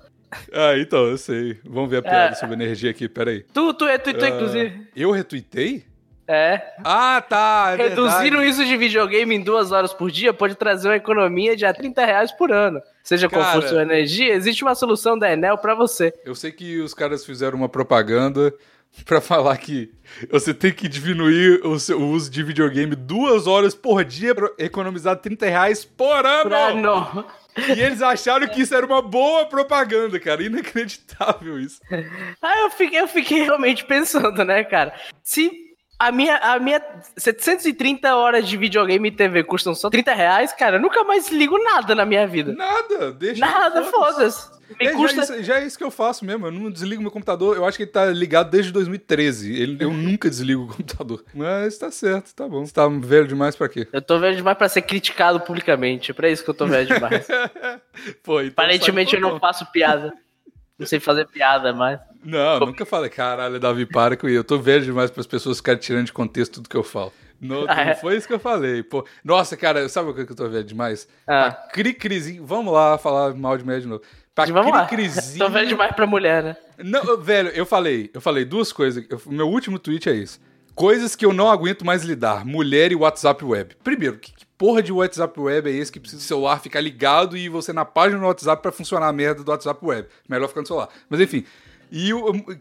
Ah, 0.52 0.74
então, 0.76 1.06
eu 1.06 1.16
sei. 1.16 1.58
Vamos 1.64 1.88
ver 1.88 1.98
a 1.98 2.02
piada 2.02 2.32
É. 2.32 2.34
sobre 2.34 2.54
energia 2.54 2.90
aqui, 2.90 3.08
pera 3.08 3.30
aí. 3.30 3.42
Tu, 3.54 3.72
tu 3.74 3.86
retweetou, 3.86 4.24
Ah, 4.24 4.28
inclusive. 4.30 4.88
Eu 4.94 5.10
retuitei? 5.10 5.84
É. 6.28 6.60
Ah, 6.84 7.22
tá. 7.26 7.76
É 7.78 7.88
Reduzir 7.88 8.16
o 8.16 8.20
verdade. 8.38 8.46
uso 8.48 8.64
de 8.66 8.76
videogame 8.76 9.34
em 9.36 9.40
duas 9.42 9.72
horas 9.72 9.92
por 9.94 10.10
dia 10.10 10.32
pode 10.34 10.54
trazer 10.54 10.88
uma 10.88 10.96
economia 10.96 11.56
de 11.56 11.64
a 11.64 11.72
30 11.72 12.04
reais 12.04 12.30
por 12.32 12.52
ano. 12.52 12.80
Seja 13.02 13.28
qual 13.28 13.44
for 13.52 13.62
sua 13.62 13.82
energia, 13.82 14.34
existe 14.34 14.62
uma 14.64 14.74
solução 14.74 15.18
da 15.18 15.30
Enel 15.32 15.56
pra 15.58 15.74
você. 15.74 16.12
Eu 16.24 16.34
sei 16.34 16.50
que 16.52 16.78
os 16.80 16.92
caras 16.94 17.24
fizeram 17.24 17.56
uma 17.58 17.68
propaganda 17.68 18.52
pra 19.04 19.20
falar 19.20 19.56
que 19.56 19.92
você 20.30 20.54
tem 20.54 20.72
que 20.72 20.88
diminuir 20.88 21.64
o, 21.66 21.78
seu, 21.78 22.00
o 22.00 22.10
uso 22.10 22.30
de 22.30 22.42
videogame 22.42 22.94
duas 22.94 23.46
horas 23.46 23.74
por 23.74 24.04
dia 24.04 24.34
pra 24.34 24.50
economizar 24.58 25.16
30 25.16 25.46
reais 25.46 25.84
por 25.84 26.24
ano. 26.24 27.24
E 27.56 27.80
eles 27.80 28.02
acharam 28.02 28.48
que 28.48 28.62
isso 28.62 28.74
era 28.74 28.84
uma 28.84 29.00
boa 29.00 29.46
propaganda, 29.46 30.18
cara. 30.18 30.42
Inacreditável 30.42 31.58
isso. 31.58 31.80
Aí 31.90 32.62
eu 32.62 32.70
fiquei, 32.70 33.00
eu 33.00 33.08
fiquei 33.08 33.42
realmente 33.44 33.84
pensando, 33.84 34.44
né, 34.44 34.64
cara? 34.64 34.92
Se 35.22 35.50
a 35.98 36.10
minha, 36.10 36.36
a 36.36 36.58
minha 36.58 36.82
730 37.16 38.16
horas 38.16 38.48
de 38.48 38.56
videogame 38.56 39.08
e 39.08 39.12
TV 39.12 39.44
custam 39.44 39.74
só 39.74 39.88
30 39.88 40.12
reais, 40.12 40.52
cara, 40.52 40.76
eu 40.76 40.82
nunca 40.82 41.04
mais 41.04 41.28
ligo 41.28 41.56
nada 41.62 41.94
na 41.94 42.04
minha 42.04 42.26
vida. 42.26 42.52
Nada, 42.52 43.12
deixa. 43.12 43.40
Nada, 43.40 43.84
foda-se. 43.84 44.53
Me 44.80 44.86
É, 44.86 44.92
custa- 44.92 45.16
já, 45.16 45.34
é 45.34 45.36
isso, 45.38 45.42
já 45.44 45.60
é 45.60 45.66
isso 45.66 45.78
que 45.78 45.84
eu 45.84 45.90
faço 45.90 46.24
mesmo. 46.24 46.46
Eu 46.46 46.50
não 46.52 46.70
desligo 46.70 47.00
meu 47.02 47.10
computador. 47.10 47.56
Eu 47.56 47.64
acho 47.64 47.76
que 47.76 47.84
ele 47.84 47.90
tá 47.90 48.06
ligado 48.06 48.50
desde 48.50 48.72
2013. 48.72 49.52
Ele, 49.60 49.76
eu 49.84 49.92
nunca 49.92 50.28
desligo 50.28 50.64
o 50.64 50.68
computador. 50.68 51.24
Mas 51.34 51.78
tá 51.78 51.90
certo, 51.90 52.34
tá 52.34 52.48
bom. 52.48 52.64
Você 52.64 52.72
tá 52.72 52.86
velho 52.88 53.26
demais 53.28 53.54
pra 53.56 53.68
quê? 53.68 53.86
Eu 53.92 54.02
tô 54.02 54.18
velho 54.18 54.36
demais 54.36 54.56
pra 54.58 54.68
ser 54.68 54.82
criticado 54.82 55.40
publicamente. 55.40 56.10
É 56.10 56.14
pra 56.14 56.28
isso 56.28 56.42
que 56.44 56.50
eu 56.50 56.54
tô 56.54 56.66
velho 56.66 56.86
demais. 56.86 57.26
Pô, 58.22 58.40
então 58.40 58.52
Aparentemente 58.52 59.14
eu 59.14 59.20
não 59.20 59.38
faço 59.38 59.66
piada. 59.72 60.12
Não 60.78 60.86
sei 60.86 60.98
fazer 60.98 61.26
piada, 61.28 61.72
mas. 61.72 62.00
Não, 62.24 62.58
nunca 62.60 62.84
falei, 62.84 63.08
caralho, 63.10 63.60
Davi, 63.60 63.86
para 63.86 64.16
com 64.16 64.26
isso. 64.28 64.38
Eu 64.38 64.44
tô 64.44 64.58
velho 64.58 64.84
demais 64.84 65.10
para 65.10 65.20
as 65.20 65.26
pessoas 65.26 65.58
ficarem 65.58 65.80
tirando 65.80 66.06
de 66.06 66.12
contexto 66.12 66.54
tudo 66.54 66.68
que 66.68 66.76
eu 66.76 66.82
falo. 66.82 67.12
Não, 67.40 67.66
Ah, 67.68 67.80
é? 67.82 67.84
não 67.90 67.94
foi 67.96 68.16
isso 68.16 68.26
que 68.26 68.32
eu 68.32 68.38
falei. 68.40 68.82
Pô. 68.82 69.06
Nossa, 69.22 69.56
cara, 69.56 69.88
sabe 69.88 70.08
o 70.10 70.14
que 70.14 70.20
eu 70.22 70.34
tô 70.36 70.48
velho 70.48 70.64
demais? 70.64 71.06
Ah. 71.26 71.50
Pra 71.50 71.52
cri-crizinho. 71.72 72.44
Vamos 72.46 72.72
lá 72.72 72.96
falar 72.96 73.34
mal 73.34 73.56
de 73.58 73.64
mulher 73.64 73.80
de 73.80 73.86
novo. 73.86 74.02
Pra 74.34 74.46
Vamos 74.46 74.72
lá. 74.72 74.86
cri-crizinho. 74.86 75.38
Tô 75.38 75.50
velho 75.50 75.68
demais 75.68 75.94
pra 75.94 76.06
mulher, 76.06 76.42
né? 76.42 76.56
Não, 76.78 77.16
velho, 77.18 77.50
eu 77.50 77.64
falei, 77.64 78.10
eu 78.12 78.20
falei 78.20 78.44
duas 78.44 78.72
coisas. 78.72 79.04
Eu- 79.08 79.20
meu 79.26 79.48
último 79.48 79.78
tweet 79.78 80.08
é 80.08 80.14
isso. 80.14 80.40
Coisas 80.74 81.14
que 81.14 81.24
eu 81.24 81.32
não 81.32 81.48
aguento 81.48 81.84
mais 81.84 82.02
lidar: 82.02 82.44
mulher 82.44 82.90
e 82.90 82.96
WhatsApp 82.96 83.44
web. 83.44 83.76
Primeiro, 83.84 84.18
que, 84.18 84.32
que 84.34 84.44
porra 84.58 84.82
de 84.82 84.92
WhatsApp 84.92 85.38
web 85.38 85.70
é 85.70 85.72
esse 85.72 85.92
que 85.92 86.00
precisa 86.00 86.20
do 86.20 86.24
celular 86.26 86.60
ficar 86.60 86.80
ligado 86.80 87.36
e 87.36 87.48
você 87.48 87.72
na 87.72 87.84
página 87.84 88.18
do 88.20 88.26
WhatsApp 88.26 88.60
pra 88.60 88.72
funcionar 88.72 89.06
a 89.08 89.12
merda 89.12 89.44
do 89.44 89.50
WhatsApp 89.52 89.78
web? 89.84 90.08
Melhor 90.28 90.48
ficar 90.48 90.62
no 90.62 90.66
celular. 90.66 90.88
Mas 91.08 91.20
enfim. 91.20 91.44
E. 91.92 92.10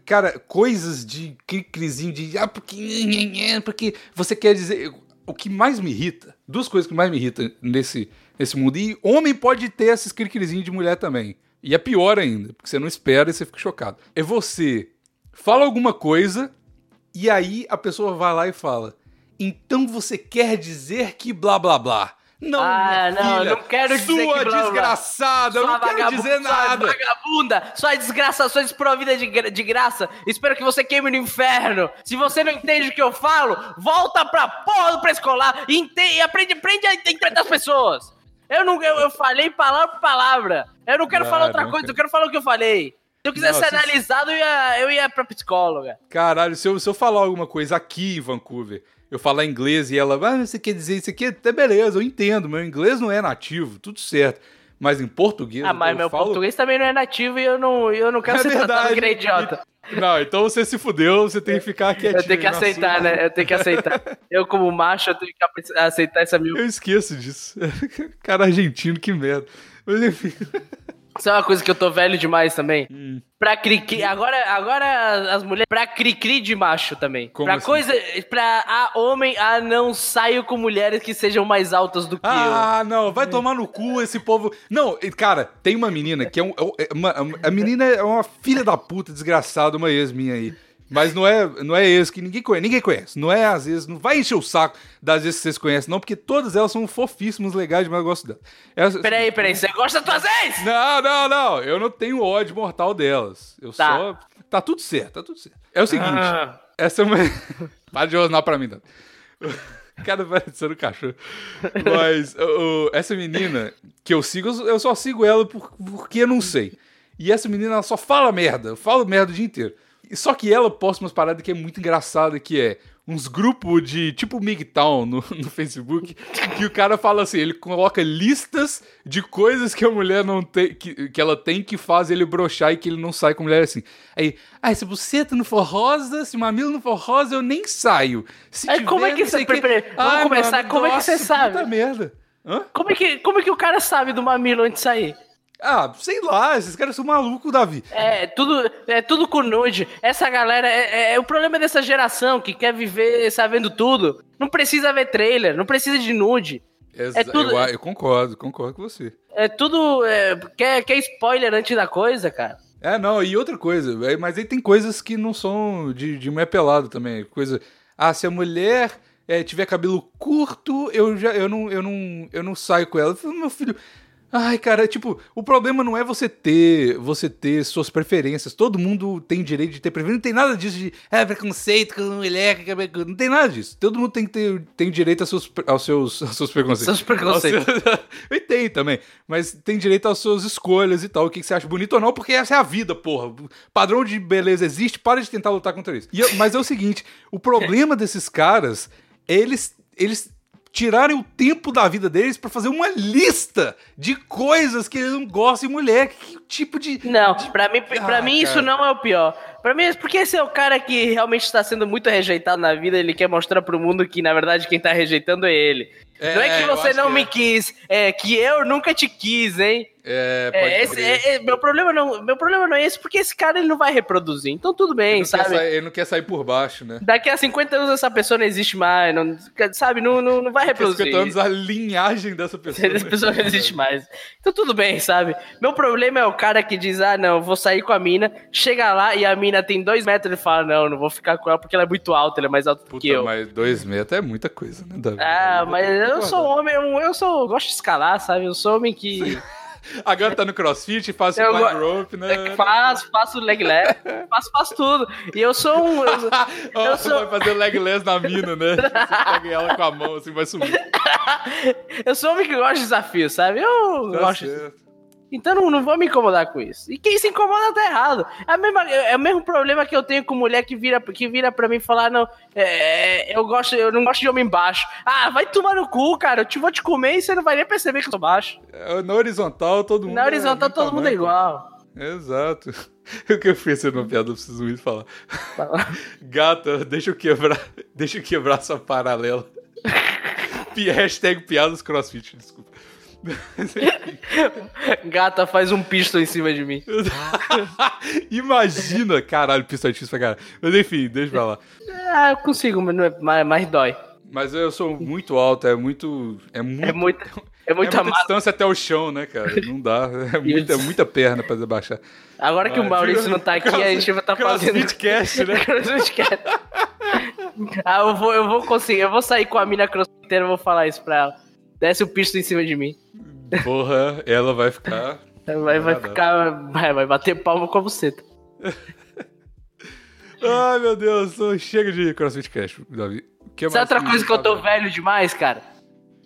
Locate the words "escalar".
247.74-248.20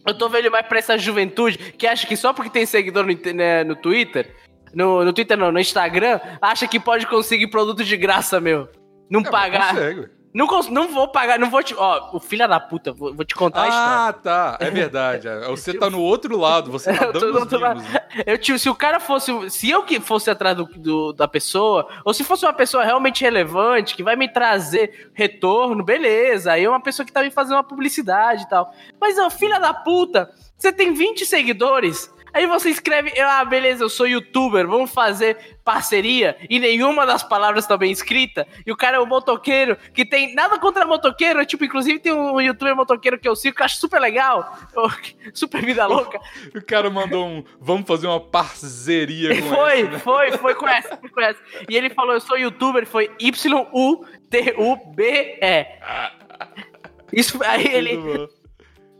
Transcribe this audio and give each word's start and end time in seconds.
Eu 0.06 0.14
tô 0.16 0.28
velho 0.28 0.44
demais 0.44 0.66
pra 0.66 0.78
essa 0.78 0.96
juventude 0.98 1.58
que 1.58 1.86
acha 1.86 2.06
que 2.06 2.16
só 2.16 2.32
porque 2.32 2.50
tem 2.50 2.66
seguidor 2.66 3.04
no, 3.04 3.32
né, 3.34 3.62
no 3.62 3.76
Twitter, 3.76 4.34
no, 4.74 5.04
no 5.04 5.12
Twitter 5.12 5.36
não, 5.36 5.52
no 5.52 5.60
Instagram, 5.60 6.18
acha 6.40 6.66
que 6.66 6.80
pode 6.80 7.06
conseguir 7.06 7.48
produto 7.48 7.84
de 7.84 7.96
graça, 7.96 8.40
meu. 8.40 8.68
Não 9.10 9.20
Não, 9.20 9.30
pagar. 9.30 9.74
Consegue. 9.74 10.08
Não, 10.34 10.46
não 10.70 10.88
vou 10.88 11.08
pagar, 11.08 11.38
não 11.38 11.48
vou 11.50 11.62
te. 11.62 11.74
Ó, 11.74 12.10
o 12.16 12.20
filho 12.20 12.46
da 12.46 12.60
puta, 12.60 12.92
vou, 12.92 13.14
vou 13.14 13.24
te 13.24 13.34
contar 13.34 13.62
a 13.62 13.68
história. 13.68 13.94
Ah, 14.08 14.12
tá. 14.12 14.56
É 14.60 14.70
verdade. 14.70 15.26
é. 15.26 15.48
Você 15.48 15.72
tá 15.74 15.88
no 15.88 16.00
outro 16.00 16.36
lado, 16.36 16.70
você 16.70 16.92
tá 16.92 17.06
Eu 17.06 17.12
tô 17.14 17.20
dando 17.20 17.32
do 17.32 17.36
os 17.36 17.40
outro 17.42 17.58
lado. 17.60 17.76
mimos, 17.80 17.92
né? 17.92 18.00
Eu, 18.26 18.36
tipo, 18.38 18.58
se 18.58 18.68
o 18.68 18.74
cara 18.74 19.00
fosse. 19.00 19.32
Se 19.50 19.70
eu 19.70 19.82
que 19.84 19.98
fosse 20.00 20.30
atrás 20.30 20.56
do, 20.56 20.64
do- 20.64 21.12
da 21.14 21.26
pessoa, 21.26 21.88
ou 22.04 22.12
se 22.12 22.22
fosse 22.24 22.44
uma 22.44 22.52
pessoa 22.52 22.84
realmente 22.84 23.22
relevante, 23.24 23.94
que 23.96 24.02
vai 24.02 24.16
me 24.16 24.28
trazer 24.28 25.10
retorno, 25.14 25.82
beleza. 25.82 26.52
Aí 26.52 26.64
é 26.64 26.68
uma 26.68 26.80
pessoa 26.82 27.06
que 27.06 27.12
tá 27.12 27.22
me 27.22 27.30
fazendo 27.30 27.54
uma 27.56 27.64
publicidade 27.64 28.42
e 28.44 28.48
tal. 28.48 28.72
Mas, 29.00 29.18
ó, 29.18 29.30
filha 29.30 29.58
da 29.58 29.72
puta, 29.72 30.30
você 30.56 30.70
tem 30.72 30.92
20 30.92 31.24
seguidores. 31.24 32.12
Aí 32.38 32.46
você 32.46 32.70
escreve, 32.70 33.20
ah, 33.20 33.44
beleza, 33.44 33.82
eu 33.82 33.88
sou 33.88 34.06
youtuber, 34.06 34.64
vamos 34.64 34.92
fazer 34.92 35.58
parceria, 35.64 36.36
e 36.48 36.60
nenhuma 36.60 37.04
das 37.04 37.20
palavras 37.20 37.66
tá 37.66 37.76
bem 37.76 37.90
escrita, 37.90 38.46
e 38.64 38.70
o 38.70 38.76
cara 38.76 38.98
é 38.98 39.00
um 39.00 39.06
motoqueiro, 39.06 39.76
que 39.92 40.04
tem 40.04 40.36
nada 40.36 40.56
contra 40.56 40.86
motoqueiro, 40.86 41.44
tipo, 41.44 41.64
inclusive 41.64 41.98
tem 41.98 42.12
um 42.12 42.40
youtuber 42.40 42.76
motoqueiro 42.76 43.18
que 43.18 43.28
eu 43.28 43.34
sigo, 43.34 43.56
que 43.56 43.62
eu 43.62 43.64
acho 43.64 43.80
super 43.80 44.00
legal, 44.00 44.56
super 45.34 45.64
vida 45.64 45.84
louca, 45.84 46.20
O 46.54 46.62
cara 46.64 46.88
mandou 46.88 47.26
um. 47.26 47.42
Vamos 47.60 47.88
fazer 47.88 48.06
uma 48.06 48.20
parceria 48.20 49.42
com 49.42 49.48
foi, 49.48 49.80
essa, 49.80 49.90
né? 49.90 49.98
foi, 49.98 50.30
foi 50.32 50.54
com 50.54 50.68
essa, 50.68 50.96
foi 50.96 51.08
com 51.10 51.20
essa. 51.20 51.40
E 51.68 51.76
ele 51.76 51.90
falou, 51.90 52.14
eu 52.14 52.20
sou 52.20 52.38
youtuber, 52.38 52.86
foi 52.86 53.10
Y-U-T-U-B-E. 53.18 54.06
Isso, 57.12 57.42
aí 57.42 57.66
ele. 57.66 57.98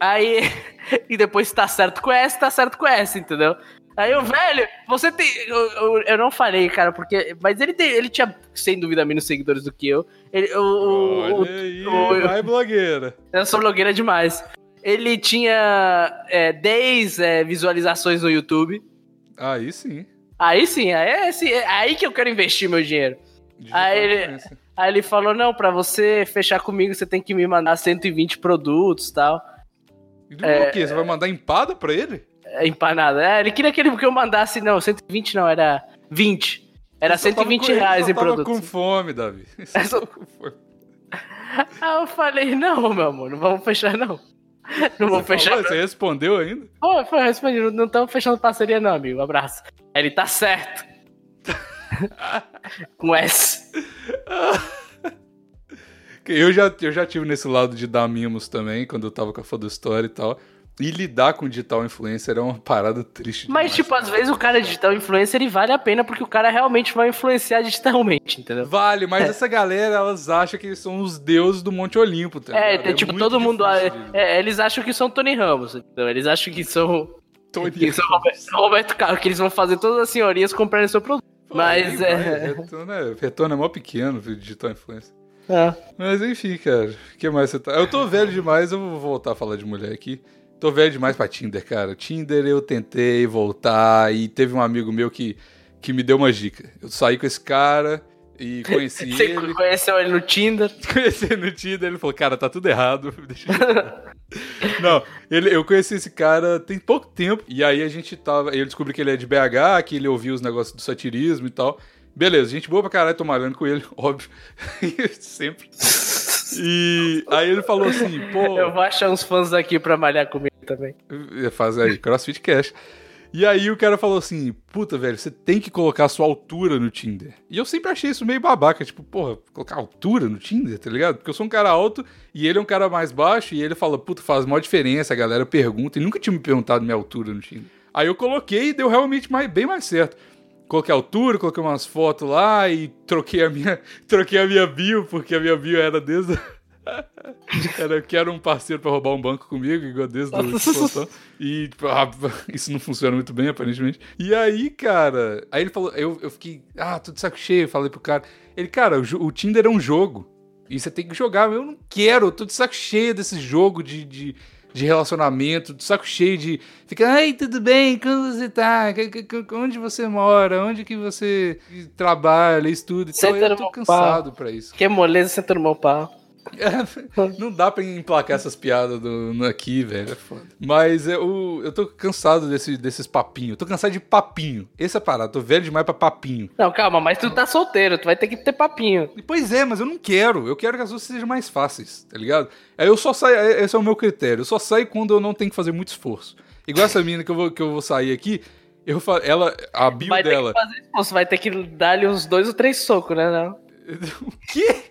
Aí, 0.01 0.41
e 1.09 1.17
depois 1.17 1.51
tá 1.53 1.67
certo 1.69 2.01
com 2.03 2.11
essa, 2.13 2.39
tá 2.39 2.51
certo 2.51 2.77
com 2.79 2.87
essa, 2.87 3.19
entendeu? 3.19 3.57
Aí 3.97 4.15
o 4.15 4.23
velho, 4.23 4.69
você 4.89 5.11
tem, 5.11 5.27
eu, 5.49 5.57
eu, 5.73 6.03
eu 6.03 6.19
não 6.19 6.31
falei, 6.31 6.69
cara, 6.69 6.93
porque, 6.93 7.37
mas 7.43 7.61
ele 7.61 7.73
tem, 7.75 7.91
ele 7.91 8.09
tinha, 8.09 8.33
sem 8.55 8.79
dúvida, 8.79 9.05
menos 9.05 9.25
seguidores 9.25 9.65
do 9.65 9.73
que 9.73 9.89
eu. 9.89 10.07
Ele, 10.33 10.55
o, 10.55 11.41
Olha 11.41 11.51
aí, 11.51 11.85
o- 11.87 12.23
vai 12.29 12.41
blogueira. 12.43 13.17
eu 13.33 13.45
sou 13.45 13.59
blogueira 13.59 13.93
demais. 13.93 14.45
Ele 14.85 15.19
tinha 15.19 16.25
é, 16.31 16.53
10 16.53 17.19
é, 17.19 17.43
visualizações 17.43 18.23
no 18.23 18.31
YouTube. 18.31 18.81
Aí 19.37 19.73
sim. 19.73 20.07
Aí 20.39 20.65
sim, 20.69 20.93
aí 20.93 21.09
é, 21.11 21.29
esse- 21.31 21.53
é 21.53 21.67
aí 21.67 21.97
que 21.97 22.07
eu 22.07 22.13
quero 22.13 22.29
investir 22.29 22.69
meu 22.71 22.81
dinheiro. 22.81 23.17
Digital 23.59 23.81
Aí 23.81 23.99
ele- 23.99 24.23
influencer. 24.23 24.59
Aí 24.77 24.91
ele 24.93 25.03
falou: 25.03 25.35
não, 25.35 25.53
pra 25.53 25.73
você 25.73 26.25
fechar 26.25 26.61
comigo, 26.61 26.95
você 26.95 27.05
tem 27.05 27.21
que 27.21 27.35
me 27.35 27.45
mandar 27.49 27.77
120 27.77 28.39
produtos 28.39 29.09
e 29.09 29.15
tal. 29.15 29.43
Do 30.31 30.47
o 30.47 30.71
quê? 30.71 30.87
Você 30.87 30.95
vai 30.95 31.05
mandar 31.05 31.29
empada 31.29 31.75
pra 31.75 31.93
ele? 31.93 32.25
É, 32.45 32.67
Empanada. 32.67 33.23
É, 33.23 33.41
ele 33.41 33.53
queria 33.53 33.73
que 33.73 33.81
ele- 33.81 33.97
que 33.97 34.05
eu 34.07 34.11
mandasse, 34.13 34.61
não, 34.61 34.81
120 34.81 35.35
não, 35.35 35.47
era 35.49 35.83
20. 36.11 36.67
Era 37.01 37.15
tava 37.15 37.23
120 37.23 37.67
com- 37.67 37.73
reais 37.73 38.09
em 38.09 38.15
tava 38.15 38.27
produtos. 38.27 38.53
com 38.57 38.63
fome, 38.63 39.13
Davi. 39.13 39.47
É 39.59 39.65
só- 39.85 40.01
tava 40.01 40.07
com 40.07 40.27
fome. 40.27 40.55
Aí 41.81 41.95
eu 42.01 42.07
falei: 42.07 42.55
não, 42.55 42.93
meu 42.93 43.09
amor, 43.09 43.31
não 43.31 43.39
vamos 43.39 43.65
fechar, 43.65 43.97
não. 43.97 44.19
Não 44.99 45.09
Você 45.09 45.23
fechar. 45.25 45.51
falou? 45.53 45.65
Você 45.65 45.81
respondeu 45.81 46.37
ainda? 46.37 46.67
Pô, 46.81 47.03
foi, 47.07 47.23
respondi, 47.23 47.59
não 47.71 47.87
estamos 47.87 48.13
fechando 48.13 48.37
parceria, 48.39 48.79
não, 48.79 48.95
amigo. 48.95 49.21
Abraço. 49.21 49.63
Aí 49.95 50.03
ele 50.03 50.11
tá 50.11 50.27
certo. 50.27 50.85
com 52.99 53.15
S. 53.15 53.71
Eu 56.29 56.53
já, 56.53 56.73
eu 56.83 56.93
já 56.93 57.07
tive 57.07 57.27
nesse 57.27 57.49
lado 57.49 57.75
de 57.75 57.87
dar 57.87 58.07
mimos 58.09 58.49
também, 58.49 58.87
quando 58.87 59.07
eu 59.07 59.11
tava 59.11 59.33
com 59.33 59.41
a 59.41 59.45
Foda 59.45 59.67
Story 59.67 60.07
e 60.07 60.11
tal. 60.11 60.39
E 60.81 60.93
lidar 60.93 61.33
com 61.35 61.49
digital 61.49 61.85
influencer 61.85 62.37
é 62.39 62.41
uma 62.41 62.55
parada 62.57 63.03
triste 63.03 63.51
Mas, 63.51 63.73
demais, 63.73 63.75
tipo, 63.75 63.89
cara. 63.91 64.03
às 64.03 64.09
vezes 64.11 64.29
o 64.29 64.37
cara 64.39 64.59
é 64.59 64.61
digital 64.61 64.93
influencer 64.93 65.43
ele 65.43 65.51
vale 65.51 65.73
a 65.73 65.79
pena 65.79 66.05
porque 66.05 66.23
o 66.23 66.27
cara 66.27 66.51
realmente 66.51 66.95
vai 66.95 67.09
influenciar 67.09 67.63
digitalmente, 67.63 68.41
entendeu? 68.41 68.65
Vale, 68.65 69.05
mas 69.09 69.29
essa 69.29 69.49
galera, 69.49 69.97
elas 69.97 70.29
acham 70.29 70.59
que 70.61 70.67
eles 70.69 70.79
são 70.79 71.01
os 71.01 71.19
deuses 71.19 71.63
do 71.65 71.73
Monte 71.73 71.99
Olimpo, 71.99 72.41
tá 72.41 72.57
É, 72.57 72.77
ligado? 72.77 72.95
tipo, 72.95 73.13
muito 73.13 73.25
todo 73.25 73.41
mundo. 73.41 73.67
É, 73.67 73.91
é, 74.13 74.39
eles 74.39 74.61
acham 74.61 74.85
que 74.85 74.93
são 74.93 75.11
Tony 75.11 75.35
Ramos, 75.35 75.75
entendeu? 75.75 76.09
Eles 76.09 76.29
acham 76.29 76.55
que 76.55 76.63
são. 76.63 77.13
Tony 77.51 77.73
Que 77.73 77.91
são 77.93 78.07
Roberto, 78.07 78.47
Roberto 78.53 78.97
Carlos, 78.97 79.19
que 79.21 79.27
eles 79.27 79.39
vão 79.39 79.51
fazer 79.51 79.79
todas 79.79 79.99
as 80.03 80.11
senhorias 80.11 80.53
comprarem 80.53 80.87
seu 80.87 81.01
produto. 81.01 81.27
Mas 81.53 81.99
nem 81.99 82.09
é. 82.09 82.55
Retorno 82.57 82.93
é, 82.93 83.15
retorno 83.21 83.55
é 83.55 83.57
mó 83.59 83.69
pequeno, 83.69 84.21
viu, 84.21 84.37
digital 84.37 84.71
influencer. 84.71 85.13
É. 85.49 85.75
Mas 85.97 86.23
enfim, 86.23 86.57
cara, 86.59 86.95
o 87.15 87.19
que 87.19 87.29
mais 87.31 87.51
você 87.51 87.59
tá? 87.59 87.73
Eu 87.73 87.89
tô 87.89 88.07
velho 88.07 88.31
demais, 88.31 88.73
eu 88.73 88.79
vou 88.79 88.99
voltar 89.01 89.33
a 89.33 89.35
falar 89.35 89.57
de 89.57 89.65
mulher 89.65 89.93
aqui. 89.93 90.21
Tô 90.61 90.73
velho 90.73 90.91
demais 90.91 91.17
pra 91.17 91.29
Tinder, 91.29 91.65
cara. 91.65 91.95
Tinder 91.95 92.45
eu 92.47 92.61
tentei 92.61 93.27
voltar 93.27 94.13
e 94.13 94.29
teve 94.29 94.55
um 94.55 94.61
amigo 94.61 94.93
meu 94.93 95.11
que, 95.11 95.37
que 95.81 95.93
me 95.93 96.03
deu 96.03 96.17
uma 96.17 96.33
dica. 96.33 96.69
Eu 96.83 96.89
saí 96.89 97.17
com 97.17 97.27
esse 97.27 97.41
cara 97.41 98.03
e 98.39 98.63
conheci 98.65 99.07
Você 99.15 99.25
ele. 99.25 99.55
conheceu 99.55 99.99
ele 99.99 100.11
no 100.11 100.21
Tinder? 100.21 100.71
Conheci 100.93 101.37
no 101.37 101.51
Tinder, 101.53 101.89
ele 101.89 101.99
falou, 101.99 102.15
cara, 102.15 102.37
tá 102.37 102.49
tudo 102.49 102.69
errado. 102.69 103.13
Deixa 103.27 103.51
eu... 103.53 104.83
Não, 104.83 105.03
ele, 105.31 105.55
eu 105.55 105.65
conheci 105.65 105.95
esse 105.95 106.11
cara 106.11 106.61
tem 106.61 106.79
pouco 106.79 107.07
tempo. 107.07 107.43
E 107.49 107.65
aí 107.65 107.83
a 107.83 107.89
gente 107.89 108.15
tava. 108.17 108.51
Eu 108.51 108.65
descobri 108.65 108.93
que 108.93 109.01
ele 109.01 109.11
é 109.13 109.17
de 109.17 109.27
BH, 109.27 109.83
que 109.87 109.97
ele 109.97 110.07
ouvia 110.09 110.35
os 110.35 110.41
negócios 110.41 110.75
do 110.75 110.83
satirismo 110.83 111.47
e 111.47 111.51
tal. 111.51 111.79
Beleza, 112.19 112.51
gente 112.51 112.69
boa 112.69 112.83
pra 112.83 112.91
caralho, 112.91 113.17
tô 113.17 113.23
malhando 113.23 113.57
com 113.57 113.65
ele, 113.65 113.85
óbvio. 113.97 114.29
Sempre. 115.21 115.71
E 116.57 117.25
aí 117.31 117.49
ele 117.49 117.63
falou 117.63 117.87
assim, 117.87 118.19
pô. 118.33 118.59
Eu 118.59 118.73
vou 118.73 118.83
achar 118.83 119.09
uns 119.09 119.23
fãs 119.23 119.53
aqui 119.53 119.79
pra 119.79 119.97
malhar 119.97 120.29
comigo 120.29 120.57
também. 120.67 120.97
Faz 121.53 121.79
aí, 121.79 121.97
CrossFit 121.97 122.41
Cash. 122.41 122.75
E 123.33 123.47
aí 123.47 123.71
o 123.71 123.77
cara 123.77 123.97
falou 123.97 124.19
assim, 124.19 124.53
puta, 124.73 124.99
velho, 124.99 125.17
você 125.17 125.31
tem 125.31 125.61
que 125.61 125.71
colocar 125.71 126.07
a 126.07 126.09
sua 126.09 126.27
altura 126.27 126.81
no 126.81 126.91
Tinder. 126.91 127.35
E 127.49 127.57
eu 127.57 127.65
sempre 127.65 127.93
achei 127.93 128.11
isso 128.11 128.27
meio 128.27 128.41
babaca, 128.41 128.85
tipo, 128.85 129.05
porra, 129.05 129.39
colocar 129.53 129.77
altura 129.77 130.29
no 130.29 130.39
Tinder, 130.39 130.77
tá 130.77 130.91
ligado? 130.91 131.19
Porque 131.19 131.31
eu 131.31 131.35
sou 131.35 131.47
um 131.47 131.49
cara 131.49 131.69
alto 131.69 132.05
e 132.35 132.49
ele 132.49 132.59
é 132.59 132.61
um 132.61 132.65
cara 132.65 132.89
mais 132.89 133.13
baixo 133.13 133.55
e 133.55 133.63
ele 133.63 133.77
fala, 133.77 133.97
puta, 133.97 134.23
faz 134.23 134.45
maior 134.45 134.61
diferença, 134.61 135.15
a 135.15 135.17
galera 135.17 135.47
pergunta, 135.47 136.01
e 136.01 136.03
nunca 136.03 136.19
tinha 136.19 136.33
me 136.33 136.41
perguntado 136.41 136.83
minha 136.83 136.97
altura 136.97 137.33
no 137.33 137.41
Tinder. 137.41 137.71
Aí 137.95 138.09
eu 138.09 138.15
coloquei 138.15 138.71
e 138.71 138.73
deu 138.73 138.89
realmente 138.89 139.31
mais, 139.31 139.49
bem 139.49 139.67
mais 139.67 139.85
certo. 139.85 140.17
Coloquei 140.69 140.93
a 140.93 140.97
altura, 140.97 141.39
coloquei 141.39 141.63
umas 141.63 141.87
fotos 141.87 142.29
lá 142.29 142.69
e 142.69 142.89
troquei 143.07 143.43
a 143.43 143.51
minha, 143.51 143.81
troquei 144.07 144.39
a 144.39 144.47
minha 144.47 144.67
bio, 144.67 145.07
porque 145.07 145.35
a 145.35 145.41
minha 145.41 145.57
bio 145.57 145.81
era 145.81 146.01
desde 146.01 146.39
Era, 147.79 148.01
que 148.01 148.17
era 148.17 148.31
um 148.31 148.39
parceiro 148.39 148.81
pra 148.81 148.91
roubar 148.91 149.11
um 149.11 149.21
banco 149.21 149.47
comigo, 149.47 149.85
igual 149.85 150.09
desde 150.09 150.35
o 150.35 150.39
plantão. 150.75 151.09
E 151.39 151.69
tipo, 151.69 151.87
ah, 151.87 152.11
isso 152.53 152.73
não 152.73 152.81
funciona 152.81 153.15
muito 153.15 153.33
bem, 153.33 153.49
aparentemente. 153.49 154.01
E 154.19 154.35
aí, 154.35 154.71
cara, 154.71 155.47
aí 155.51 155.63
ele 155.63 155.71
falou, 155.71 155.91
eu, 155.91 156.19
eu 156.23 156.31
fiquei, 156.31 156.63
ah, 156.77 156.99
tô 156.99 157.13
de 157.13 157.21
saco 157.21 157.39
cheio, 157.39 157.69
falei 157.69 157.91
pro 157.91 158.01
cara. 158.01 158.23
Ele, 158.57 158.69
cara, 158.69 158.99
o, 158.99 159.27
o 159.27 159.33
Tinder 159.33 159.67
é 159.67 159.69
um 159.69 159.81
jogo. 159.81 160.27
E 160.69 160.79
você 160.79 160.91
tem 160.91 161.07
que 161.07 161.15
jogar. 161.15 161.51
Eu 161.51 161.65
não 161.65 161.79
quero, 161.89 162.27
eu 162.27 162.33
tô 162.33 162.45
de 162.45 162.53
saco 162.53 162.75
cheio 162.75 163.15
desse 163.15 163.41
jogo 163.41 163.83
de, 163.83 164.05
de, 164.05 164.35
de 164.79 164.87
relacionamento, 164.87 165.75
de 165.75 165.83
saco 165.83 166.07
cheio 166.07 166.39
de. 166.39 166.61
Fica, 166.87 167.09
ai, 167.09 167.33
tudo 167.33 167.61
bem, 167.61 167.99
como 167.99 168.33
você 168.33 168.49
tá? 168.49 168.87
Onde 169.53 169.79
você 169.79 170.07
mora? 170.09 170.65
Onde 170.65 170.85
que 170.85 170.97
você 170.97 171.59
trabalha, 171.97 172.69
estuda? 172.69 173.11
Então, 173.15 173.37
eu 173.37 173.57
tô 173.57 173.71
cansado 173.71 174.33
pra 174.33 174.51
isso. 174.51 174.75
Que 174.75 174.89
moleza, 174.89 175.29
senta 175.29 175.55
no 175.55 175.61
meu 175.61 175.75
pau. 175.75 176.18
não 177.39 177.51
dá 177.51 177.71
pra 177.71 177.83
emplacar 177.83 178.37
essas 178.37 178.57
piadas 178.57 179.01
do, 179.01 179.45
aqui, 179.45 179.83
velho. 179.83 180.13
É 180.13 180.15
foda. 180.15 180.43
Mas 180.59 181.07
eu, 181.07 181.61
eu 181.65 181.73
tô 181.73 181.87
cansado 181.87 182.49
desse, 182.49 182.77
desses 182.77 183.07
papinhos. 183.07 183.57
Tô 183.57 183.67
cansado 183.67 183.91
de 183.91 184.01
papinho. 184.01 184.69
Essa 184.79 184.99
é 184.99 185.01
a 185.01 185.03
parada. 185.03 185.33
Tô 185.33 185.41
velho 185.41 185.65
demais 185.65 185.85
pra 185.85 185.95
papinho. 185.95 186.49
Não, 186.57 186.73
calma, 186.73 187.01
mas 187.01 187.19
tu 187.19 187.31
tá 187.31 187.47
solteiro. 187.47 187.99
Tu 187.99 188.05
vai 188.05 188.17
ter 188.17 188.29
que 188.29 188.37
ter 188.37 188.53
papinho. 188.53 189.11
Pois 189.27 189.53
é, 189.53 189.65
mas 189.65 189.81
eu 189.81 189.87
não 189.87 189.99
quero. 189.99 190.47
Eu 190.47 190.57
quero 190.57 190.77
que 190.77 190.83
as 190.83 190.91
coisas 190.91 191.07
sejam 191.07 191.27
mais 191.27 191.49
fáceis, 191.49 192.05
tá 192.05 192.19
ligado? 192.19 192.49
Aí 192.77 192.87
eu 192.87 192.97
só 192.97 193.13
saio. 193.13 193.37
Esse 193.37 193.75
é 193.75 193.79
o 193.79 193.83
meu 193.83 193.97
critério. 193.97 194.43
Eu 194.43 194.47
só 194.47 194.59
saio 194.59 194.87
quando 194.87 195.15
eu 195.15 195.21
não 195.21 195.35
tenho 195.35 195.51
que 195.51 195.57
fazer 195.57 195.73
muito 195.73 195.89
esforço. 195.89 196.37
Igual 196.67 196.87
essa 196.87 197.01
menina 197.01 197.25
que 197.25 197.31
eu 197.31 197.35
vou, 197.35 197.51
que 197.51 197.63
eu 197.63 197.73
vou 197.73 197.83
sair 197.83 198.13
aqui. 198.13 198.43
Eu 198.87 199.01
falo, 199.01 199.21
ela, 199.23 199.55
a 199.73 199.91
bio 199.91 200.09
vai 200.09 200.23
dela. 200.23 200.55
Ter 200.55 200.61
que 200.61 200.67
fazer 200.67 200.81
esforço, 200.81 201.15
vai 201.15 201.27
ter 201.27 201.39
que 201.39 201.51
dar-lhe 201.51 202.07
uns 202.07 202.25
dois 202.25 202.49
ou 202.49 202.55
três 202.55 202.79
socos, 202.79 203.17
né? 203.17 203.31
Não? 203.31 203.59
o 204.23 204.33
quê? 204.51 204.85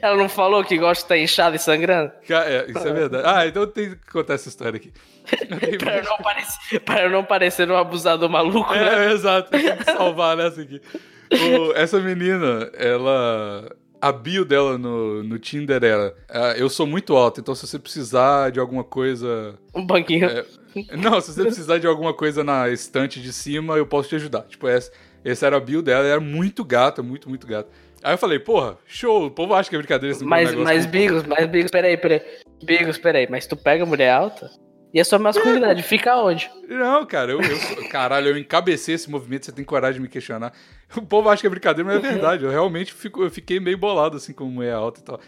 Ela 0.00 0.16
não 0.16 0.28
falou 0.28 0.64
que 0.64 0.76
gosta 0.76 0.94
de 0.94 1.04
estar 1.04 1.18
inchada 1.18 1.56
e 1.56 1.58
sangrando? 1.58 2.12
É, 2.28 2.66
isso 2.70 2.86
é 2.86 2.92
verdade. 2.92 3.24
Ah, 3.26 3.46
então 3.46 3.66
tem 3.66 3.90
que 3.90 4.10
contar 4.10 4.34
essa 4.34 4.48
história 4.48 4.76
aqui. 4.76 4.92
para, 5.78 5.98
eu 5.98 6.04
não 6.04 6.16
parecer, 6.18 6.80
para 6.80 7.08
não 7.08 7.24
parecer 7.24 7.70
um 7.70 7.76
abusador 7.76 8.28
maluco, 8.28 8.72
é, 8.72 8.84
né? 8.84 9.06
É, 9.06 9.12
exato. 9.12 9.50
Tem 9.50 9.76
que 9.76 9.84
salvar 9.84 10.36
nessa 10.36 10.60
aqui. 10.60 10.80
O, 11.32 11.72
essa 11.74 11.98
menina, 11.98 12.70
ela... 12.74 13.68
A 13.98 14.12
bio 14.12 14.44
dela 14.44 14.76
no, 14.76 15.22
no 15.22 15.38
Tinder 15.38 15.82
era: 15.82 16.14
Eu 16.56 16.68
sou 16.68 16.86
muito 16.86 17.16
alto, 17.16 17.40
então 17.40 17.54
se 17.54 17.66
você 17.66 17.78
precisar 17.78 18.50
de 18.50 18.60
alguma 18.60 18.84
coisa. 18.84 19.58
Um 19.74 19.84
banquinho. 19.86 20.26
É, 20.26 20.44
não, 20.94 21.18
se 21.20 21.32
você 21.32 21.42
precisar 21.42 21.78
de 21.78 21.86
alguma 21.86 22.12
coisa 22.12 22.44
na 22.44 22.68
estante 22.68 23.20
de 23.20 23.32
cima, 23.32 23.76
eu 23.76 23.86
posso 23.86 24.10
te 24.10 24.16
ajudar. 24.16 24.42
Tipo, 24.42 24.68
essa, 24.68 24.92
essa 25.30 25.46
era 25.46 25.56
a 25.56 25.60
bio 25.60 25.82
dela, 25.82 26.00
ela 26.00 26.08
era 26.08 26.20
muito 26.20 26.64
gata, 26.64 27.02
muito, 27.02 27.28
muito 27.28 27.46
gata. 27.46 27.68
Aí 28.02 28.14
eu 28.14 28.18
falei, 28.18 28.38
porra, 28.38 28.78
show, 28.86 29.26
o 29.26 29.30
povo 29.30 29.54
acha 29.54 29.68
que 29.68 29.74
é 29.74 29.78
brincadeira 29.78 30.14
esse 30.14 30.24
Mas, 30.24 30.54
mas 30.54 30.86
Bigos, 30.86 31.24
mas 31.24 31.46
Bigos, 31.46 31.70
peraí, 31.70 31.96
peraí. 31.96 32.22
Bigos, 32.62 32.98
peraí, 32.98 33.26
mas 33.28 33.46
tu 33.46 33.56
pega 33.56 33.84
mulher 33.84 34.10
alta? 34.10 34.50
E 34.94 35.00
a 35.00 35.04
sua 35.04 35.18
masculinidade 35.18 35.82
fica 35.82 36.16
onde? 36.16 36.50
Não, 36.68 37.04
cara, 37.04 37.32
eu, 37.32 37.40
eu 37.40 37.88
caralho, 37.90 38.28
eu 38.28 38.38
encabecei 38.38 38.94
esse 38.94 39.10
movimento, 39.10 39.46
você 39.46 39.52
tem 39.52 39.64
coragem 39.64 39.96
de 39.96 40.00
me 40.00 40.08
questionar. 40.08 40.52
O 40.96 41.02
povo 41.02 41.28
acha 41.28 41.40
que 41.40 41.46
é 41.46 41.50
brincadeira, 41.50 41.92
mas 41.92 42.02
é 42.02 42.12
verdade. 42.12 42.44
Eu 42.44 42.50
realmente 42.50 42.94
fico, 42.94 43.22
eu 43.22 43.30
fiquei 43.30 43.58
meio 43.58 43.76
bolado 43.76 44.16
assim 44.16 44.32
com 44.32 44.44
mulher 44.44 44.74
alta 44.74 45.00
e 45.00 45.02
tal. 45.02 45.20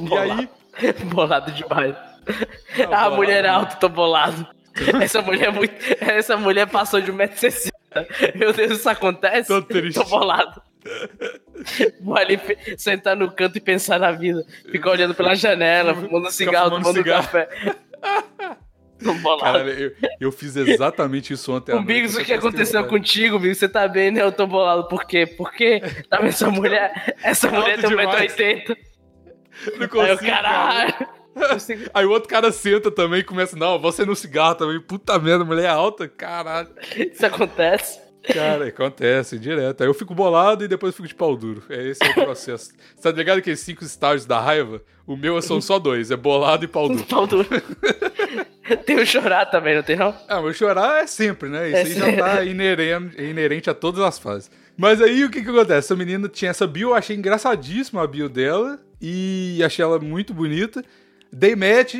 e 0.00 0.16
aí. 0.16 0.48
bolado 1.12 1.50
demais. 1.50 1.94
Não, 1.94 2.84
ah, 2.84 2.86
bolado, 2.86 3.16
mulher 3.16 3.46
alta, 3.46 3.76
tô 3.76 3.88
bolado. 3.88 4.46
essa 5.02 5.20
mulher 5.20 5.48
é 5.48 5.50
muito. 5.50 5.74
Essa 6.00 6.36
mulher 6.36 6.66
passou 6.66 7.00
de 7.00 7.12
1,60m. 7.12 7.72
Meu 8.34 8.52
Deus, 8.52 8.78
isso 8.78 8.88
acontece? 8.88 9.48
Tô 9.48 9.62
triste. 9.62 9.94
Tô 9.94 10.04
bolado. 10.04 10.60
Vou 12.00 12.16
ali 12.16 12.38
sentar 12.76 13.16
no 13.16 13.30
canto 13.30 13.58
e 13.58 13.60
pensar 13.60 13.98
na 13.98 14.12
vida. 14.12 14.44
Ficar 14.70 14.90
olhando 14.90 15.14
pela 15.14 15.34
janela, 15.34 15.94
fumando 15.94 16.30
cigarro, 16.30 16.70
tomando 16.70 16.94
cigarro. 16.94 17.22
café. 17.22 17.48
Cara, 19.40 19.58
eu, 19.68 19.92
eu, 20.18 20.32
fiz 20.32 20.56
exatamente 20.56 21.32
isso 21.32 21.52
ontem. 21.52 21.74
O 21.74 21.82
Biggs, 21.82 22.18
o 22.18 22.24
que 22.24 22.32
aconteceu 22.32 22.82
que 22.82 22.88
contigo, 22.88 23.38
Biggs? 23.38 23.60
Você 23.60 23.68
tá 23.68 23.86
bem, 23.86 24.10
né? 24.10 24.22
Eu 24.22 24.32
tô 24.32 24.46
bolado. 24.46 24.88
Por 24.88 25.04
quê? 25.04 25.26
Porque 25.26 25.80
tá 26.08 26.16
vendo 26.16 26.28
essa 26.28 26.50
mulher? 26.50 27.14
Essa 27.22 27.50
mulher 27.50 27.78
tem 27.78 27.90
1,80m. 27.90 28.76
Não 29.78 29.88
consigo, 29.88 30.00
Aí 30.00 30.10
eu, 30.10 30.18
caralho. 30.18 31.08
Aí 31.92 32.04
o 32.06 32.10
outro 32.10 32.28
cara 32.28 32.50
senta 32.52 32.90
também 32.90 33.20
e 33.20 33.24
começa, 33.24 33.56
não, 33.56 33.78
você 33.78 34.04
no 34.04 34.16
cigarro 34.16 34.54
também. 34.54 34.80
Puta 34.80 35.18
merda, 35.18 35.44
mulher 35.44 35.68
alta, 35.68 36.08
caralho. 36.08 36.68
Isso 36.96 37.24
acontece. 37.26 38.00
Cara, 38.32 38.66
acontece 38.66 39.38
direto. 39.38 39.82
Aí 39.82 39.88
eu 39.88 39.94
fico 39.94 40.14
bolado 40.14 40.64
e 40.64 40.68
depois 40.68 40.94
fico 40.96 41.06
de 41.06 41.14
pau 41.14 41.36
duro. 41.36 41.62
É 41.70 41.88
esse 41.88 42.02
é 42.04 42.10
o 42.10 42.14
processo. 42.14 42.72
Você 42.96 43.02
tá 43.02 43.16
ligado 43.16 43.38
aqueles 43.38 43.60
cinco 43.60 43.84
estágios 43.84 44.26
da 44.26 44.40
raiva? 44.40 44.82
O 45.06 45.16
meu 45.16 45.40
são 45.40 45.60
só 45.60 45.78
dois, 45.78 46.10
é 46.10 46.16
bolado 46.16 46.64
e 46.64 46.68
pau 46.68 46.88
duro. 46.90 47.04
Pau 47.04 47.26
duro. 47.26 47.48
tem 48.84 48.96
o 48.98 49.06
chorar 49.06 49.46
também, 49.46 49.76
não 49.76 49.82
tem 49.82 49.94
não? 49.96 50.12
Ah, 50.28 50.40
mas 50.42 50.56
chorar 50.56 51.02
é 51.04 51.06
sempre, 51.06 51.48
né? 51.48 51.68
Isso 51.68 51.76
é 51.76 51.80
aí 51.80 51.86
sempre. 51.94 52.16
já 52.16 52.24
tá 52.24 52.44
inerente, 52.44 53.22
inerente 53.22 53.70
a 53.70 53.74
todas 53.74 54.00
as 54.02 54.18
fases. 54.18 54.50
Mas 54.76 55.00
aí 55.00 55.24
o 55.24 55.30
que 55.30 55.42
que 55.42 55.48
acontece? 55.48 55.78
Essa 55.78 55.96
menina 55.96 56.28
tinha 56.28 56.50
essa 56.50 56.66
bio, 56.66 56.90
eu 56.90 56.94
achei 56.94 57.14
engraçadíssima 57.16 58.02
a 58.02 58.06
bio 58.06 58.28
dela 58.28 58.78
e 59.00 59.62
achei 59.64 59.84
ela 59.84 60.00
muito 60.00 60.34
bonita. 60.34 60.84
Dei 61.32 61.56
match, 61.56 61.94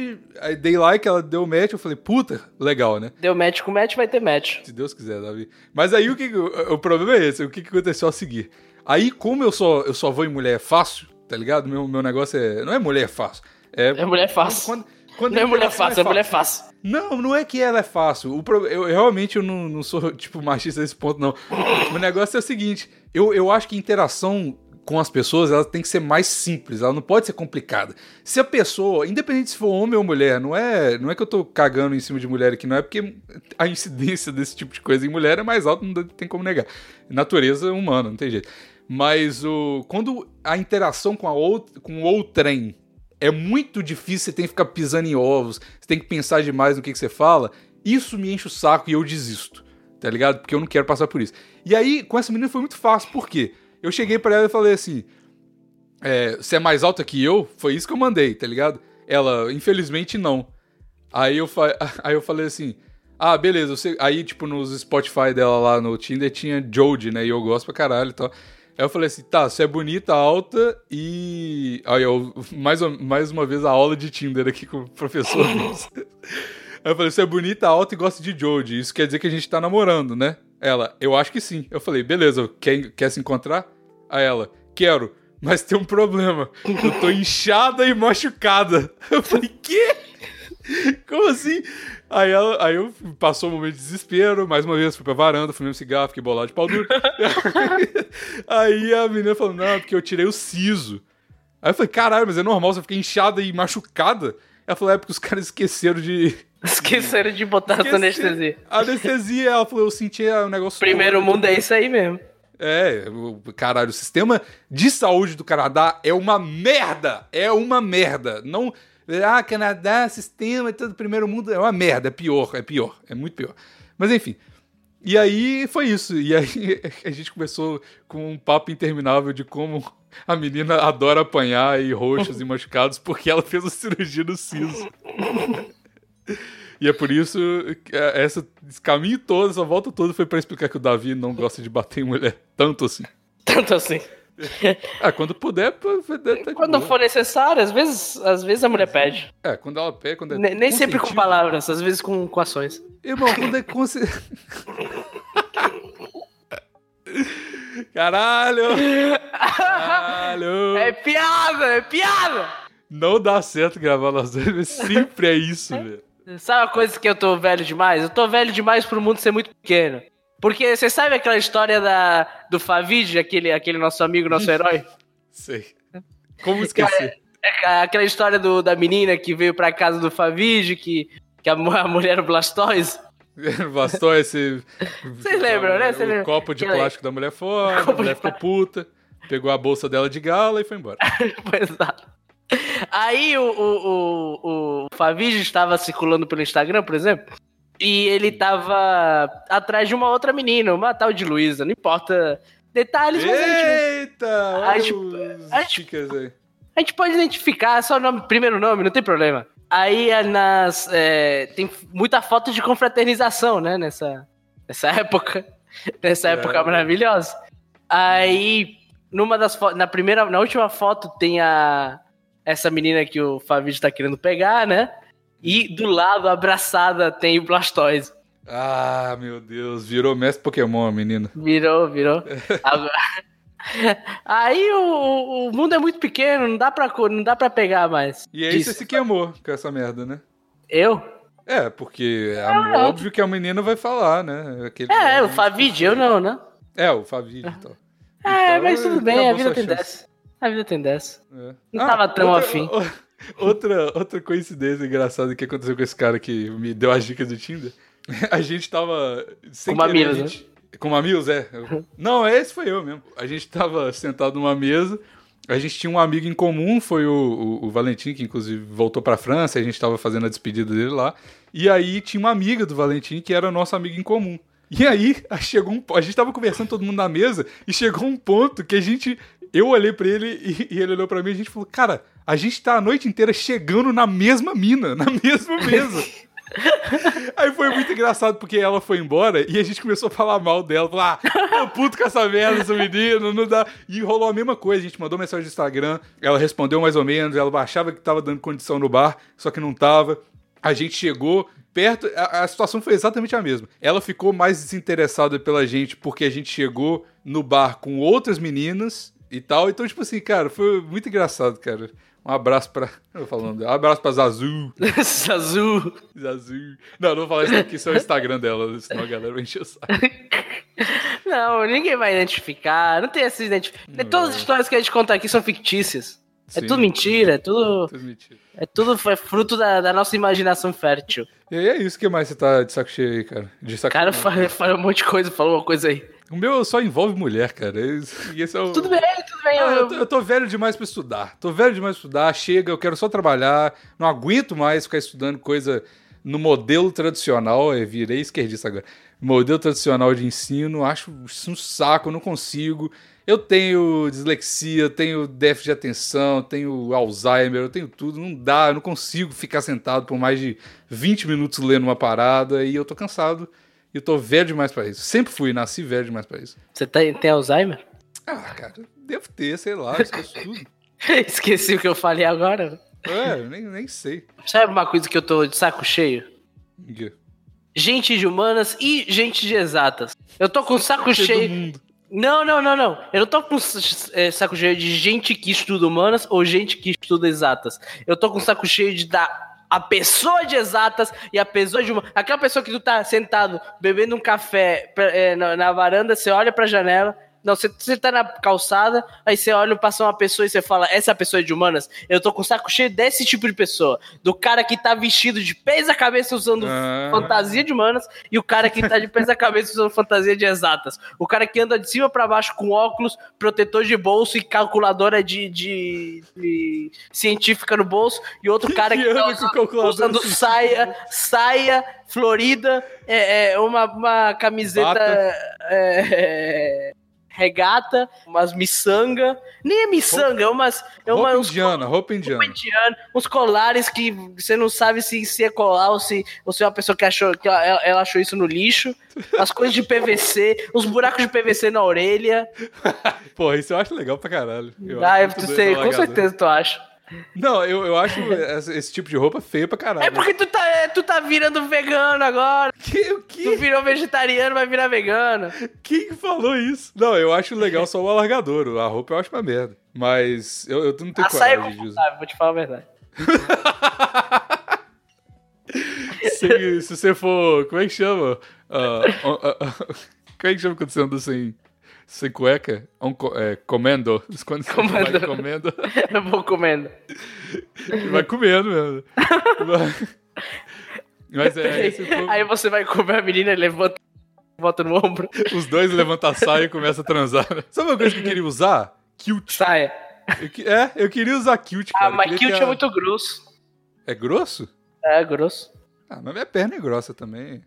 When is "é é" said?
13.77-14.07, 16.01-16.05, 423.07-423.59, 424.99-426.93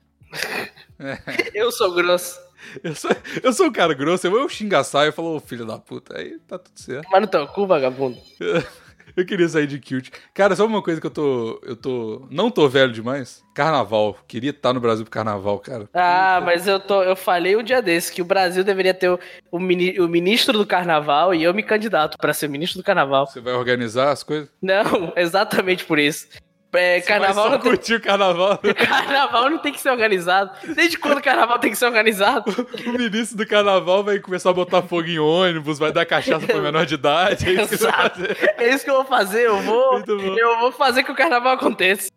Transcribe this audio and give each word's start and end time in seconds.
Eu 1.53 1.71
sou 1.71 1.93
grosso. 1.93 2.39
Eu 2.83 2.93
sou, 2.95 3.11
eu 3.43 3.53
sou 3.53 3.67
um 3.67 3.71
cara 3.71 3.93
grosso, 3.93 4.27
eu, 4.27 4.49
xingo 4.49 4.75
a 4.75 4.83
saia 4.83 5.09
e 5.09 5.11
falo, 5.11 5.35
ô 5.35 5.39
filho 5.39 5.65
da 5.65 5.77
puta, 5.77 6.17
aí 6.17 6.37
tá 6.47 6.57
tudo 6.59 6.77
certo. 6.79 7.07
Mas 7.11 7.21
no 7.21 7.27
teu 7.27 7.47
cu, 7.47 7.65
vagabundo. 7.67 8.17
Eu 9.17 9.25
queria 9.25 9.49
sair 9.49 9.65
de 9.65 9.79
kilt. 9.79 10.11
Cara, 10.35 10.55
sabe 10.55 10.69
uma 10.69 10.83
coisa 10.83 11.01
que 11.01 11.07
eu 11.07 11.11
tô. 11.11 11.59
Eu 11.65 11.75
tô. 11.75 12.27
Não 12.29 12.49
tô 12.51 12.69
velho 12.69 12.91
demais? 12.93 13.43
Carnaval. 13.55 14.15
Queria 14.27 14.51
estar 14.51 14.71
no 14.71 14.79
Brasil 14.79 15.03
pro 15.03 15.11
carnaval, 15.11 15.59
cara. 15.59 15.89
Ah, 15.93 16.39
mas 16.45 16.67
eu, 16.67 16.79
tô, 16.79 17.01
eu 17.01 17.15
falei 17.15 17.57
um 17.57 17.63
dia 17.63 17.81
desse 17.81 18.13
que 18.13 18.21
o 18.21 18.25
Brasil 18.25 18.63
deveria 18.63 18.93
ter 18.93 19.09
o, 19.09 19.19
o, 19.51 19.59
mini- 19.59 19.99
o 19.99 20.07
ministro 20.07 20.57
do 20.57 20.65
carnaval 20.65 21.33
e 21.33 21.43
eu 21.43 21.53
me 21.53 21.63
candidato 21.63 22.17
pra 22.19 22.33
ser 22.33 22.47
ministro 22.47 22.79
do 22.79 22.85
carnaval. 22.85 23.25
Você 23.27 23.41
vai 23.41 23.53
organizar 23.55 24.11
as 24.11 24.21
coisas? 24.23 24.47
Não, 24.61 25.11
exatamente 25.17 25.83
por 25.85 25.97
isso. 25.97 26.27
É, 26.71 27.01
carnaval, 27.01 27.49
não 27.49 27.59
tem, 27.59 27.71
curtir 27.71 27.95
o 27.95 28.01
carnaval. 28.01 28.59
carnaval 28.77 29.49
não 29.49 29.57
tem 29.57 29.73
que 29.73 29.81
ser 29.81 29.89
organizado. 29.89 30.51
Desde 30.75 30.99
quando 30.99 31.17
o 31.17 31.21
carnaval 31.21 31.57
tem 31.57 31.71
que 31.71 31.77
ser 31.77 31.85
organizado? 31.85 32.45
o 32.85 32.91
ministro 32.91 33.37
do 33.37 33.47
carnaval 33.47 34.03
vai 34.03 34.19
começar 34.19 34.51
a 34.51 34.53
botar 34.53 34.83
fogo 34.83 35.07
em 35.07 35.17
ônibus, 35.17 35.79
vai 35.79 35.91
dar 35.91 36.05
cachaça 36.05 36.45
pra 36.45 36.61
menor 36.61 36.85
de 36.85 36.93
idade. 36.93 37.49
É 37.49 37.63
isso 37.63 37.73
Exato. 37.73 38.21
É 38.57 38.69
isso 38.69 38.83
que 38.83 38.89
eu 38.89 38.95
vou 38.95 39.05
fazer. 39.05 39.47
Eu 39.47 39.59
vou, 39.61 40.03
eu 40.07 40.59
vou 40.59 40.71
fazer 40.71 41.03
que 41.03 41.11
o 41.11 41.15
carnaval 41.15 41.53
aconteça. 41.53 42.11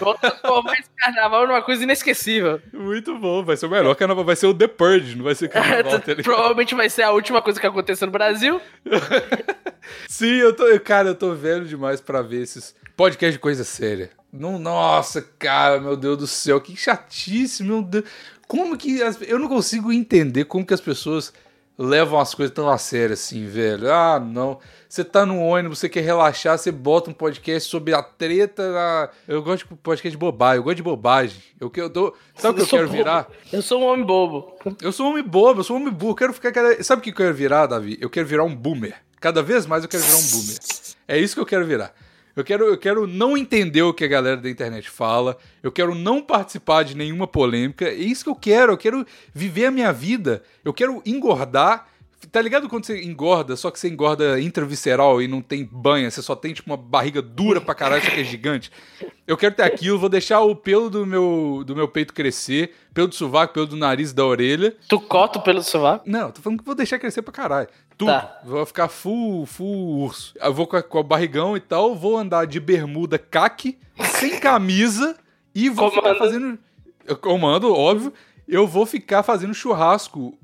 Vou 0.00 0.14
transformar 0.14 0.72
esse 0.78 0.88
carnaval 0.96 1.46
numa 1.46 1.60
coisa 1.60 1.82
inesquecível. 1.82 2.62
Muito 2.72 3.14
bom. 3.18 3.44
Vai 3.44 3.58
ser 3.58 3.66
o 3.66 3.70
melhor 3.70 3.94
carnaval. 3.94 4.24
Vai 4.24 4.36
ser 4.36 4.46
o 4.46 4.54
The 4.54 4.68
Purge, 4.68 5.16
não 5.16 5.24
vai 5.24 5.34
ser 5.34 5.48
carnaval, 5.48 6.00
tá 6.00 6.06
ligado? 6.06 6.24
Provavelmente 6.24 6.74
vai 6.74 6.88
ser 6.88 7.02
a 7.02 7.10
última 7.10 7.42
coisa 7.42 7.60
que 7.60 7.66
aconteça 7.66 8.06
no 8.06 8.12
Brasil. 8.12 8.58
Sim, 10.08 10.36
eu 10.36 10.56
tô. 10.56 10.64
Cara, 10.80 11.08
eu 11.08 11.14
tô 11.14 11.34
velho 11.34 11.66
demais 11.66 12.00
pra 12.00 12.22
ver 12.22 12.42
esses 12.42 12.74
podcasts 12.98 13.34
de 13.34 13.38
coisa 13.38 13.62
séria. 13.64 14.10
Não, 14.32 14.58
nossa, 14.58 15.22
cara, 15.38 15.80
meu 15.80 15.96
Deus 15.96 16.18
do 16.18 16.26
céu, 16.26 16.60
que 16.60 16.76
chatice, 16.76 17.62
meu 17.62 17.80
Deus. 17.80 18.04
Como 18.46 18.76
que. 18.76 19.02
as- 19.02 19.18
eu 19.22 19.38
não 19.38 19.48
consigo 19.48 19.90
entender 19.92 20.44
como 20.44 20.66
que 20.66 20.74
as 20.74 20.80
pessoas 20.80 21.32
levam 21.78 22.18
as 22.18 22.34
coisas 22.34 22.52
tão 22.54 22.68
a 22.68 22.76
sério 22.76 23.12
assim, 23.14 23.46
velho. 23.46 23.90
Ah, 23.92 24.18
não. 24.18 24.58
Você 24.88 25.04
tá 25.04 25.24
no 25.24 25.38
ônibus, 25.38 25.78
você 25.78 25.88
quer 25.88 26.00
relaxar, 26.02 26.58
você 26.58 26.72
bota 26.72 27.08
um 27.08 27.12
podcast 27.14 27.68
sobre 27.70 27.94
a 27.94 28.02
treta. 28.02 28.72
na- 28.72 29.08
Eu 29.28 29.42
gosto 29.42 29.66
de 29.68 29.74
podcast 29.76 30.10
de 30.10 30.16
bobagem, 30.16 30.56
eu 30.56 30.62
gosto 30.64 30.76
de 30.76 30.82
bobagem. 30.82 31.40
Eu, 31.60 31.70
que- 31.70 31.80
eu 31.80 31.88
tô... 31.88 32.14
Sabe 32.36 32.54
o 32.54 32.56
que 32.56 32.62
eu 32.62 32.66
quero 32.78 32.86
bobo. 32.88 32.96
virar? 32.96 33.28
Eu 33.52 33.62
sou 33.62 33.80
um 33.80 33.84
homem 33.86 34.04
bobo. 34.04 34.56
Eu 34.82 34.90
sou 34.92 35.06
um 35.06 35.10
homem 35.10 35.22
bobo, 35.22 35.60
eu 35.60 35.64
sou 35.64 35.76
um 35.76 35.80
homem 35.80 35.92
burro. 35.92 36.12
Eu 36.12 36.16
quero 36.16 36.32
ficar. 36.32 36.52
Sabe 36.82 37.00
o 37.00 37.02
que 37.02 37.10
eu 37.10 37.14
quero 37.14 37.34
virar, 37.34 37.66
Davi? 37.66 37.96
Eu 38.00 38.10
quero 38.10 38.26
virar 38.26 38.44
um 38.44 38.54
boomer. 38.56 38.94
Cada 39.20 39.42
vez 39.42 39.64
mais 39.66 39.82
eu 39.84 39.88
quero 39.88 40.02
virar 40.02 40.16
um 40.18 40.26
boomer. 40.30 40.58
É 41.06 41.18
isso 41.18 41.34
que 41.34 41.40
eu 41.40 41.46
quero 41.46 41.64
virar. 41.64 41.94
Eu 42.38 42.44
quero, 42.44 42.64
eu 42.66 42.78
quero 42.78 43.04
não 43.04 43.36
entender 43.36 43.82
o 43.82 43.92
que 43.92 44.04
a 44.04 44.08
galera 44.08 44.36
da 44.36 44.48
internet 44.48 44.88
fala. 44.88 45.36
Eu 45.60 45.72
quero 45.72 45.92
não 45.92 46.22
participar 46.22 46.84
de 46.84 46.96
nenhuma 46.96 47.26
polêmica. 47.26 47.86
É 47.86 47.94
isso 47.94 48.22
que 48.22 48.30
eu 48.30 48.36
quero. 48.36 48.72
Eu 48.72 48.78
quero 48.78 49.04
viver 49.34 49.66
a 49.66 49.70
minha 49.72 49.92
vida. 49.92 50.44
Eu 50.64 50.72
quero 50.72 51.02
engordar. 51.04 51.88
Tá 52.32 52.42
ligado 52.42 52.68
quando 52.68 52.84
você 52.84 53.00
engorda, 53.02 53.54
só 53.54 53.70
que 53.70 53.78
você 53.78 53.88
engorda 53.88 54.40
intravisceral 54.40 55.22
e 55.22 55.28
não 55.28 55.40
tem 55.40 55.64
banha, 55.64 56.10
você 56.10 56.20
só 56.20 56.34
tem 56.34 56.52
tipo 56.52 56.68
uma 56.68 56.76
barriga 56.76 57.22
dura 57.22 57.60
pra 57.60 57.74
caralho, 57.74 58.04
só 58.04 58.10
que 58.10 58.20
é 58.20 58.24
gigante. 58.24 58.72
Eu 59.26 59.36
quero 59.36 59.54
ter 59.54 59.62
aquilo, 59.62 59.98
vou 59.98 60.08
deixar 60.08 60.40
o 60.40 60.54
pelo 60.56 60.90
do 60.90 61.06
meu, 61.06 61.62
do 61.64 61.76
meu 61.76 61.86
peito 61.86 62.12
crescer, 62.12 62.74
pelo 62.92 63.06
do 63.06 63.14
sovaco, 63.14 63.54
pelo 63.54 63.66
do 63.66 63.76
nariz 63.76 64.10
e 64.10 64.14
da 64.14 64.26
orelha. 64.26 64.76
Tu 64.88 65.00
corta 65.00 65.38
o 65.38 65.42
pelo 65.42 65.60
do 65.60 65.64
sovaco? 65.64 66.04
Não, 66.10 66.32
tô 66.32 66.42
falando 66.42 66.58
que 66.58 66.64
vou 66.64 66.74
deixar 66.74 66.98
crescer 66.98 67.22
pra 67.22 67.32
caralho. 67.32 67.68
Tudo. 67.96 68.08
Tá. 68.08 68.40
Vou 68.44 68.66
ficar 68.66 68.88
full, 68.88 69.46
full 69.46 70.00
urso. 70.00 70.34
Eu 70.40 70.52
vou 70.52 70.66
com, 70.66 70.76
a, 70.76 70.82
com 70.82 70.98
o 70.98 71.04
barrigão 71.04 71.56
e 71.56 71.60
tal, 71.60 71.94
vou 71.94 72.18
andar 72.18 72.46
de 72.46 72.58
bermuda 72.58 73.16
caque, 73.16 73.78
sem 74.18 74.40
camisa 74.40 75.16
e 75.54 75.68
vou 75.68 75.88
ficar 75.90 76.02
Comando. 76.02 76.18
fazendo. 76.18 76.58
Eu 77.06 77.16
comando, 77.16 77.72
óbvio. 77.72 78.12
Eu 78.46 78.66
vou 78.66 78.86
ficar 78.86 79.22
fazendo 79.22 79.52
churrasco 79.54 80.36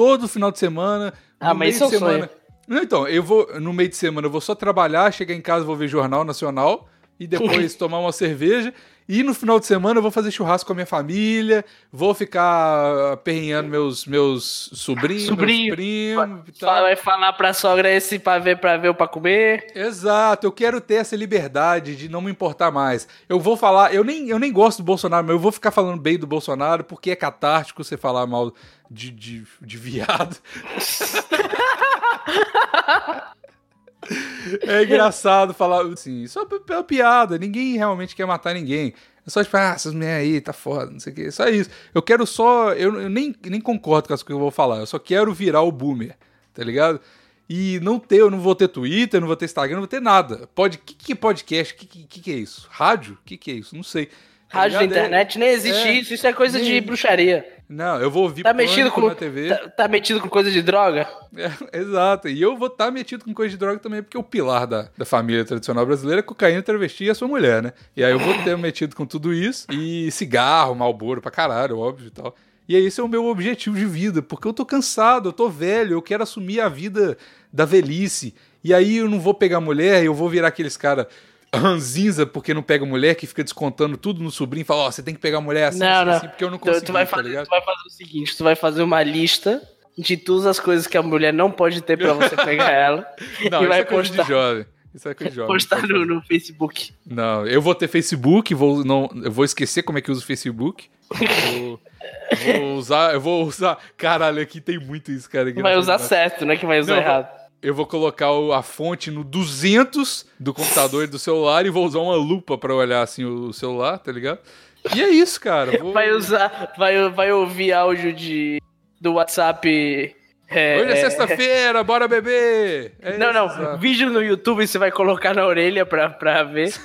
todo 0.00 0.26
final 0.26 0.50
de 0.50 0.58
semana. 0.58 1.12
Ah, 1.38 1.52
no 1.52 1.58
mas 1.58 1.58
meio 1.58 1.70
isso 1.74 1.84
é 1.84 1.86
de 1.88 1.92
semana. 1.98 2.18
sonho. 2.26 2.30
Não, 2.66 2.82
então, 2.82 3.06
eu 3.06 3.22
vou, 3.22 3.60
no 3.60 3.72
meio 3.72 3.88
de 3.90 3.96
semana, 3.96 4.26
eu 4.26 4.30
vou 4.30 4.40
só 4.40 4.54
trabalhar, 4.54 5.12
chegar 5.12 5.34
em 5.34 5.42
casa, 5.42 5.64
vou 5.64 5.76
ver 5.76 5.88
Jornal 5.88 6.24
Nacional 6.24 6.88
e 7.18 7.26
depois 7.26 7.74
tomar 7.76 7.98
uma 7.98 8.12
cerveja. 8.12 8.72
E 9.08 9.24
no 9.24 9.34
final 9.34 9.58
de 9.58 9.66
semana 9.66 9.98
eu 9.98 10.02
vou 10.02 10.10
fazer 10.12 10.30
churrasco 10.30 10.68
com 10.68 10.72
a 10.72 10.76
minha 10.76 10.86
família, 10.86 11.64
vou 11.92 12.14
ficar 12.14 13.16
perrinhando 13.24 13.68
meus, 13.68 14.06
meus 14.06 14.70
sobrinhos, 14.72 15.24
Sobrinho. 15.24 15.74
meus 16.16 16.40
primos 16.44 16.60
Vai 16.60 16.94
falar 16.94 17.32
pra 17.32 17.52
sogra 17.52 17.90
esse 17.90 18.20
pra 18.20 18.38
ver, 18.38 18.60
pra 18.60 18.76
ver 18.76 18.86
ou 18.88 18.94
pra 18.94 19.08
comer. 19.08 19.66
Exato, 19.74 20.46
eu 20.46 20.52
quero 20.52 20.80
ter 20.80 20.94
essa 20.94 21.16
liberdade 21.16 21.96
de 21.96 22.08
não 22.08 22.20
me 22.20 22.30
importar 22.30 22.70
mais. 22.70 23.08
Eu 23.28 23.40
vou 23.40 23.56
falar, 23.56 23.92
eu 23.92 24.04
nem, 24.04 24.28
eu 24.28 24.38
nem 24.38 24.52
gosto 24.52 24.78
do 24.78 24.84
Bolsonaro, 24.84 25.26
mas 25.26 25.34
eu 25.34 25.40
vou 25.40 25.50
ficar 25.50 25.72
falando 25.72 26.00
bem 26.00 26.16
do 26.16 26.26
Bolsonaro 26.26 26.84
porque 26.84 27.10
é 27.10 27.16
catártico 27.16 27.82
você 27.82 27.96
falar 27.96 28.26
mal 28.28 28.54
de, 28.90 29.10
de, 29.10 29.46
de 29.60 29.76
viado. 29.78 30.36
É 34.62 34.82
engraçado 34.82 35.54
falar 35.54 35.86
assim, 35.86 36.26
só 36.26 36.44
pela 36.44 36.82
piada, 36.82 37.38
ninguém 37.38 37.76
realmente 37.76 38.16
quer 38.16 38.26
matar 38.26 38.54
ninguém. 38.54 38.94
É 39.26 39.30
só 39.30 39.44
tipo, 39.44 39.56
ah, 39.56 39.72
essas 39.74 39.92
mulheres 39.92 40.26
aí, 40.26 40.40
tá 40.40 40.52
foda, 40.52 40.90
não 40.90 40.98
sei 40.98 41.12
o 41.12 41.16
que. 41.16 41.30
Só 41.30 41.46
isso. 41.48 41.70
Eu 41.94 42.02
quero 42.02 42.26
só. 42.26 42.72
Eu, 42.72 43.02
eu 43.02 43.10
nem, 43.10 43.34
nem 43.44 43.60
concordo 43.60 44.08
com 44.08 44.14
as 44.14 44.22
coisas 44.22 44.26
que 44.26 44.32
eu 44.32 44.38
vou 44.38 44.50
falar. 44.50 44.78
Eu 44.78 44.86
só 44.86 44.98
quero 44.98 45.32
virar 45.32 45.60
o 45.62 45.70
boomer, 45.70 46.16
tá 46.54 46.64
ligado? 46.64 47.00
E 47.48 47.78
não 47.80 47.98
ter, 47.98 48.20
eu 48.20 48.30
não 48.30 48.40
vou 48.40 48.54
ter 48.54 48.68
Twitter, 48.68 49.20
não 49.20 49.26
vou 49.26 49.36
ter 49.36 49.44
Instagram, 49.44 49.76
não 49.76 49.82
vou 49.82 49.88
ter 49.88 50.00
nada. 50.00 50.48
Pode, 50.54 50.78
que, 50.78 50.94
que 50.94 51.12
é 51.12 51.16
podcast? 51.16 51.74
Que, 51.74 51.86
que, 51.86 52.20
que 52.20 52.32
é 52.32 52.36
isso? 52.36 52.66
Rádio? 52.70 53.18
Que 53.24 53.36
que 53.36 53.50
é 53.50 53.54
isso? 53.54 53.76
Não 53.76 53.82
sei. 53.82 54.06
Tá 54.48 54.60
Rádio 54.60 54.78
da? 54.78 54.82
É- 54.82 54.86
internet, 54.86 55.38
nem 55.38 55.48
existe 55.50 55.86
é. 55.88 55.92
isso. 55.92 56.14
Isso 56.14 56.26
é 56.26 56.32
coisa 56.32 56.58
de 56.58 56.70
Nem- 56.70 56.82
bruxaria. 56.82 57.59
Não, 57.72 58.00
eu 58.00 58.10
vou 58.10 58.24
ouvir 58.24 58.42
Tá 58.42 58.52
metido 58.52 58.90
com. 58.90 59.06
na 59.06 59.14
TV. 59.14 59.48
Tá, 59.48 59.68
tá 59.68 59.88
metido 59.88 60.20
com 60.20 60.28
coisa 60.28 60.50
de 60.50 60.60
droga? 60.60 61.08
É, 61.36 61.78
exato. 61.78 62.28
E 62.28 62.42
eu 62.42 62.56
vou 62.56 62.66
estar 62.66 62.90
metido 62.90 63.24
com 63.24 63.32
coisa 63.32 63.52
de 63.52 63.56
droga 63.56 63.78
também, 63.78 64.02
porque 64.02 64.18
o 64.18 64.24
pilar 64.24 64.66
da, 64.66 64.88
da 64.98 65.04
família 65.04 65.44
tradicional 65.44 65.86
brasileira 65.86 66.18
é 66.18 66.22
cocaína, 66.22 66.60
travesti 66.62 67.04
e 67.04 67.10
a 67.10 67.14
sua 67.14 67.28
mulher, 67.28 67.62
né? 67.62 67.72
E 67.96 68.02
aí 68.02 68.10
eu 68.10 68.18
vou 68.18 68.34
ter 68.42 68.58
metido 68.58 68.96
com 68.96 69.06
tudo 69.06 69.32
isso. 69.32 69.66
E 69.70 70.10
cigarro, 70.10 70.74
malboro 70.74 71.22
pra 71.22 71.30
caralho, 71.30 71.78
óbvio 71.78 72.08
e 72.08 72.10
tal. 72.10 72.34
E 72.68 72.74
aí 72.74 72.84
esse 72.84 73.00
é 73.00 73.04
o 73.04 73.08
meu 73.08 73.24
objetivo 73.26 73.76
de 73.76 73.86
vida, 73.86 74.20
porque 74.20 74.48
eu 74.48 74.52
tô 74.52 74.66
cansado, 74.66 75.28
eu 75.28 75.32
tô 75.32 75.48
velho, 75.48 75.92
eu 75.92 76.02
quero 76.02 76.24
assumir 76.24 76.60
a 76.60 76.68
vida 76.68 77.16
da 77.52 77.64
velhice. 77.64 78.34
E 78.64 78.74
aí 78.74 78.96
eu 78.96 79.08
não 79.08 79.20
vou 79.20 79.32
pegar 79.32 79.60
mulher, 79.60 80.04
eu 80.04 80.12
vou 80.12 80.28
virar 80.28 80.48
aqueles 80.48 80.76
cara 80.76 81.08
ranzinza 81.54 82.24
porque 82.26 82.54
não 82.54 82.62
pega 82.62 82.84
mulher, 82.86 83.14
que 83.14 83.26
fica 83.26 83.42
descontando 83.42 83.96
tudo 83.96 84.22
no 84.22 84.30
sobrinho 84.30 84.62
e 84.62 84.64
fala, 84.64 84.82
ó, 84.82 84.90
você 84.90 85.02
tem 85.02 85.14
que 85.14 85.20
pegar 85.20 85.40
mulher 85.40 85.66
assim, 85.68 85.78
não, 85.80 85.86
assim, 85.88 86.04
não. 86.06 86.12
assim, 86.14 86.28
porque 86.28 86.44
eu 86.44 86.50
não 86.50 86.58
Tu- 86.58 86.66
consigo, 86.66 86.86
tu, 86.86 86.92
vai 86.92 87.06
tá 87.06 87.16
fazer, 87.16 87.42
tu 87.44 87.50
vai 87.50 87.60
fazer 87.62 87.86
o 87.86 87.90
seguinte: 87.90 88.36
tu 88.36 88.44
vai 88.44 88.54
fazer 88.56 88.82
uma 88.82 89.02
lista 89.02 89.62
de 89.98 90.16
todas 90.16 90.46
as 90.46 90.60
coisas 90.60 90.86
que 90.86 90.96
a 90.96 91.02
mulher 91.02 91.32
não 91.32 91.50
pode 91.50 91.80
ter 91.82 91.96
pra 91.98 92.12
você 92.12 92.36
pegar 92.36 92.70
ela. 92.72 93.06
Não, 93.50 93.58
e 93.60 93.62
isso 93.62 93.68
vai 93.68 93.80
é 93.80 93.84
coisa 93.84 94.08
postar, 94.08 94.22
de 94.22 94.28
jovem. 94.28 94.66
Isso 94.94 95.08
é 95.08 95.14
coisa 95.14 95.30
de 95.30 95.36
jovem. 95.36 95.52
postar 95.52 95.86
no, 95.86 96.04
no 96.06 96.22
Facebook. 96.22 96.92
Não, 97.06 97.46
eu 97.46 97.60
vou 97.60 97.74
ter 97.74 97.88
Facebook, 97.88 98.54
vou, 98.54 98.84
não, 98.84 99.10
eu 99.22 99.30
vou 99.30 99.44
esquecer 99.44 99.82
como 99.82 99.98
é 99.98 100.00
que 100.00 100.10
usa 100.10 100.22
o 100.22 100.26
Facebook. 100.26 100.88
Vou- 101.12 101.80
Vou 102.60 102.74
usar, 102.76 103.12
eu 103.12 103.20
vou 103.20 103.44
usar. 103.44 103.76
Caralho, 103.96 104.40
aqui 104.40 104.60
tem 104.60 104.78
muito 104.78 105.10
isso, 105.10 105.28
cara. 105.28 105.52
Vai 105.54 105.76
usar 105.76 105.98
certo, 105.98 106.46
né? 106.46 106.56
Que 106.56 106.64
vai 106.64 106.78
usar 106.80 106.94
Não, 106.94 107.02
errado. 107.02 107.39
Eu 107.62 107.74
vou 107.74 107.86
colocar 107.86 108.30
o- 108.32 108.52
a 108.52 108.62
fonte 108.62 109.10
no 109.10 109.22
200 109.22 110.26
do 110.38 110.54
computador 110.54 111.04
e 111.04 111.06
do 111.06 111.18
celular 111.18 111.66
e 111.66 111.70
vou 111.70 111.84
usar 111.84 111.98
uma 111.98 112.14
lupa 112.16 112.56
pra 112.56 112.74
olhar 112.74 113.02
assim 113.02 113.24
o 113.24 113.52
celular, 113.52 113.98
tá 113.98 114.10
ligado? 114.10 114.38
E 114.94 115.02
é 115.02 115.10
isso, 115.10 115.38
cara. 115.40 115.78
Vou... 115.78 115.92
Vai 115.92 116.10
usar. 116.10 116.72
Vai, 116.78 117.10
vai 117.10 117.30
ouvir 117.32 117.72
áudio 117.74 118.14
de, 118.14 118.62
do 118.98 119.12
WhatsApp. 119.12 120.16
é, 120.48 120.78
Hoje 120.80 120.88
é 120.92 120.92
é, 120.92 120.96
sexta-feira, 120.96 121.84
bora 121.84 122.08
beber! 122.08 122.94
É 123.02 123.18
Não, 123.18 123.28
isso, 123.28 123.34
não. 123.34 123.46
exato. 123.46 123.78
Vídeo 123.78 124.08
no 124.08 124.22
YouTube 124.22 124.66
você 124.66 124.78
vai 124.78 124.90
colocar 124.90 125.34
na 125.34 125.46
orelha 125.46 125.84
pra, 125.84 126.08
pra 126.08 126.42
ver. 126.44 126.72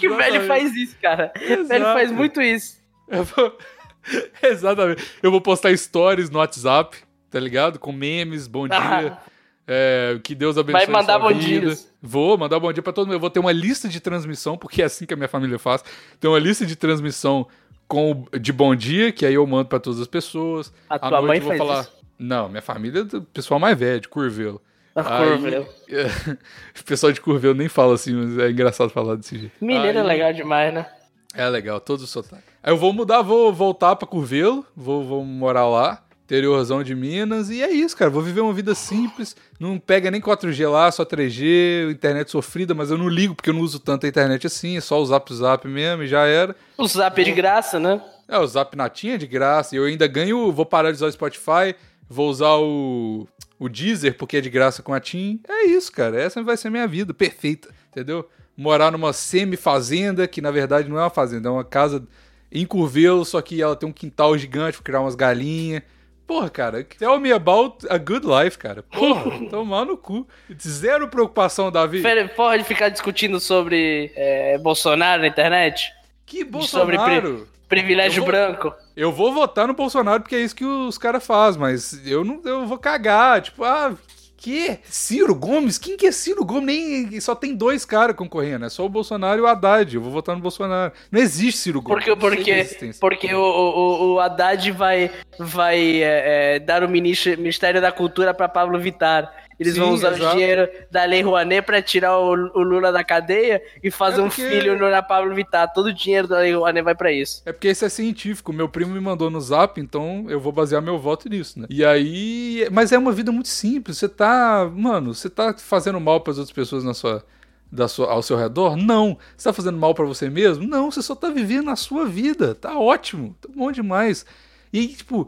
Que 0.00 0.08
velho 0.08 0.46
faz 0.46 0.74
isso, 0.74 0.96
cara. 1.00 1.32
Velho 1.38 1.62
Exato. 1.62 1.82
faz 1.98 2.10
muito 2.10 2.40
isso. 2.40 2.78
Eu 3.08 3.24
vou... 3.24 3.56
Exatamente. 4.42 5.04
Eu 5.22 5.30
vou 5.30 5.40
postar 5.40 5.76
stories 5.76 6.30
no 6.30 6.38
WhatsApp, 6.38 6.96
tá 7.32 7.40
ligado? 7.40 7.78
Com 7.80 7.90
memes, 7.92 8.46
bom 8.46 8.68
dia. 8.68 9.18
É, 9.66 10.18
que 10.22 10.34
Deus 10.34 10.58
abençoe 10.58 10.86
Vai 10.86 10.92
mandar 10.92 11.18
bom 11.18 11.32
dias. 11.32 11.90
Vou 12.00 12.36
mandar 12.36 12.58
bom 12.60 12.72
dia 12.72 12.82
pra 12.82 12.92
todo 12.92 13.06
mundo. 13.06 13.14
Eu 13.14 13.20
vou 13.20 13.30
ter 13.30 13.40
uma 13.40 13.52
lista 13.52 13.88
de 13.88 14.00
transmissão, 14.00 14.56
porque 14.58 14.82
é 14.82 14.84
assim 14.84 15.06
que 15.06 15.14
a 15.14 15.16
minha 15.16 15.28
família 15.28 15.58
faz. 15.58 15.84
Tem 16.20 16.28
uma 16.30 16.38
lista 16.38 16.66
de 16.66 16.76
transmissão 16.76 17.46
com 17.88 18.24
de 18.40 18.52
bom 18.52 18.74
dia, 18.74 19.12
que 19.12 19.24
aí 19.24 19.34
eu 19.34 19.46
mando 19.46 19.68
pra 19.68 19.78
todas 19.80 20.00
as 20.00 20.06
pessoas. 20.06 20.72
A 20.90 20.96
À 20.96 20.98
tua 20.98 21.10
noite 21.22 21.26
mãe 21.26 21.38
eu 21.38 21.42
vou 21.44 21.56
falar. 21.66 21.80
isso? 21.82 21.92
Não, 22.18 22.48
minha 22.48 22.62
família 22.62 23.00
é 23.00 23.04
do 23.04 23.22
pessoal 23.22 23.58
mais 23.60 23.78
velho, 23.78 24.00
de 24.00 24.08
Curvelo. 24.08 24.60
A 24.94 25.18
Aí- 25.22 25.28
Curvelo. 25.30 25.66
o 26.80 26.84
pessoal 26.84 27.12
de 27.12 27.20
Curvelo 27.20 27.54
nem 27.54 27.68
fala 27.68 27.94
assim, 27.94 28.12
mas 28.14 28.38
é 28.38 28.50
engraçado 28.50 28.90
falar 28.90 29.16
desse 29.16 29.38
jeito. 29.38 29.52
Mineiro 29.60 29.98
é 29.98 30.00
Aí- 30.02 30.06
legal 30.06 30.32
demais, 30.32 30.72
né? 30.74 30.86
é 31.34 31.48
legal, 31.48 31.80
todos 31.80 32.02
os 32.04 32.10
sotaques. 32.10 32.44
Aí 32.62 32.70
eu 32.72 32.76
vou 32.76 32.92
mudar, 32.92 33.22
vou 33.22 33.52
voltar 33.54 33.96
pra 33.96 34.06
Curvelo, 34.06 34.66
vou, 34.76 35.02
vou 35.02 35.24
morar 35.24 35.66
lá, 35.66 36.02
interiorzão 36.32 36.82
de 36.82 36.94
Minas, 36.94 37.50
e 37.50 37.62
é 37.62 37.70
isso, 37.70 37.94
cara. 37.94 38.10
Vou 38.10 38.22
viver 38.22 38.40
uma 38.40 38.54
vida 38.54 38.74
simples, 38.74 39.36
não 39.60 39.78
pega 39.78 40.10
nem 40.10 40.18
4G 40.18 40.66
lá, 40.70 40.90
só 40.90 41.04
3G, 41.04 41.90
internet 41.90 42.30
sofrida, 42.30 42.74
mas 42.74 42.90
eu 42.90 42.96
não 42.96 43.06
ligo 43.06 43.34
porque 43.34 43.50
eu 43.50 43.54
não 43.54 43.60
uso 43.60 43.78
tanto 43.78 44.06
a 44.06 44.08
internet 44.08 44.46
assim, 44.46 44.78
é 44.78 44.80
só 44.80 44.98
o 44.98 45.04
Zap 45.04 45.32
Zap 45.34 45.68
mesmo 45.68 46.04
e 46.04 46.08
já 46.08 46.24
era. 46.24 46.56
O 46.78 46.88
Zap 46.88 47.20
é 47.20 47.24
de 47.24 47.32
graça, 47.32 47.78
né? 47.78 48.00
É, 48.26 48.38
o 48.38 48.46
Zap 48.46 48.74
Natinha 48.74 49.16
é 49.16 49.18
de 49.18 49.26
graça, 49.26 49.74
e 49.74 49.78
eu 49.78 49.84
ainda 49.84 50.06
ganho, 50.06 50.50
vou 50.50 50.64
parar 50.64 50.90
de 50.90 50.96
usar 50.96 51.06
o 51.06 51.12
Spotify, 51.12 51.74
vou 52.08 52.30
usar 52.30 52.54
o, 52.54 53.28
o 53.58 53.68
Deezer 53.68 54.16
porque 54.16 54.38
é 54.38 54.40
de 54.40 54.48
graça 54.48 54.82
com 54.82 54.94
a 54.94 55.00
TIM. 55.00 55.38
É 55.46 55.66
isso, 55.66 55.92
cara, 55.92 56.18
essa 56.18 56.42
vai 56.42 56.56
ser 56.56 56.68
a 56.68 56.70
minha 56.70 56.88
vida, 56.88 57.12
perfeita, 57.12 57.68
entendeu? 57.90 58.26
Morar 58.56 58.90
numa 58.90 59.12
semi-fazenda, 59.12 60.26
que 60.26 60.40
na 60.40 60.50
verdade 60.50 60.88
não 60.88 60.96
é 60.96 61.02
uma 61.02 61.10
fazenda, 61.10 61.50
é 61.50 61.52
uma 61.52 61.64
casa 61.64 62.02
em 62.50 62.64
Curvelo, 62.64 63.22
só 63.22 63.42
que 63.42 63.60
ela 63.60 63.76
tem 63.76 63.86
um 63.86 63.92
quintal 63.92 64.36
gigante 64.38 64.78
pra 64.78 64.84
criar 64.84 65.00
umas 65.00 65.14
galinhas. 65.14 65.82
Porra, 66.26 66.48
cara, 66.48 66.84
tell 66.84 67.18
me 67.18 67.32
about 67.32 67.86
a 67.90 67.98
good 67.98 68.26
life, 68.26 68.56
cara. 68.56 68.82
Porra, 68.82 69.48
tomar 69.50 69.84
no 69.84 69.96
cu. 69.96 70.26
Zero 70.60 71.08
preocupação, 71.08 71.70
Davi. 71.70 72.02
Pode 72.36 72.64
ficar 72.64 72.88
discutindo 72.88 73.38
sobre 73.40 74.12
é, 74.16 74.56
Bolsonaro 74.58 75.22
na 75.22 75.28
internet? 75.28 75.92
Que 76.24 76.38
Sobre 76.38 76.96
Bolsonaro. 76.96 77.48
Privilégio 77.68 78.20
Eu 78.20 78.24
vou- 78.24 78.32
branco. 78.32 78.74
Eu 78.94 79.12
vou 79.12 79.32
votar 79.32 79.66
no 79.66 79.74
Bolsonaro 79.74 80.20
porque 80.22 80.36
é 80.36 80.40
isso 80.40 80.54
que 80.54 80.64
os 80.64 80.98
caras 80.98 81.24
fazem, 81.24 81.60
mas 81.60 82.06
eu 82.06 82.22
não 82.22 82.40
eu 82.44 82.66
vou 82.66 82.78
cagar. 82.78 83.40
Tipo, 83.40 83.64
ah, 83.64 83.94
que? 84.42 84.80
Ciro 84.84 85.34
Gomes? 85.34 85.78
Quem 85.78 85.96
que 85.96 86.06
é 86.06 86.12
Ciro 86.12 86.44
Gomes? 86.44 86.66
Nem, 86.66 87.20
só 87.20 87.34
tem 87.34 87.54
dois 87.54 87.84
caras 87.84 88.16
concorrendo, 88.16 88.64
é 88.64 88.68
só 88.68 88.84
o 88.84 88.88
Bolsonaro 88.88 89.40
e 89.40 89.42
o 89.42 89.46
Haddad. 89.46 89.94
Eu 89.94 90.02
vou 90.02 90.10
votar 90.10 90.34
no 90.34 90.42
Bolsonaro. 90.42 90.92
Não 91.10 91.20
existe 91.20 91.60
Ciro 91.60 91.80
Gomes. 91.80 92.04
Porque, 92.04 92.20
porque, 92.20 92.94
porque 93.00 93.34
o, 93.34 93.40
o, 93.40 94.14
o 94.14 94.20
Haddad 94.20 94.72
vai, 94.72 95.10
vai 95.38 96.02
é, 96.02 96.56
é, 96.56 96.58
dar 96.58 96.82
o 96.82 96.88
Ministério 96.88 97.80
da 97.80 97.92
Cultura 97.92 98.34
para 98.34 98.48
Pablo 98.48 98.78
Vittar. 98.80 99.41
Eles 99.62 99.74
Sim, 99.74 99.80
vão 99.80 99.92
usar 99.92 100.12
exato. 100.12 100.26
o 100.26 100.30
dinheiro 100.32 100.68
da 100.90 101.04
Lei 101.04 101.22
Rouanet 101.22 101.62
para 101.64 101.80
tirar 101.80 102.18
o, 102.18 102.30
o 102.32 102.62
Lula 102.62 102.92
da 102.92 103.02
cadeia 103.02 103.62
e 103.82 103.90
fazer 103.90 104.20
É 104.20 104.24
um 104.24 104.28
porque- 104.28 104.48
filho 104.48 104.78
no 104.78 105.02
Pablo 105.06 105.34
Vittar. 105.34 105.72
Todo 105.72 105.86
o 105.86 105.92
dinheiro 105.92 106.28
da 106.28 106.38
Lei 106.38 106.54
Rouanet 106.54 106.84
vai 106.84 106.94
para 106.94 107.10
isso. 107.10 107.42
É 107.46 107.52
porque 107.52 107.70
isso 107.70 107.84
é 107.84 107.88
científico. 107.88 108.52
Meu 108.52 108.68
primo 108.68 108.92
me 108.92 109.00
mandou 109.00 109.30
no 109.30 109.40
zap, 109.40 109.80
então 109.80 110.26
eu 110.28 110.38
vou 110.40 110.52
basear 110.52 110.82
meu 110.82 110.98
voto 110.98 111.28
nisso, 111.28 111.60
né? 111.60 111.66
E 111.70 111.84
aí. 111.84 112.66
Mas 112.70 112.92
é 112.92 112.98
uma 112.98 113.12
vida 113.12 113.32
muito 113.32 113.48
simples. 113.48 113.98
Você 113.98 114.08
tá. 114.08 114.70
Mano, 114.74 115.14
você 115.14 115.30
tá 115.30 115.54
fazendo 115.58 115.98
mal 116.00 116.20
para 116.20 116.32
as 116.32 116.38
outras 116.38 116.54
pessoas 116.54 116.84
na 116.84 116.94
sua. 116.94 117.24
Da 117.74 117.88
sua, 117.88 118.10
ao 118.12 118.22
seu 118.22 118.36
redor? 118.36 118.76
Não. 118.76 119.16
Você 119.34 119.48
tá 119.48 119.52
fazendo 119.54 119.78
mal 119.78 119.94
para 119.94 120.04
você 120.04 120.28
mesmo? 120.28 120.66
Não, 120.68 120.90
você 120.90 121.00
só 121.00 121.14
tá 121.14 121.30
vivendo 121.30 121.70
a 121.70 121.76
sua 121.76 122.04
vida. 122.04 122.54
Tá 122.54 122.78
ótimo. 122.78 123.34
Tá 123.40 123.48
bom 123.54 123.72
demais. 123.72 124.26
E 124.70 124.88
tipo, 124.88 125.26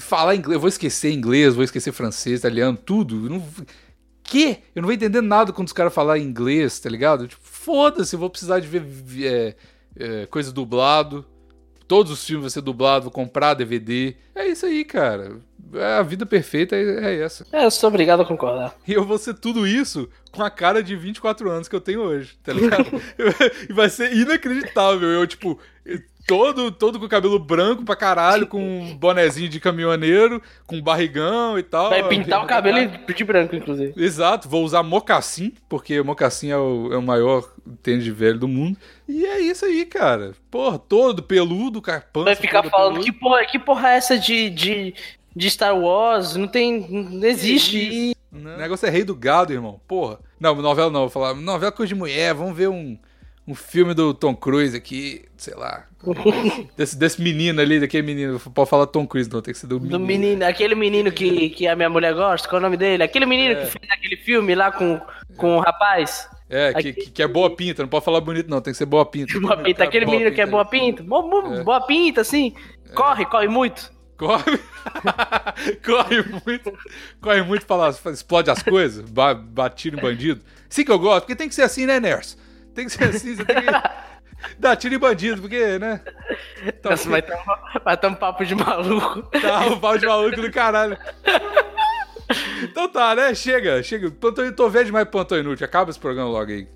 falar 0.00 0.34
inglês. 0.34 0.54
Eu 0.54 0.60
vou 0.60 0.68
esquecer 0.68 1.12
inglês, 1.12 1.54
vou 1.54 1.64
esquecer 1.64 1.92
francês, 1.92 2.40
italiano, 2.40 2.76
tudo. 2.76 3.26
Eu 3.26 3.30
não. 3.30 3.48
Que? 4.22 4.58
Eu 4.74 4.82
não 4.82 4.84
vou 4.84 4.92
entender 4.92 5.20
nada 5.20 5.52
quando 5.52 5.68
os 5.68 5.72
caras 5.72 5.92
falarem 5.92 6.24
inglês, 6.24 6.78
tá 6.80 6.88
ligado? 6.88 7.28
Tipo, 7.28 7.42
foda-se, 7.44 8.14
eu 8.14 8.20
vou 8.20 8.30
precisar 8.30 8.58
de 8.60 8.66
ver 8.66 8.84
é, 9.22 9.56
é, 9.96 10.26
coisa 10.26 10.52
dublado. 10.52 11.24
Todos 11.86 12.10
os 12.10 12.24
filmes 12.24 12.44
vão 12.44 12.50
ser 12.50 12.62
dublados, 12.62 13.04
vou 13.04 13.12
comprar 13.12 13.52
DVD. 13.52 14.16
É 14.34 14.48
isso 14.48 14.64
aí, 14.64 14.84
cara. 14.84 15.38
É, 15.74 15.98
a 15.98 16.02
vida 16.02 16.24
perfeita 16.24 16.74
é, 16.74 17.14
é 17.14 17.20
essa. 17.20 17.46
É, 17.52 17.64
eu 17.64 17.70
sou 17.70 17.88
obrigado 17.88 18.20
a 18.20 18.24
concordar. 18.24 18.74
E 18.88 18.92
eu 18.92 19.04
vou 19.04 19.18
ser 19.18 19.34
tudo 19.34 19.66
isso 19.66 20.08
com 20.32 20.42
a 20.42 20.50
cara 20.50 20.82
de 20.82 20.96
24 20.96 21.50
anos 21.50 21.68
que 21.68 21.76
eu 21.76 21.80
tenho 21.80 22.00
hoje, 22.00 22.38
tá 22.42 22.52
ligado? 22.52 22.86
e 23.68 23.72
vai 23.72 23.90
ser 23.90 24.14
inacreditável. 24.14 25.08
Eu, 25.08 25.26
tipo, 25.26 25.58
todo, 26.26 26.70
todo 26.70 26.98
com 26.98 27.08
cabelo 27.08 27.38
branco 27.38 27.84
pra 27.84 27.96
caralho, 27.96 28.46
com 28.46 28.60
um 28.60 28.96
bonezinho 28.96 29.48
de 29.48 29.60
caminhoneiro, 29.60 30.42
com 30.66 30.80
barrigão 30.80 31.58
e 31.58 31.62
tal. 31.62 31.90
Vai 31.90 32.06
pintar 32.08 32.42
o 32.42 32.46
cabelo 32.46 32.90
de 33.14 33.24
branco, 33.24 33.54
inclusive. 33.54 33.92
Exato, 33.96 34.48
vou 34.48 34.64
usar 34.64 34.82
mocassim, 34.82 35.52
porque 35.68 36.02
mocassim 36.02 36.50
é 36.50 36.56
o, 36.56 36.92
é 36.92 36.96
o 36.96 37.02
maior 37.02 37.48
tênis 37.82 38.04
de 38.04 38.10
velho 38.10 38.38
do 38.38 38.48
mundo. 38.48 38.78
E 39.08 39.24
é 39.24 39.40
isso 39.40 39.64
aí, 39.64 39.84
cara. 39.84 40.32
Porra, 40.50 40.78
todo 40.78 41.22
peludo, 41.22 41.82
carpão. 41.82 42.24
Vai 42.24 42.36
ficar 42.36 42.62
falando, 42.64 43.00
que 43.00 43.12
porra, 43.12 43.44
que 43.44 43.58
porra 43.58 43.90
é 43.90 43.96
essa 43.96 44.18
de, 44.18 44.50
de, 44.50 44.94
de 45.34 45.50
Star 45.50 45.78
Wars? 45.78 46.36
Não 46.36 46.48
tem. 46.48 46.86
Não 46.88 47.26
existe. 47.26 47.76
E 47.76 48.16
O 48.32 48.38
negócio 48.38 48.86
é 48.86 48.90
rei 48.90 49.04
do 49.04 49.14
gado, 49.14 49.52
irmão. 49.52 49.80
Porra. 49.86 50.18
Não, 50.40 50.54
novela 50.56 50.90
não, 50.90 51.00
vou 51.00 51.10
falar. 51.10 51.34
Novela 51.34 51.72
é 51.72 51.76
coisa 51.76 51.88
de 51.88 51.98
mulher, 51.98 52.34
vamos 52.34 52.56
ver 52.56 52.68
um, 52.68 52.98
um 53.46 53.54
filme 53.54 53.92
do 53.92 54.14
Tom 54.14 54.34
Cruise 54.34 54.76
aqui, 54.76 55.24
sei 55.36 55.54
lá. 55.54 55.86
desse, 56.76 56.96
desse 56.96 57.20
menino 57.20 57.60
ali, 57.60 57.78
daquele 57.78 58.02
menino. 58.02 58.40
Pode 58.40 58.70
falar 58.70 58.86
Tom 58.86 59.06
Cruise, 59.06 59.30
não, 59.30 59.42
tem 59.42 59.52
que 59.52 59.60
ser 59.60 59.66
do 59.66 59.78
menino. 59.78 59.98
Do 59.98 60.04
menino, 60.04 60.44
aquele 60.44 60.74
menino 60.74 61.12
que, 61.12 61.50
que 61.50 61.66
a 61.66 61.76
minha 61.76 61.90
mulher 61.90 62.14
gosta, 62.14 62.48
qual 62.48 62.58
é 62.58 62.60
o 62.60 62.62
nome 62.62 62.76
dele? 62.76 63.02
Aquele 63.02 63.26
menino 63.26 63.54
que 63.60 63.66
fez 63.66 63.90
aquele 63.90 64.16
filme 64.16 64.54
lá 64.54 64.72
com, 64.72 65.00
com 65.36 65.56
o 65.56 65.60
rapaz. 65.60 66.28
É, 66.48 66.72
que, 66.74 66.92
que, 66.92 67.10
que 67.10 67.22
é 67.22 67.26
boa 67.26 67.54
pinta, 67.54 67.82
não 67.82 67.88
pode 67.88 68.04
falar 68.04 68.20
bonito, 68.20 68.48
não, 68.48 68.60
tem 68.60 68.72
que 68.72 68.78
ser 68.78 68.86
boa 68.86 69.04
pinta. 69.04 69.36
Boa 69.40 69.56
pinta, 69.56 69.84
aquele 69.84 70.06
menino 70.06 70.30
que 70.30 70.40
é 70.40 70.46
boa 70.46 70.64
pinta. 70.64 71.02
Boa, 71.02 71.22
boa, 71.22 71.64
boa 71.64 71.80
pinta, 71.86 72.20
assim. 72.20 72.54
Corre, 72.94 73.24
corre 73.24 73.48
muito. 73.48 73.92
Corre. 74.16 74.58
corre 75.84 76.22
muito. 76.46 76.72
Corre 77.20 77.42
muito 77.42 77.66
lá, 77.74 77.88
explode 77.88 78.50
as 78.50 78.62
coisas, 78.62 79.08
ba- 79.10 79.34
bate 79.34 79.76
tiro 79.82 79.98
em 79.98 80.00
bandido. 80.00 80.42
Sim 80.68 80.84
que 80.84 80.92
eu 80.92 80.98
gosto, 80.98 81.22
porque 81.22 81.34
tem 81.34 81.48
que 81.48 81.54
ser 81.54 81.62
assim, 81.62 81.86
né, 81.86 81.98
Ners? 81.98 82.36
Tem 82.74 82.86
que 82.86 82.90
ser 82.90 83.04
assim, 83.04 83.36
você 83.36 83.44
tem 83.44 83.56
que 83.56 83.70
dar 84.58 84.76
tiro 84.76 84.94
em 84.94 84.98
bandido, 84.98 85.40
porque, 85.40 85.78
né? 85.78 86.00
Tá, 86.82 86.90
Nossa, 86.90 87.08
vai 87.08 87.22
ter, 87.22 87.34
um, 87.34 88.10
um 88.10 88.14
papo 88.14 88.44
de 88.44 88.54
maluco. 88.54 89.22
tá 89.40 89.66
o 89.66 89.80
pau 89.80 89.96
de 89.96 90.06
maluco 90.06 90.40
do 90.40 90.50
caralho. 90.50 90.98
Então 92.62 92.88
tá, 92.88 93.14
né? 93.14 93.34
Chega, 93.34 93.82
chega. 93.82 94.10
Plantão, 94.10 94.50
tô 94.52 94.68
velho 94.68 94.86
demais 94.86 95.04
pro 95.04 95.12
plantão 95.12 95.38
inútil. 95.38 95.64
Acaba 95.64 95.90
esse 95.90 96.00
programa 96.00 96.30
logo 96.30 96.50
aí. 96.50 96.66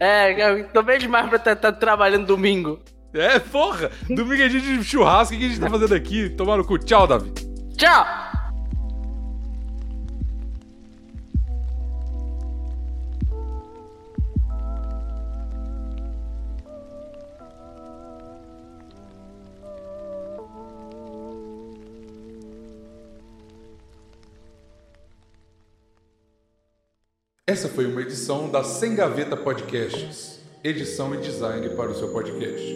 É, 0.00 0.62
tô 0.64 0.82
bem 0.82 0.98
demais 0.98 1.28
pra 1.28 1.36
estar 1.52 1.72
trabalhando 1.72 2.26
domingo. 2.26 2.80
É, 3.12 3.38
porra! 3.38 3.90
Domingo 4.08 4.42
é 4.42 4.48
dia 4.48 4.60
de 4.60 4.82
churrasco, 4.82 5.34
o 5.34 5.38
que 5.38 5.44
a 5.44 5.48
gente 5.48 5.60
tá 5.60 5.70
fazendo 5.70 5.94
aqui? 5.94 6.30
Tomar 6.30 6.56
no 6.56 6.64
cu. 6.64 6.78
Tchau, 6.78 7.06
Davi. 7.06 7.32
Tchau! 7.76 8.33
Essa 27.46 27.68
foi 27.68 27.84
uma 27.84 28.00
edição 28.00 28.50
da 28.50 28.64
Sem 28.64 28.94
Gaveta 28.94 29.36
Podcasts. 29.36 30.40
Edição 30.64 31.14
e 31.14 31.18
design 31.18 31.76
para 31.76 31.90
o 31.90 31.94
seu 31.94 32.10
podcast. 32.10 32.74